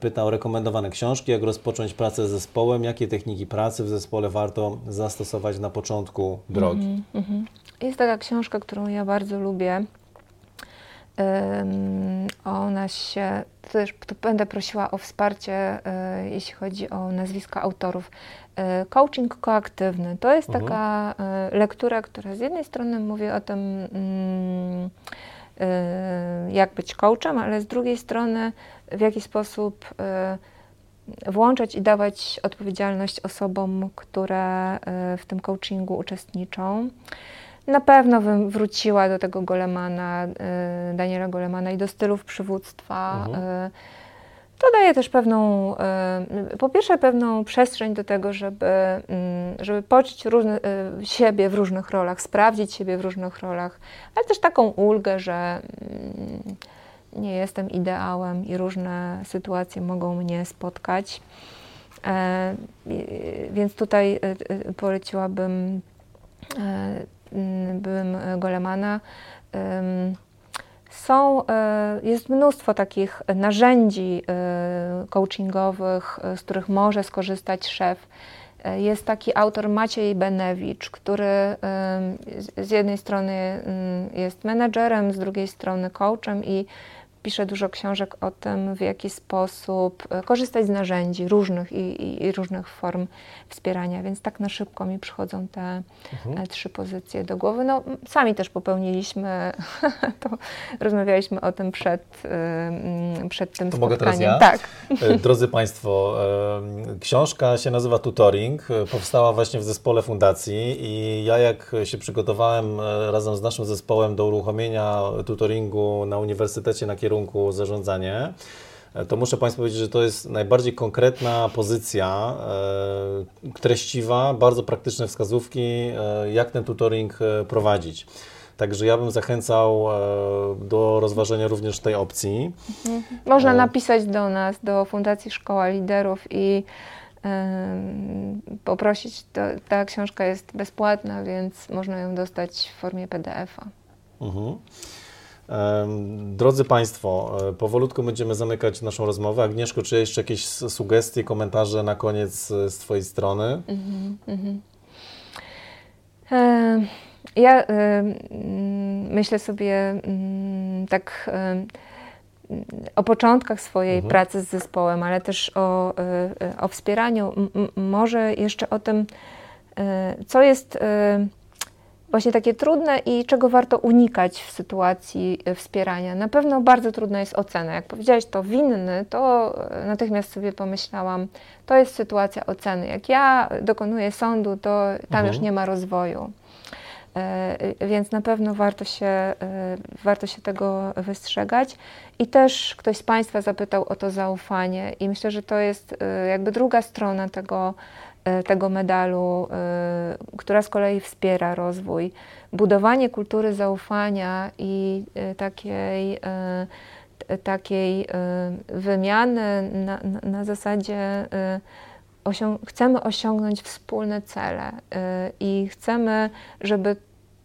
pyta 0.00 0.24
o 0.24 0.30
rekomendowane 0.30 0.90
książki, 0.90 1.32
jak 1.32 1.42
rozpocząć 1.42 1.94
pracę 1.94 2.28
z 2.28 2.30
zespołem, 2.30 2.84
jakie 2.84 3.08
techniki 3.08 3.46
pracy 3.46 3.84
w 3.84 3.88
zespole 3.88 4.28
warto 4.30 4.78
zastosować 4.88 5.58
na 5.58 5.70
początku 5.70 6.38
drogi. 6.50 6.86
Mhm. 6.86 7.02
mhm. 7.14 7.46
Jest 7.82 7.98
taka 7.98 8.18
książka, 8.18 8.60
którą 8.60 8.88
ja 8.88 9.04
bardzo 9.04 9.40
lubię. 9.40 9.84
Ona 12.44 12.88
się, 12.88 13.42
też 13.72 13.94
to 14.06 14.14
będę 14.22 14.46
prosiła 14.46 14.90
o 14.90 14.98
wsparcie, 14.98 15.52
e, 15.86 16.28
jeśli 16.28 16.52
chodzi 16.52 16.90
o 16.90 17.12
nazwiska 17.12 17.62
autorów. 17.62 18.10
E, 18.56 18.86
coaching 18.86 19.36
koaktywny 19.40 20.16
to 20.20 20.34
jest 20.34 20.48
mhm. 20.48 20.64
taka 20.64 21.14
e, 21.18 21.58
lektura, 21.58 22.02
która 22.02 22.34
z 22.34 22.40
jednej 22.40 22.64
strony 22.64 23.00
mówi 23.00 23.30
o 23.30 23.40
tym, 23.40 23.88
mm, 23.92 24.90
jak 26.48 26.74
być 26.74 26.94
coachem, 26.94 27.38
ale 27.38 27.60
z 27.60 27.66
drugiej 27.66 27.96
strony 27.96 28.52
w 28.92 29.00
jaki 29.00 29.20
sposób 29.20 29.94
włączać 31.26 31.74
i 31.74 31.82
dawać 31.82 32.40
odpowiedzialność 32.42 33.20
osobom, 33.20 33.90
które 33.96 34.78
w 35.18 35.26
tym 35.26 35.40
coachingu 35.40 35.96
uczestniczą. 35.96 36.88
Na 37.68 37.80
pewno 37.80 38.20
bym 38.20 38.50
wróciła 38.50 39.08
do 39.08 39.18
tego 39.18 39.42
Golemana, 39.42 40.26
Daniela 40.94 41.28
Golemana 41.28 41.70
i 41.70 41.76
do 41.76 41.88
stylów 41.88 42.24
przywództwa. 42.24 43.24
Mhm 43.26 43.70
to 44.58 44.66
daje 44.72 44.94
też 44.94 45.08
pewną, 45.08 45.74
y, 46.52 46.56
po 46.56 46.68
pierwsze 46.68 46.98
pewną 46.98 47.44
przestrzeń 47.44 47.94
do 47.94 48.04
tego, 48.04 48.32
żeby, 48.32 48.66
mm, 48.66 49.56
żeby 49.60 49.82
poczuć 49.82 50.24
różne, 50.24 50.60
y, 51.00 51.06
siebie 51.06 51.48
w 51.48 51.54
różnych 51.54 51.90
rolach, 51.90 52.20
sprawdzić 52.20 52.74
siebie 52.74 52.98
w 52.98 53.00
różnych 53.00 53.38
rolach, 53.38 53.80
ale 54.14 54.24
też 54.24 54.38
taką 54.38 54.68
ulgę, 54.68 55.18
że 55.18 55.32
mm, 55.32 56.56
nie 57.12 57.36
jestem 57.36 57.70
ideałem 57.70 58.46
i 58.46 58.56
różne 58.56 59.22
sytuacje 59.24 59.82
mogą 59.82 60.14
mnie 60.14 60.44
spotkać. 60.44 61.20
E, 62.06 62.54
więc 63.50 63.74
tutaj 63.74 64.20
y, 64.68 64.74
poleciłabym 64.74 65.80
bym 67.74 68.16
Golemana. 68.38 69.00
Są, 70.90 71.46
e, 71.46 72.00
jest 72.02 72.28
mnóstwo 72.28 72.74
takich 72.74 73.22
narzędzi 73.34 74.22
e, 74.28 75.06
coachingowych, 75.10 76.18
e, 76.22 76.36
z 76.36 76.42
których 76.42 76.68
może 76.68 77.02
skorzystać 77.02 77.66
szef. 77.66 78.08
Jest 78.76 79.06
taki 79.06 79.36
autor 79.36 79.68
Maciej 79.68 80.14
Benewicz, 80.14 80.90
który 80.90 81.56
z 82.56 82.70
jednej 82.70 82.98
strony 82.98 83.32
mm, 83.32 84.10
jest 84.12 84.44
menedżerem, 84.44 85.12
z 85.12 85.18
drugiej 85.18 85.48
strony 85.48 85.90
coachem 85.90 86.44
i 86.44 86.66
pisze 87.28 87.46
dużo 87.46 87.68
książek 87.68 88.16
o 88.20 88.30
tym, 88.30 88.74
w 88.74 88.80
jaki 88.80 89.10
sposób 89.10 90.04
e, 90.10 90.22
korzystać 90.22 90.66
z 90.66 90.68
narzędzi 90.68 91.28
różnych 91.28 91.72
i, 91.72 92.02
i, 92.02 92.24
i 92.24 92.32
różnych 92.32 92.68
form 92.68 93.06
wspierania, 93.48 94.02
więc 94.02 94.20
tak 94.20 94.40
na 94.40 94.48
szybko 94.48 94.84
mi 94.84 94.98
przychodzą 94.98 95.48
te 95.48 95.82
mhm. 96.12 96.38
E, 96.38 96.46
trzy 96.46 96.68
pozycje 96.68 97.24
do 97.24 97.36
głowy. 97.36 97.64
No, 97.64 97.82
sami 98.08 98.34
też 98.34 98.48
popełniliśmy, 98.48 99.52
to 100.20 100.30
rozmawialiśmy 100.80 101.40
o 101.40 101.52
tym 101.52 101.72
przed, 101.72 102.02
e, 102.24 103.28
przed 103.28 103.58
tym 103.58 103.70
to 103.70 103.76
spotkaniem. 103.76 103.80
Mogę 103.80 103.96
teraz 103.96 104.20
ja? 104.20 104.38
Tak. 104.38 104.68
Drodzy 105.22 105.48
Państwo, 105.48 106.16
książka 107.00 107.58
się 107.58 107.70
nazywa 107.70 107.98
Tutoring, 107.98 108.68
powstała 108.90 109.32
właśnie 109.32 109.60
w 109.60 109.64
zespole 109.64 110.02
fundacji 110.02 110.76
i 110.80 111.24
ja 111.24 111.38
jak 111.38 111.72
się 111.84 111.98
przygotowałem 111.98 112.80
razem 113.10 113.36
z 113.36 113.42
naszym 113.42 113.64
zespołem 113.64 114.16
do 114.16 114.26
uruchomienia 114.26 115.02
tutoringu 115.26 116.06
na 116.06 116.18
Uniwersytecie 116.18 116.86
na 116.86 116.96
kierunku 116.96 117.17
kierunku 117.26 117.52
zarządzanie, 117.52 118.32
e, 118.94 119.04
to 119.04 119.16
muszę 119.16 119.36
Państwu 119.36 119.60
powiedzieć, 119.60 119.78
że 119.78 119.88
to 119.88 120.02
jest 120.02 120.30
najbardziej 120.30 120.74
konkretna 120.74 121.48
pozycja, 121.54 122.34
e, 123.54 123.60
treściwa, 123.60 124.34
bardzo 124.34 124.62
praktyczne 124.62 125.06
wskazówki, 125.06 125.60
e, 125.60 126.32
jak 126.32 126.50
ten 126.50 126.64
tutoring 126.64 127.18
prowadzić. 127.48 128.06
Także 128.56 128.86
ja 128.86 128.98
bym 128.98 129.10
zachęcał 129.10 129.86
do 130.60 131.00
rozważenia 131.00 131.48
również 131.48 131.80
tej 131.80 131.94
opcji. 131.94 132.52
Mhm. 132.86 133.20
Można 133.26 133.54
napisać 133.54 134.04
do 134.04 134.28
nas, 134.28 134.56
do 134.62 134.84
Fundacji 134.84 135.30
Szkoła 135.30 135.68
Liderów 135.68 136.26
i 136.30 136.64
poprosić. 138.64 139.24
Ta 139.68 139.84
książka 139.84 140.24
jest 140.24 140.56
bezpłatna, 140.56 141.24
więc 141.24 141.68
można 141.68 141.98
ją 141.98 142.14
dostać 142.14 142.72
w 142.76 142.80
formie 142.80 143.08
PDF-a. 143.08 143.66
Mhm. 144.20 144.58
Drodzy 146.32 146.64
Państwo, 146.64 147.38
e, 147.48 147.52
powolutku 147.52 148.02
będziemy 148.02 148.34
zamykać 148.34 148.82
naszą 148.82 149.06
rozmowę. 149.06 149.42
Agnieszko, 149.42 149.82
czy 149.82 149.98
jeszcze 149.98 150.20
jakieś 150.20 150.46
sugestie, 150.46 151.24
komentarze 151.24 151.82
na 151.82 151.94
koniec 151.94 152.50
e, 152.50 152.70
z 152.70 152.78
Twojej 152.78 153.04
strony? 153.04 153.62
Mm 153.66 154.18
-hmm. 154.28 154.58
ja 157.36 157.64
myślę 159.10 159.38
sobie 159.38 159.90
mm, 159.90 160.86
tak 160.86 161.30
o 162.96 163.02
początkach 163.02 163.60
swojej 163.60 163.96
mhm. 163.96 164.10
pracy 164.10 164.40
z 164.40 164.48
zespołem, 164.48 165.02
ale 165.02 165.20
też 165.20 165.52
o, 165.54 165.94
e, 165.98 166.54
o 166.60 166.68
wspieraniu, 166.68 167.32
może 167.76 168.34
jeszcze 168.34 168.70
o 168.70 168.78
tym, 168.78 169.06
co 170.26 170.42
jest 170.42 170.78
właśnie 172.10 172.32
takie 172.32 172.54
trudne 172.54 172.98
i 172.98 173.24
czego 173.24 173.48
warto 173.48 173.78
unikać 173.78 174.42
w 174.42 174.50
sytuacji 174.50 175.38
e, 175.44 175.54
wspierania. 175.54 176.14
Na 176.14 176.28
pewno 176.28 176.60
bardzo 176.60 176.92
trudna 176.92 177.20
jest 177.20 177.34
ocena. 177.34 177.74
Jak 177.74 177.86
powiedziałeś 177.86 178.26
to 178.26 178.42
winny, 178.42 179.04
to 179.10 179.54
e, 179.70 179.86
natychmiast 179.86 180.32
sobie 180.32 180.52
pomyślałam, 180.52 181.26
to 181.66 181.76
jest 181.76 181.94
sytuacja 181.94 182.46
oceny. 182.46 182.86
Jak 182.86 183.08
ja 183.08 183.48
dokonuję 183.62 184.12
sądu, 184.12 184.56
to 184.56 184.86
tam 185.10 185.20
mhm. 185.20 185.26
już 185.26 185.40
nie 185.40 185.52
ma 185.52 185.66
rozwoju. 185.66 186.32
E, 187.16 187.86
więc 187.86 188.12
na 188.12 188.20
pewno 188.20 188.54
warto 188.54 188.84
się, 188.84 189.34
warto 190.04 190.26
się 190.26 190.42
tego 190.42 190.92
wystrzegać. 190.96 191.76
I 192.18 192.26
też 192.26 192.74
ktoś 192.78 192.96
z 192.96 193.02
Państwa 193.02 193.40
zapytał 193.40 193.84
o 193.88 193.96
to 193.96 194.10
zaufanie, 194.10 194.92
i 195.00 195.08
myślę, 195.08 195.30
że 195.30 195.42
to 195.42 195.58
jest 195.58 195.96
jakby 196.28 196.52
druga 196.52 196.82
strona 196.82 197.28
tego, 197.28 197.74
tego 198.46 198.68
medalu, 198.68 199.48
e, 199.50 200.18
która 200.36 200.62
z 200.62 200.68
kolei 200.68 201.00
wspiera 201.00 201.54
rozwój. 201.54 202.12
Budowanie 202.52 203.10
kultury 203.10 203.54
zaufania 203.54 204.50
i 204.58 205.04
e, 205.14 205.34
takiej, 205.34 206.20
takiej 207.42 208.06
wymiany 208.68 209.70
na, 209.72 210.00
na 210.22 210.44
zasadzie 210.44 211.28
osiąg 212.24 212.60
chcemy 212.66 213.02
osiągnąć 213.02 213.62
wspólne 213.62 214.22
cele 214.22 214.72
i 215.40 215.68
chcemy, 215.72 216.30
żeby 216.60 216.96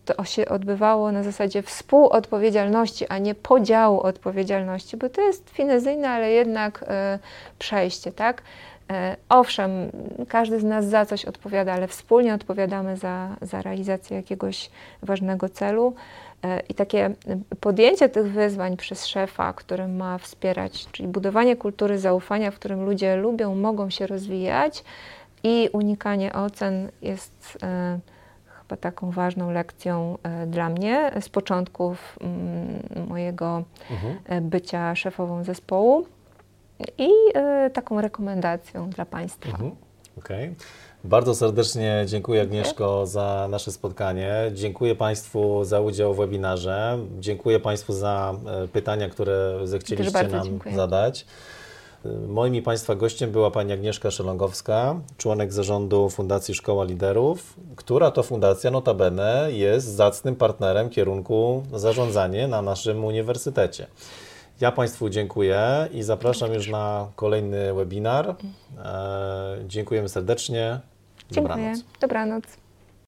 to 0.05 0.23
się 0.23 0.45
odbywało 0.45 1.11
na 1.11 1.23
zasadzie 1.23 1.61
współodpowiedzialności, 1.61 3.07
a 3.07 3.17
nie 3.17 3.36
podziału 3.36 3.99
odpowiedzialności, 3.99 4.97
bo 4.97 5.09
to 5.09 5.21
jest 5.21 5.49
finezyjne, 5.49 6.09
ale 6.09 6.31
jednak 6.31 6.86
przejście, 7.59 8.11
tak? 8.11 8.41
E, 8.91 9.17
owszem, 9.29 9.71
każdy 10.27 10.59
z 10.59 10.63
nas 10.63 10.86
za 10.86 11.05
coś 11.05 11.25
odpowiada, 11.25 11.73
ale 11.73 11.88
wspólnie 11.88 12.34
odpowiadamy 12.34 12.97
za, 12.97 13.36
za 13.41 13.61
realizację 13.61 14.17
jakiegoś 14.17 14.69
ważnego 15.01 15.49
celu. 15.49 15.93
E, 16.43 16.59
I 16.69 16.73
takie 16.73 17.15
podjęcie 17.59 18.09
tych 18.09 18.31
wyzwań 18.31 18.77
przez 18.77 19.05
szefa, 19.05 19.53
który 19.53 19.88
ma 19.88 20.17
wspierać, 20.17 20.88
czyli 20.91 21.07
budowanie 21.07 21.55
kultury 21.55 21.99
zaufania, 21.99 22.51
w 22.51 22.55
którym 22.55 22.86
ludzie 22.86 23.15
lubią, 23.15 23.55
mogą 23.55 23.89
się 23.89 24.07
rozwijać 24.07 24.84
i 25.43 25.69
unikanie 25.73 26.34
ocen 26.34 26.89
jest 27.01 27.57
e, 27.63 27.99
chyba 28.61 28.77
taką 28.77 29.11
ważną 29.11 29.51
lekcją 29.51 30.17
dla 30.47 30.69
mnie 30.69 31.11
z 31.21 31.29
początków 31.29 32.19
mojego 33.07 33.63
mhm. 33.91 34.49
bycia 34.49 34.95
szefową 34.95 35.43
zespołu 35.43 36.05
i 36.97 37.09
y, 37.67 37.69
taką 37.69 38.01
rekomendacją 38.01 38.89
dla 38.89 39.05
Państwa. 39.05 39.49
Mhm. 39.49 39.71
Okay. 40.17 40.55
Bardzo 41.03 41.36
serdecznie 41.36 42.03
dziękuję 42.07 42.41
Agnieszko 42.41 43.07
za 43.07 43.47
nasze 43.49 43.71
spotkanie. 43.71 44.34
Dziękuję 44.53 44.95
Państwu 44.95 45.63
za 45.63 45.81
udział 45.81 46.13
w 46.13 46.17
webinarze. 46.17 46.97
Dziękuję 47.19 47.59
Państwu 47.59 47.93
za 47.93 48.34
e, 48.45 48.67
pytania, 48.67 49.09
które 49.09 49.59
zechcieliście 49.63 50.27
nam 50.27 50.43
dziękuję. 50.43 50.75
zadać. 50.75 51.25
E, 52.05 52.09
moim 52.27 52.55
i 52.55 52.61
Państwa 52.61 52.95
gościem 52.95 53.31
była 53.31 53.51
Pani 53.51 53.73
Agnieszka 53.73 54.11
Szelongowska, 54.11 54.95
członek 55.17 55.53
zarządu 55.53 56.09
Fundacji 56.09 56.53
Szkoła 56.53 56.84
Liderów, 56.84 57.53
która 57.75 58.11
to 58.11 58.23
fundacja 58.23 58.71
notabene 58.71 59.47
jest 59.51 59.88
zacnym 59.88 60.36
partnerem 60.36 60.89
kierunku 60.89 61.63
zarządzanie 61.73 62.47
na 62.47 62.61
naszym 62.61 63.05
uniwersytecie. 63.05 63.88
Ja 64.62 64.72
Państwu 64.72 65.10
dziękuję 65.10 65.88
i 65.91 66.04
zapraszam 66.04 66.54
już 66.54 66.70
na 66.70 67.08
kolejny 67.16 67.74
webinar. 67.74 68.36
E, 68.78 69.58
dziękujemy 69.68 70.10
serdecznie. 70.10 70.80
Dobranoc. 71.32 71.58
Dziękuję. 71.60 71.93
Dobranoc. 72.01 72.62